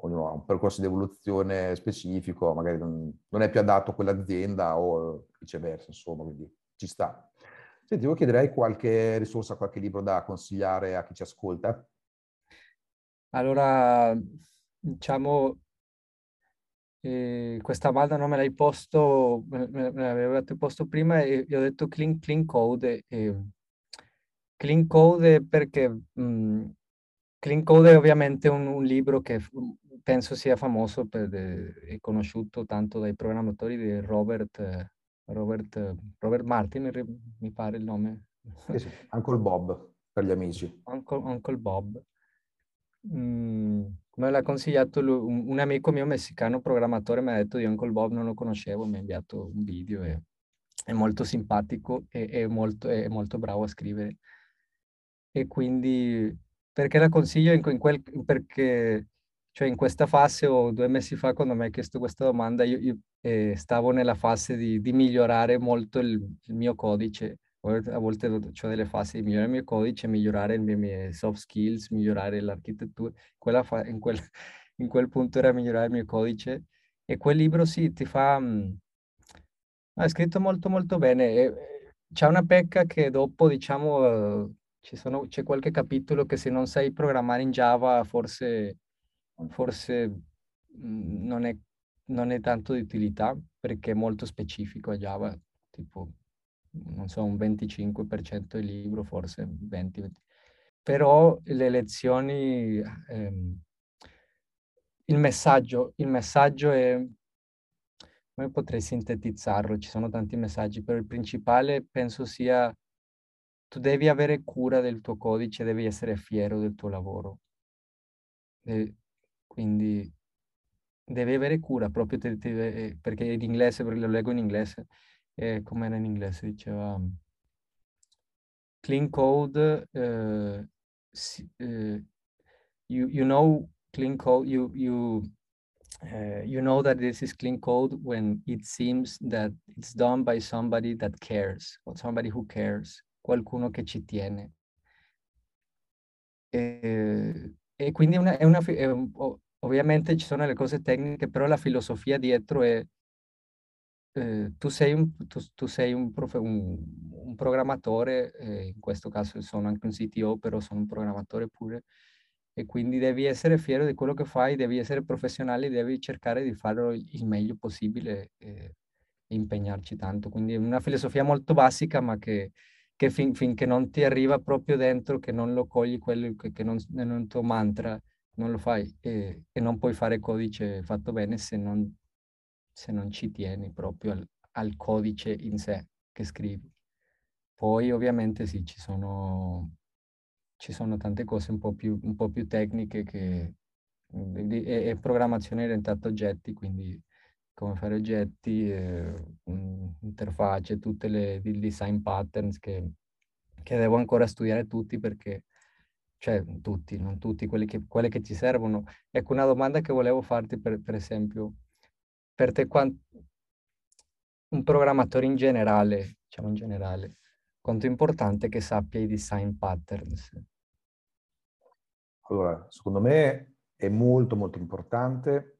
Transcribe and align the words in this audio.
ognuno 0.00 0.28
ha 0.28 0.32
un 0.32 0.44
percorso 0.44 0.80
di 0.80 0.86
evoluzione 0.86 1.74
specifico, 1.76 2.54
magari 2.54 2.78
non, 2.78 3.12
non 3.28 3.42
è 3.42 3.50
più 3.50 3.60
adatto 3.60 3.90
a 3.90 3.94
quell'azienda 3.94 4.78
o 4.78 5.26
viceversa, 5.38 5.86
insomma, 5.88 6.24
quindi 6.24 6.50
ci 6.76 6.86
sta. 6.86 7.28
Senti, 7.84 8.04
io 8.04 8.14
chiederei 8.14 8.50
qualche 8.52 9.18
risorsa, 9.18 9.56
qualche 9.56 9.80
libro 9.80 10.00
da 10.02 10.22
consigliare 10.22 10.96
a 10.96 11.04
chi 11.04 11.14
ci 11.14 11.22
ascolta. 11.22 11.86
Allora, 13.34 14.16
diciamo, 14.78 15.58
e 17.04 17.58
questa 17.62 17.88
domanda 17.88 18.16
non 18.16 18.30
me 18.30 18.36
l'hai 18.36 18.52
posto, 18.52 19.42
me, 19.48 19.66
me, 19.68 19.90
me 19.90 20.02
l'avevate 20.02 20.56
posto 20.56 20.86
prima 20.86 21.20
e 21.22 21.44
io 21.48 21.58
ho 21.58 21.62
detto 21.62 21.88
clean, 21.88 22.18
clean 22.18 22.44
code. 22.44 23.04
E, 23.08 23.36
clean 24.56 24.86
code 24.86 25.42
perché 25.44 25.88
mh, 26.12 26.70
clean 27.38 27.64
code 27.64 27.90
è 27.90 27.96
ovviamente 27.96 28.48
un, 28.48 28.66
un 28.66 28.84
libro 28.84 29.20
che 29.20 29.40
penso 30.02 30.34
sia 30.34 30.54
famoso 30.54 31.06
per, 31.06 31.34
e 31.34 31.98
conosciuto 32.00 32.64
tanto 32.66 33.00
dai 33.00 33.14
programmatori 33.14 33.76
di 33.76 33.98
Robert, 34.00 34.90
Robert, 35.24 35.94
Robert 36.18 36.44
Martin, 36.44 36.90
mi 37.38 37.50
pare 37.50 37.78
il 37.78 37.84
nome. 37.84 38.26
Uncle 39.10 39.38
Bob 39.38 39.90
per 40.12 40.24
gli 40.24 40.30
amici. 40.30 40.82
Uncle, 40.84 41.18
Uncle 41.18 41.56
Bob. 41.56 42.00
Mm, 43.06 43.84
me 44.16 44.30
l'ha 44.30 44.42
consigliato 44.42 45.00
lui, 45.00 45.16
un, 45.16 45.48
un, 45.48 45.58
amico 45.58 45.90
mio 45.90 46.06
messicano 46.06 46.60
programmatore 46.60 47.20
mi 47.20 47.30
ha 47.30 47.36
detto 47.36 47.58
di 47.58 47.64
Uncle 47.64 47.90
Bob, 47.90 48.12
non 48.12 48.24
lo 48.24 48.34
conoscevo, 48.34 48.86
mi 48.86 48.96
ha 48.96 49.00
inviato 49.00 49.50
un 49.52 49.64
video 49.64 50.02
e 50.02 50.20
è 50.84 50.92
molto 50.92 51.24
simpatico 51.24 52.04
e 52.10 52.26
è 52.28 52.46
molto, 52.46 52.88
è 52.88 53.08
molto 53.08 53.38
bravo 53.38 53.64
a 53.64 53.68
scrivere. 53.68 54.16
E 55.32 55.46
quindi 55.46 56.34
perché 56.72 56.98
la 56.98 57.08
consiglio 57.08 57.52
in, 57.52 57.62
in 57.66 57.78
quel, 57.78 58.02
perché 58.24 59.08
cioè 59.52 59.68
in 59.68 59.76
questa 59.76 60.06
fase 60.06 60.46
o 60.46 60.70
due 60.72 60.88
mesi 60.88 61.16
fa 61.16 61.34
quando 61.34 61.54
mi 61.54 61.64
hai 61.64 61.70
chiesto 61.70 61.98
questa 61.98 62.24
domanda 62.24 62.64
io, 62.64 62.78
io 62.78 62.98
eh, 63.20 63.54
stavo 63.56 63.90
nella 63.90 64.14
fase 64.14 64.56
di, 64.56 64.80
di 64.80 64.92
migliorare 64.92 65.58
molto 65.58 65.98
il, 65.98 66.12
il, 66.46 66.54
mio 66.54 66.74
codice 66.74 67.38
a 67.64 67.98
volte 67.98 68.26
ho 68.26 68.68
delle 68.68 68.86
fasi 68.86 69.18
di 69.18 69.22
migliorare 69.22 69.46
il 69.46 69.52
mio 69.52 69.64
codice, 69.64 70.08
migliorare 70.08 70.58
le 70.58 70.76
mie 70.76 71.12
soft 71.12 71.38
skills, 71.38 71.90
migliorare 71.90 72.40
l'architettura. 72.40 73.12
Quella 73.38 73.62
fa, 73.62 73.86
in, 73.86 74.00
quel, 74.00 74.18
in, 74.76 74.88
quel, 74.88 75.08
punto 75.08 75.38
era 75.38 75.52
migliorare 75.52 75.86
il 75.86 75.92
mio 75.92 76.04
codice. 76.04 76.64
E 77.04 77.16
quel 77.16 77.36
libro 77.36 77.64
sì, 77.64 77.92
ti 77.92 78.04
fa... 78.04 78.38
Mh, 78.38 78.78
è 79.94 80.08
scritto 80.08 80.40
molto 80.40 80.68
molto 80.68 80.98
bene. 80.98 81.54
c'è 82.12 82.26
una 82.26 82.42
pecca 82.42 82.84
che 82.84 83.10
dopo, 83.10 83.48
diciamo, 83.48 84.42
uh, 84.42 84.54
sono, 84.80 85.28
c'è 85.28 85.42
qualche 85.44 85.70
capitolo 85.70 86.24
che 86.24 86.36
se 86.36 86.50
non 86.50 86.66
sai 86.66 86.92
programmare 86.92 87.42
in 87.42 87.50
Java 87.50 88.02
forse, 88.04 88.78
forse 89.50 90.08
mh, 90.08 91.26
non, 91.26 91.44
è, 91.44 91.56
non 92.06 92.30
è 92.32 92.40
tanto 92.40 92.72
di 92.72 92.80
utilità 92.80 93.36
perché 93.60 93.92
è 93.92 93.94
molto 93.94 94.26
specifico 94.26 94.90
a 94.90 94.96
Java. 94.96 95.38
Tipo, 95.70 96.08
non 96.94 97.08
so, 97.08 97.24
un 97.24 97.36
25% 97.36 98.58
il 98.58 98.66
libro, 98.66 99.02
forse 99.04 99.46
20, 99.48 100.00
20. 100.00 100.20
Però 100.82 101.38
le 101.44 101.68
lezioni, 101.70 102.80
ehm, 103.10 103.60
il 105.06 105.16
messaggio, 105.16 105.92
il 105.96 106.08
messaggio 106.08 106.72
è, 106.72 107.00
come 108.34 108.50
potrei 108.50 108.80
sintetizzarlo? 108.80 109.78
Ci 109.78 109.88
sono 109.88 110.08
tanti 110.08 110.36
messaggi, 110.36 110.82
però 110.82 110.98
il 110.98 111.06
principale 111.06 111.82
penso 111.88 112.24
sia 112.24 112.74
tu 113.68 113.78
devi 113.80 114.08
avere 114.08 114.42
cura 114.44 114.80
del 114.80 115.00
tuo 115.00 115.16
codice, 115.16 115.64
devi 115.64 115.84
essere 115.86 116.16
fiero 116.16 116.58
del 116.60 116.74
tuo 116.74 116.88
lavoro. 116.88 117.38
E 118.64 118.94
quindi 119.46 120.10
devi 121.04 121.34
avere 121.34 121.58
cura 121.58 121.88
proprio 121.90 122.18
te, 122.18 122.36
te, 122.38 122.96
perché 123.00 123.24
in 123.24 123.42
inglese, 123.42 123.84
perché 123.84 124.00
lo 124.00 124.08
leggo 124.08 124.30
in 124.30 124.38
inglese, 124.38 124.86
eh, 125.34 125.62
come 125.62 125.86
era 125.86 125.96
in 125.96 126.04
inglese, 126.04 126.46
diceva 126.46 127.00
clean 128.80 129.10
code, 129.10 129.86
uh, 129.94 130.64
uh, 131.60 132.00
you, 132.88 133.08
you 133.08 133.24
know 133.24 133.68
clean 133.92 134.16
code, 134.16 134.48
you, 134.48 134.70
you, 134.74 135.22
uh, 136.02 136.42
you 136.44 136.60
know 136.60 136.82
that 136.82 136.98
this 136.98 137.22
is 137.22 137.32
clean 137.32 137.60
code 137.60 137.94
when 138.02 138.42
it 138.46 138.64
seems 138.64 139.18
that 139.20 139.52
it's 139.76 139.92
done 139.92 140.24
by 140.24 140.38
somebody 140.38 140.94
that 140.94 141.18
cares, 141.20 141.78
or 141.84 141.96
somebody 141.96 142.28
who 142.28 142.44
cares, 142.46 143.02
qualcuno 143.22 143.70
che 143.70 143.84
ci 143.84 144.04
tiene. 144.04 144.50
E, 146.54 147.54
e 147.76 147.92
quindi 147.92 148.16
una, 148.16 148.36
è 148.36 148.44
una, 148.44 148.58
è 148.58 148.92
ovviamente 149.60 150.16
ci 150.16 150.26
sono 150.26 150.44
le 150.44 150.54
cose 150.54 150.82
tecniche, 150.82 151.28
però 151.28 151.46
la 151.46 151.56
filosofia 151.56 152.18
dietro 152.18 152.62
è 152.62 152.84
eh, 154.12 154.52
tu 154.58 154.68
sei 154.68 154.92
un, 154.92 155.10
tu, 155.26 155.40
tu 155.54 155.66
sei 155.66 155.92
un, 155.92 156.12
prof, 156.12 156.34
un, 156.34 156.76
un 157.10 157.34
programmatore, 157.34 158.32
eh, 158.38 158.66
in 158.66 158.78
questo 158.80 159.08
caso 159.08 159.40
sono 159.40 159.68
anche 159.68 159.86
un 159.86 159.92
CTO, 159.92 160.36
però 160.38 160.60
sono 160.60 160.80
un 160.80 160.86
programmatore 160.86 161.48
pure, 161.48 161.84
e 162.54 162.66
quindi 162.66 162.98
devi 162.98 163.24
essere 163.24 163.56
fiero 163.58 163.86
di 163.86 163.94
quello 163.94 164.14
che 164.14 164.24
fai, 164.24 164.56
devi 164.56 164.78
essere 164.78 165.02
professionale, 165.04 165.70
devi 165.70 165.98
cercare 166.00 166.42
di 166.44 166.52
farlo 166.54 166.92
il 166.92 167.26
meglio 167.26 167.56
possibile 167.56 168.30
e, 168.36 168.74
e 169.26 169.34
impegnarci 169.34 169.96
tanto. 169.96 170.28
Quindi 170.28 170.54
è 170.54 170.56
una 170.56 170.80
filosofia 170.80 171.22
molto 171.24 171.54
basica, 171.54 172.00
ma 172.00 172.18
che, 172.18 172.52
che 172.96 173.10
fin, 173.10 173.34
finché 173.34 173.64
non 173.66 173.90
ti 173.90 174.04
arriva 174.04 174.38
proprio 174.38 174.76
dentro, 174.76 175.18
che 175.18 175.32
non 175.32 175.54
lo 175.54 175.66
cogli 175.66 175.98
quello 175.98 176.34
che, 176.36 176.52
che 176.52 176.62
non 176.64 176.76
è 176.96 177.02
un 177.02 177.26
tuo 177.26 177.42
mantra, 177.42 177.98
non 178.34 178.50
lo 178.50 178.58
fai 178.58 178.94
e, 179.00 179.44
e 179.52 179.60
non 179.60 179.78
puoi 179.78 179.92
fare 179.94 180.18
codice 180.18 180.82
fatto 180.82 181.12
bene 181.12 181.36
se 181.38 181.56
non 181.56 181.90
se 182.72 182.92
non 182.92 183.10
ci 183.10 183.30
tieni 183.30 183.70
proprio 183.70 184.12
al, 184.12 184.28
al 184.52 184.76
codice 184.76 185.32
in 185.32 185.58
sé 185.58 185.88
che 186.12 186.24
scrivi. 186.24 186.70
Poi 187.54 187.90
ovviamente 187.92 188.46
sì, 188.46 188.64
ci 188.64 188.78
sono, 188.78 189.76
ci 190.56 190.72
sono 190.72 190.96
tante 190.96 191.24
cose 191.24 191.50
un 191.52 191.58
po' 191.58 191.72
più, 191.74 191.98
un 192.02 192.14
po 192.16 192.28
più 192.28 192.46
tecniche 192.46 193.04
che 193.04 193.54
è, 194.10 194.88
è 194.90 194.96
programmazione 194.96 195.64
orientata 195.64 196.08
a 196.08 196.10
oggetti, 196.10 196.52
quindi 196.52 197.00
come 197.54 197.76
fare 197.76 197.94
oggetti, 197.94 198.70
eh, 198.70 199.14
interfacce, 200.00 200.78
tutte 200.78 201.08
le 201.08 201.40
design 201.42 201.98
patterns 202.00 202.58
che, 202.58 202.92
che 203.62 203.76
devo 203.76 203.96
ancora 203.96 204.26
studiare 204.26 204.66
tutti 204.66 204.98
perché 204.98 205.44
cioè 206.22 206.42
tutti, 206.60 206.96
non 206.98 207.18
tutti, 207.18 207.46
quelli 207.46 207.66
che, 207.66 207.82
quelle 207.86 208.08
che 208.08 208.22
ci 208.22 208.34
servono. 208.34 208.84
Ecco, 209.10 209.32
una 209.32 209.44
domanda 209.44 209.80
che 209.80 209.92
volevo 209.92 210.22
farti, 210.22 210.56
per, 210.56 210.80
per 210.80 210.94
esempio, 210.94 211.54
per 212.34 212.52
te 212.52 212.66
quant... 212.66 212.94
un 214.48 214.62
programmatore 214.62 215.26
in 215.26 215.36
generale, 215.36 216.18
diciamo 216.26 216.48
in 216.48 216.54
generale, 216.54 217.16
quanto 217.60 217.86
è 217.86 217.88
importante 217.88 218.48
che 218.48 218.60
sappia 218.60 219.00
i 219.00 219.06
design 219.06 219.52
patterns? 219.52 220.30
Allora, 222.28 222.66
secondo 222.68 223.00
me 223.00 223.54
è 223.76 223.88
molto 223.88 224.36
molto 224.36 224.58
importante 224.58 225.58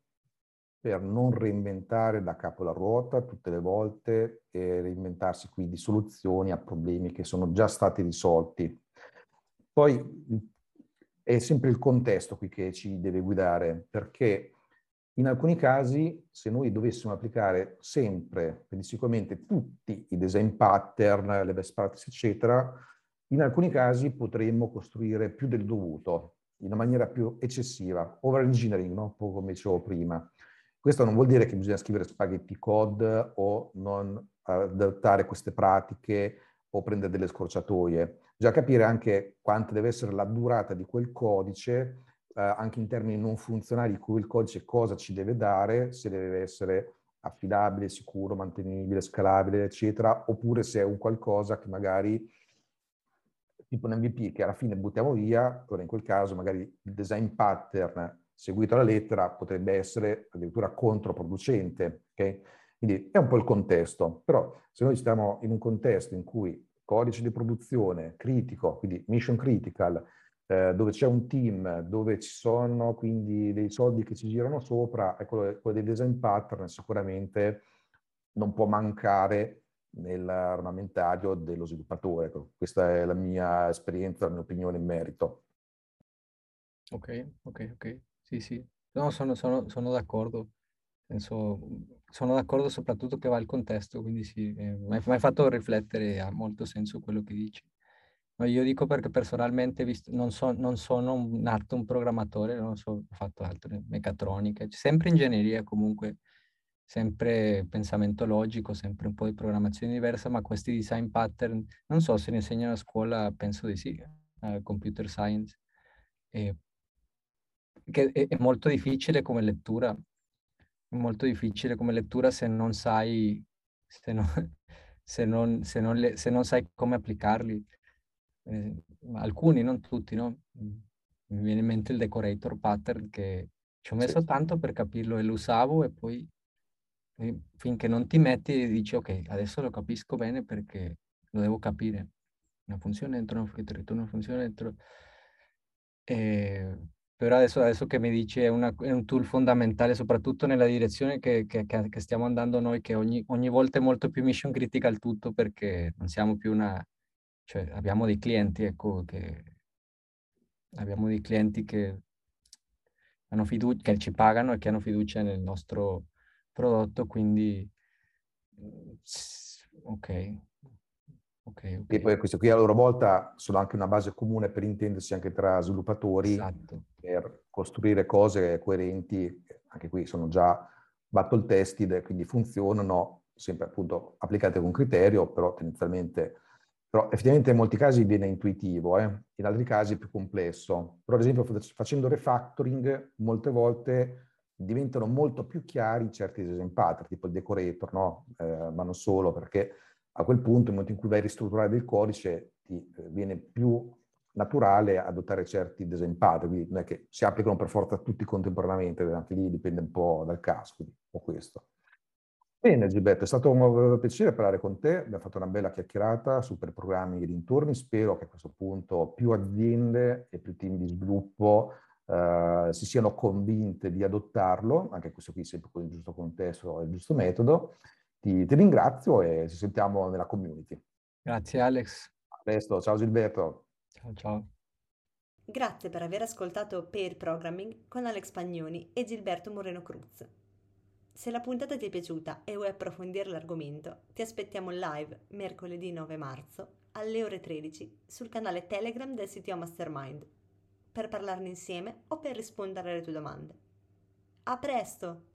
per 0.83 1.01
non 1.01 1.33
reinventare 1.33 2.23
da 2.23 2.35
capo 2.35 2.65
la 2.65 2.73
ruota 2.73 3.23
tutte 3.23 3.51
le 3.51 3.61
volte 3.61 4.45
e 4.51 4.81
reinventarsi 4.81 5.49
quindi 5.49 5.77
soluzioni 5.77 6.51
a 6.51 6.59
problemi 6.59 7.13
che 7.13 7.23
sono 7.23 7.53
già 7.53 7.69
stati 7.69 8.03
risolti. 8.03 8.83
Poi 9.73 10.03
è 11.23 11.39
sempre 11.39 11.71
il 11.71 11.79
contesto 11.79 12.37
qui 12.37 12.49
che 12.49 12.73
ci 12.73 12.99
deve 12.99 13.21
guidare, 13.21 13.87
perché 13.89 14.52
in 15.15 15.27
alcuni 15.27 15.57
casi, 15.57 16.27
se 16.31 16.49
noi 16.49 16.73
dovessimo 16.73 17.13
applicare 17.13 17.77
sempre, 17.81 18.65
pedissequamente, 18.69 19.45
tutti 19.45 20.07
i 20.09 20.17
design 20.17 20.57
pattern, 20.57 21.45
le 21.45 21.53
best 21.53 21.75
practices, 21.75 22.09
eccetera, 22.09 22.73
in 23.29 23.43
alcuni 23.43 23.69
casi 23.69 24.11
potremmo 24.11 24.71
costruire 24.71 25.31
più 25.31 25.49
del 25.49 25.67
dovuto, 25.67 26.37
in 26.59 26.67
una 26.67 26.77
maniera 26.77 27.07
più 27.07 27.37
eccessiva, 27.41 28.19
over-engineering, 28.23 28.95
no? 28.95 29.15
come 29.17 29.53
dicevo 29.53 29.81
prima. 29.83 30.33
Questo 30.79 31.05
non 31.05 31.15
vuol 31.15 31.27
dire 31.27 31.47
che 31.47 31.57
bisogna 31.57 31.77
scrivere 31.77 32.05
spaghetti 32.05 32.59
code 32.59 33.33
o 33.37 33.71
non 33.75 34.29
adattare 34.43 35.27
queste 35.27 35.53
pratiche 35.53 36.39
o 36.71 36.83
prendere 36.83 37.13
delle 37.13 37.27
scorciatoie. 37.27 38.19
Bisogna 38.37 38.55
capire 38.55 38.83
anche 38.83 39.37
quanta 39.41 39.73
deve 39.73 39.89
essere 39.89 40.13
la 40.13 40.25
durata 40.25 40.75
di 40.75 40.85
quel 40.85 41.13
codice 41.13 42.03
eh, 42.35 42.41
anche 42.41 42.81
in 42.81 42.89
termini 42.89 43.21
non 43.21 43.37
funzionali, 43.37 43.99
cui 43.99 44.21
il 44.21 44.27
codice 44.27 44.65
cosa 44.65 44.97
ci 44.97 45.13
deve 45.13 45.37
dare, 45.37 45.93
se 45.93 46.09
deve 46.09 46.41
essere 46.41 46.95
affidabile, 47.21 47.89
sicuro, 47.89 48.35
mantenibile, 48.35 49.01
scalabile, 49.01 49.65
eccetera, 49.65 50.25
oppure 50.27 50.63
se 50.63 50.81
è 50.81 50.85
un 50.85 50.99
qualcosa 50.99 51.59
che 51.59 51.69
magari, 51.69 52.29
tipo 53.69 53.87
un 53.87 53.97
MVP, 53.97 54.33
che 54.33 54.43
alla 54.43 54.55
fine 54.55 54.77
buttiamo 54.77 55.13
via, 55.13 55.65
allora 55.67 55.83
in 55.83 55.89
quel 55.89 56.03
caso 56.03 56.35
magari 56.35 56.61
il 56.61 56.93
design 56.93 57.27
pattern 57.29 58.21
seguito 58.35 58.75
alla 58.75 58.83
lettera 58.83 59.31
potrebbe 59.31 59.75
essere 59.75 60.29
addirittura 60.33 60.71
controproducente, 60.71 62.05
ok? 62.11 62.41
Quindi 62.79 63.11
è 63.13 63.19
un 63.19 63.29
po' 63.29 63.37
il 63.37 63.45
contesto, 63.45 64.23
però 64.25 64.53
se 64.73 64.85
noi 64.85 64.97
stiamo 64.97 65.39
in 65.43 65.53
un 65.53 65.59
contesto 65.59 66.17
in 66.17 66.25
cui 66.25 66.69
codice 66.85 67.23
di 67.23 67.31
produzione 67.31 68.15
critico, 68.17 68.79
quindi 68.79 69.05
mission 69.07 69.37
critical, 69.37 70.05
eh, 70.47 70.73
dove 70.75 70.91
c'è 70.91 71.07
un 71.07 71.27
team, 71.27 71.81
dove 71.81 72.19
ci 72.19 72.31
sono 72.31 72.95
quindi 72.95 73.53
dei 73.53 73.71
soldi 73.71 74.05
che 74.05 74.15
ci 74.15 74.29
girano 74.29 74.61
sopra, 74.61 75.17
e 75.17 75.27
quello, 75.27 75.59
quello 75.61 75.81
dei 75.81 75.87
design 75.87 76.19
pattern 76.19 76.69
sicuramente 76.69 77.63
non 78.33 78.53
può 78.53 78.67
mancare 78.67 79.63
nell'armamentario 79.97 81.35
dello 81.35 81.67
sviluppatore. 81.67 82.27
Ecco, 82.29 82.53
questa 82.57 82.91
è 82.97 83.05
la 83.05 83.15
mia 83.15 83.69
esperienza, 83.69 84.27
la 84.27 84.33
mia 84.33 84.41
opinione 84.41 84.79
in 84.79 84.85
merito. 84.85 85.45
Ok, 86.91 87.09
ok, 87.45 87.71
ok. 87.75 87.99
Sì, 88.23 88.41
sì. 88.41 88.65
No, 88.93 89.11
sono, 89.11 89.35
sono, 89.35 89.69
sono 89.69 89.91
d'accordo. 89.91 90.49
penso, 91.07 91.61
sono 92.11 92.35
d'accordo 92.35 92.69
soprattutto 92.69 93.19
che 93.19 93.29
va 93.29 93.39
il 93.39 93.47
contesto, 93.47 94.03
quindi 94.03 94.25
sì, 94.25 94.55
eh, 94.55 94.77
mi 94.77 94.97
hai 94.97 95.19
fatto 95.21 95.49
riflettere, 95.49 96.21
ha 96.21 96.31
molto 96.31 96.65
senso 96.67 97.01
quello 97.01 97.23
che 97.23 97.35
dici. 97.35 97.63
No, 98.37 98.47
io 98.47 98.63
dico 98.65 98.87
perché 98.87 99.11
personalmente 99.11 99.85
visto, 99.85 100.11
non, 100.13 100.33
so, 100.33 100.53
non 100.53 100.77
sono 100.77 101.13
un, 101.15 101.41
nato 101.43 101.77
un 101.77 101.85
programmatore, 101.85 102.59
non 102.59 102.77
so, 102.77 102.91
ho 102.93 103.03
fatto 103.11 103.43
altro, 103.45 103.83
meccatronica, 103.89 104.67
sempre 104.71 105.11
ingegneria 105.11 105.63
comunque, 105.63 106.17
sempre 106.85 107.65
pensamento 107.69 108.25
logico, 108.25 108.73
sempre 108.73 109.07
un 109.09 109.15
po' 109.15 109.27
di 109.27 109.35
programmazione 109.35 109.93
diversa, 109.93 110.29
ma 110.29 110.41
questi 110.41 110.73
design 110.73 111.09
pattern, 111.11 111.65
non 111.87 112.01
so 112.01 112.17
se 112.17 112.31
ne 112.31 112.39
insegnano 112.39 112.73
a 112.73 112.77
scuola, 112.77 113.31
penso 113.37 113.67
di 113.67 113.77
sì, 113.77 114.03
uh, 114.41 114.63
computer 114.63 115.09
science, 115.09 115.59
e, 116.31 116.57
che 117.91 118.11
è, 118.13 118.27
è 118.29 118.37
molto 118.39 118.69
difficile 118.69 119.23
come 119.23 119.41
lettura, 119.43 119.91
è 119.91 120.97
molto 120.97 121.27
difficile 121.27 121.77
come 121.77 121.93
lettura 121.93 122.31
se 122.31 122.47
non 122.47 122.73
sai, 122.73 123.43
se 123.87 124.13
non, 124.13 124.25
se 125.03 125.25
non, 125.25 125.63
se 125.65 125.81
non, 125.81 125.97
le, 125.97 126.17
se 126.17 126.31
non 126.31 126.45
sai 126.45 126.69
come 126.75 126.97
applicarli. 126.97 127.65
Eh, 128.45 128.75
alcuni, 129.15 129.63
non 129.63 129.81
tutti, 129.81 130.15
no? 130.15 130.39
Mi 130.53 131.41
viene 131.41 131.61
in 131.61 131.67
mente 131.67 131.93
il 131.93 131.99
decorator 131.99 132.59
pattern 132.59 133.09
che 133.11 133.49
ci 133.81 133.93
ho 133.93 133.97
messo 133.97 134.21
sì. 134.21 134.27
tanto 134.27 134.59
per 134.59 134.73
capirlo 134.73 135.19
e 135.19 135.23
lo 135.23 135.33
usavo 135.33 135.85
e 135.85 135.91
poi 135.91 136.29
finché 137.57 137.89
non 137.89 138.07
ti 138.07 138.19
metti 138.19 138.63
e 138.63 138.69
dici 138.69 138.97
ok, 138.97 139.25
adesso 139.29 139.61
lo 139.61 139.71
capisco 139.71 140.17
bene 140.17 140.45
perché 140.45 140.97
lo 141.31 141.41
devo 141.41 141.59
capire. 141.59 142.09
Una 142.65 142.79
funzione 142.79 143.17
dentro 143.17 143.41
una 143.41 143.49
funzione, 143.49 143.85
una 143.89 144.07
funzione 144.07 144.39
dentro... 144.39 144.75
E, 146.05 146.77
però 147.17 147.37
adesso, 147.37 147.61
adesso, 147.61 147.87
che 147.87 148.01
mi 148.01 148.11
dici 148.11 148.41
è, 148.41 148.49
una, 148.49 148.75
è, 148.81 148.91
un 148.91 149.05
tool 149.05 149.25
fondamentale, 149.25 149.95
soprattutto 149.95 150.47
nella 150.47 150.67
direzione 150.67 151.21
che, 151.21 151.47
che, 151.47 151.65
che, 151.67 152.01
stiamo 152.01 152.25
andando 152.25 152.59
noi, 152.59 152.81
che 152.81 152.97
ogni, 152.97 153.23
ogni 153.29 153.49
volta 153.49 153.79
è 153.79 153.83
molto 153.83 154.11
più 154.11 154.25
mission 154.25 154.51
critical 154.51 154.99
tutto 154.99 155.33
perché 155.33 155.93
non 155.99 156.09
siamo 156.09 156.37
più 156.37 156.51
una... 156.51 156.85
cioè 157.53 157.69
abbiamo 157.73 158.07
dei 158.07 158.19
clienti, 158.19 158.65
ecco, 158.65 159.05
che... 159.05 159.57
abbiamo 160.77 161.07
dei 161.07 161.21
clienti 161.21 161.65
che 161.65 162.01
hanno 163.29 163.45
fiducia, 163.45 163.83
che 163.83 163.99
ci 163.99 164.11
pagano 164.11 164.55
e 164.55 164.59
che 164.59 164.71
hanno 164.71 164.81
fiducia 164.81 165.21
nel 165.21 165.39
nostro 165.39 166.05
prodotto, 166.51 167.05
quindi 167.05 167.71
ok. 168.55 170.41
Okay, 171.45 171.75
okay. 171.75 171.85
E 171.89 172.01
poi 172.01 172.17
queste 172.17 172.39
qui 172.39 172.49
a 172.49 172.57
loro 172.57 172.73
volta 172.73 173.35
sono 173.37 173.59
anche 173.59 173.77
una 173.77 173.87
base 173.87 174.15
comune 174.15 174.49
per 174.49 174.63
intendersi 174.63 175.13
anche 175.13 175.31
tra 175.31 175.61
sviluppatori 175.61 176.33
esatto. 176.33 176.85
per 176.99 177.43
costruire 177.51 178.07
cose 178.07 178.61
coerenti, 178.61 179.45
anche 179.69 179.91
qui 179.91 180.07
sono 180.07 180.29
già 180.29 180.67
battle 181.07 181.45
tested, 181.45 182.03
quindi 182.03 182.25
funzionano, 182.25 183.25
sempre 183.35 183.67
appunto 183.67 184.15
applicate 184.21 184.59
con 184.59 184.73
criterio, 184.73 185.31
però 185.31 185.53
tendenzialmente, 185.53 186.41
però 186.93 187.09
effettivamente 187.11 187.51
in 187.51 187.57
molti 187.57 187.79
casi 187.79 188.05
viene 188.05 188.27
intuitivo, 188.27 188.99
eh? 188.99 189.05
in 189.37 189.47
altri 189.47 189.65
casi 189.65 189.95
è 189.95 189.97
più 189.97 190.11
complesso. 190.11 190.99
Però 191.07 191.17
ad 191.17 191.23
esempio 191.23 191.43
facendo 191.75 192.07
refactoring 192.07 193.13
molte 193.17 193.49
volte 193.49 194.27
diventano 194.55 195.07
molto 195.07 195.47
più 195.47 195.65
chiari 195.65 196.13
certi 196.13 196.45
design 196.45 196.67
pattern, 196.67 197.09
tipo 197.09 197.29
il 197.29 197.33
decorator, 197.33 197.95
no? 197.95 198.27
Eh, 198.37 198.45
ma 198.75 198.83
non 198.83 198.93
solo, 198.93 199.33
perché 199.33 199.71
a 200.13 200.25
quel 200.25 200.41
punto, 200.41 200.65
nel 200.65 200.73
momento 200.73 200.93
in 200.93 200.99
cui 200.99 201.09
vai 201.09 201.21
a 201.21 201.23
ristrutturare 201.23 201.71
del 201.71 201.87
codice, 201.87 202.57
ti 202.63 202.75
eh, 202.75 203.09
viene 203.09 203.39
più 203.39 203.91
naturale 204.33 204.99
adottare 204.99 205.47
certi 205.47 205.89
design 205.89 206.13
pattern, 206.13 206.49
quindi 206.49 206.71
non 206.71 206.83
è 206.83 206.85
che 206.85 207.07
si 207.09 207.25
applicano 207.25 207.57
per 207.57 207.71
forza 207.71 207.97
tutti 207.97 208.27
contemporaneamente, 208.27 209.03
anche 209.05 209.35
lì 209.35 209.49
dipende 209.49 209.81
un 209.81 209.91
po' 209.91 210.25
dal 210.27 210.41
caso, 210.41 210.75
quindi 210.77 210.95
un 211.11 211.19
po' 211.19 211.25
questo. 211.25 211.69
Bene 212.65 212.87
Gilberto, 212.87 213.25
è 213.25 213.27
stato 213.27 213.51
un 213.51 213.99
piacere 213.99 214.33
parlare 214.33 214.61
con 214.61 214.79
te, 214.79 214.99
abbiamo 214.99 215.19
fatto 215.19 215.37
una 215.37 215.49
bella 215.49 215.73
chiacchierata 215.73 216.43
su 216.43 216.59
per 216.59 216.73
programmi 216.73 217.21
e 217.21 217.27
dintorni, 217.27 217.75
spero 217.75 218.17
che 218.17 218.27
a 218.27 218.29
questo 218.29 218.55
punto 218.57 219.09
più 219.09 219.33
aziende 219.33 220.29
e 220.31 220.39
più 220.39 220.55
team 220.55 220.77
di 220.77 220.87
sviluppo 220.87 221.73
uh, 222.05 222.71
si 222.71 222.87
siano 222.87 223.17
convinte 223.17 223.91
di 223.91 224.05
adottarlo, 224.05 224.91
anche 224.93 225.11
questo 225.11 225.33
qui 225.33 225.45
sempre 225.45 225.71
con 225.73 225.83
il 225.83 225.91
giusto 225.91 226.15
contesto 226.15 226.81
e 226.81 226.85
il 226.85 226.91
giusto 226.93 227.15
metodo. 227.15 227.79
Ti, 228.21 228.47
ti 228.47 228.55
ringrazio 228.55 229.23
e 229.23 229.49
ci 229.49 229.57
sentiamo 229.57 230.09
nella 230.09 230.27
community. 230.27 230.81
Grazie 231.21 231.61
Alex. 231.61 232.13
A 232.29 232.41
presto, 232.45 232.81
ciao 232.81 232.97
Gilberto. 232.97 233.65
Ciao 233.89 234.15
ciao. 234.15 234.47
Grazie 235.45 235.89
per 235.89 236.03
aver 236.03 236.23
ascoltato 236.23 236.87
Pair 236.89 237.17
Programming 237.17 237.89
con 237.89 238.07
Alex 238.07 238.31
Pagnoni 238.31 238.93
e 238.93 239.03
Gilberto 239.03 239.53
Moreno 239.53 239.83
Cruz. 239.83 240.42
Se 241.13 241.31
la 241.31 241.41
puntata 241.41 241.77
ti 241.77 241.87
è 241.87 241.91
piaciuta 241.91 242.41
e 242.45 242.57
vuoi 242.57 242.69
approfondire 242.69 243.29
l'argomento, 243.29 244.05
ti 244.15 244.23
aspettiamo 244.23 244.71
live 244.71 245.27
mercoledì 245.29 245.93
9 245.93 246.17
marzo 246.17 246.69
alle 246.93 247.23
ore 247.23 247.39
13 247.39 248.01
sul 248.07 248.29
canale 248.29 248.67
Telegram 248.67 249.15
del 249.15 249.29
CTO 249.29 249.57
Mastermind 249.57 250.27
per 250.91 251.09
parlarne 251.09 251.49
insieme 251.49 252.05
o 252.09 252.19
per 252.19 252.35
rispondere 252.35 252.93
alle 252.93 253.03
tue 253.03 253.13
domande. 253.13 253.55
A 254.45 254.59
presto! 254.59 255.27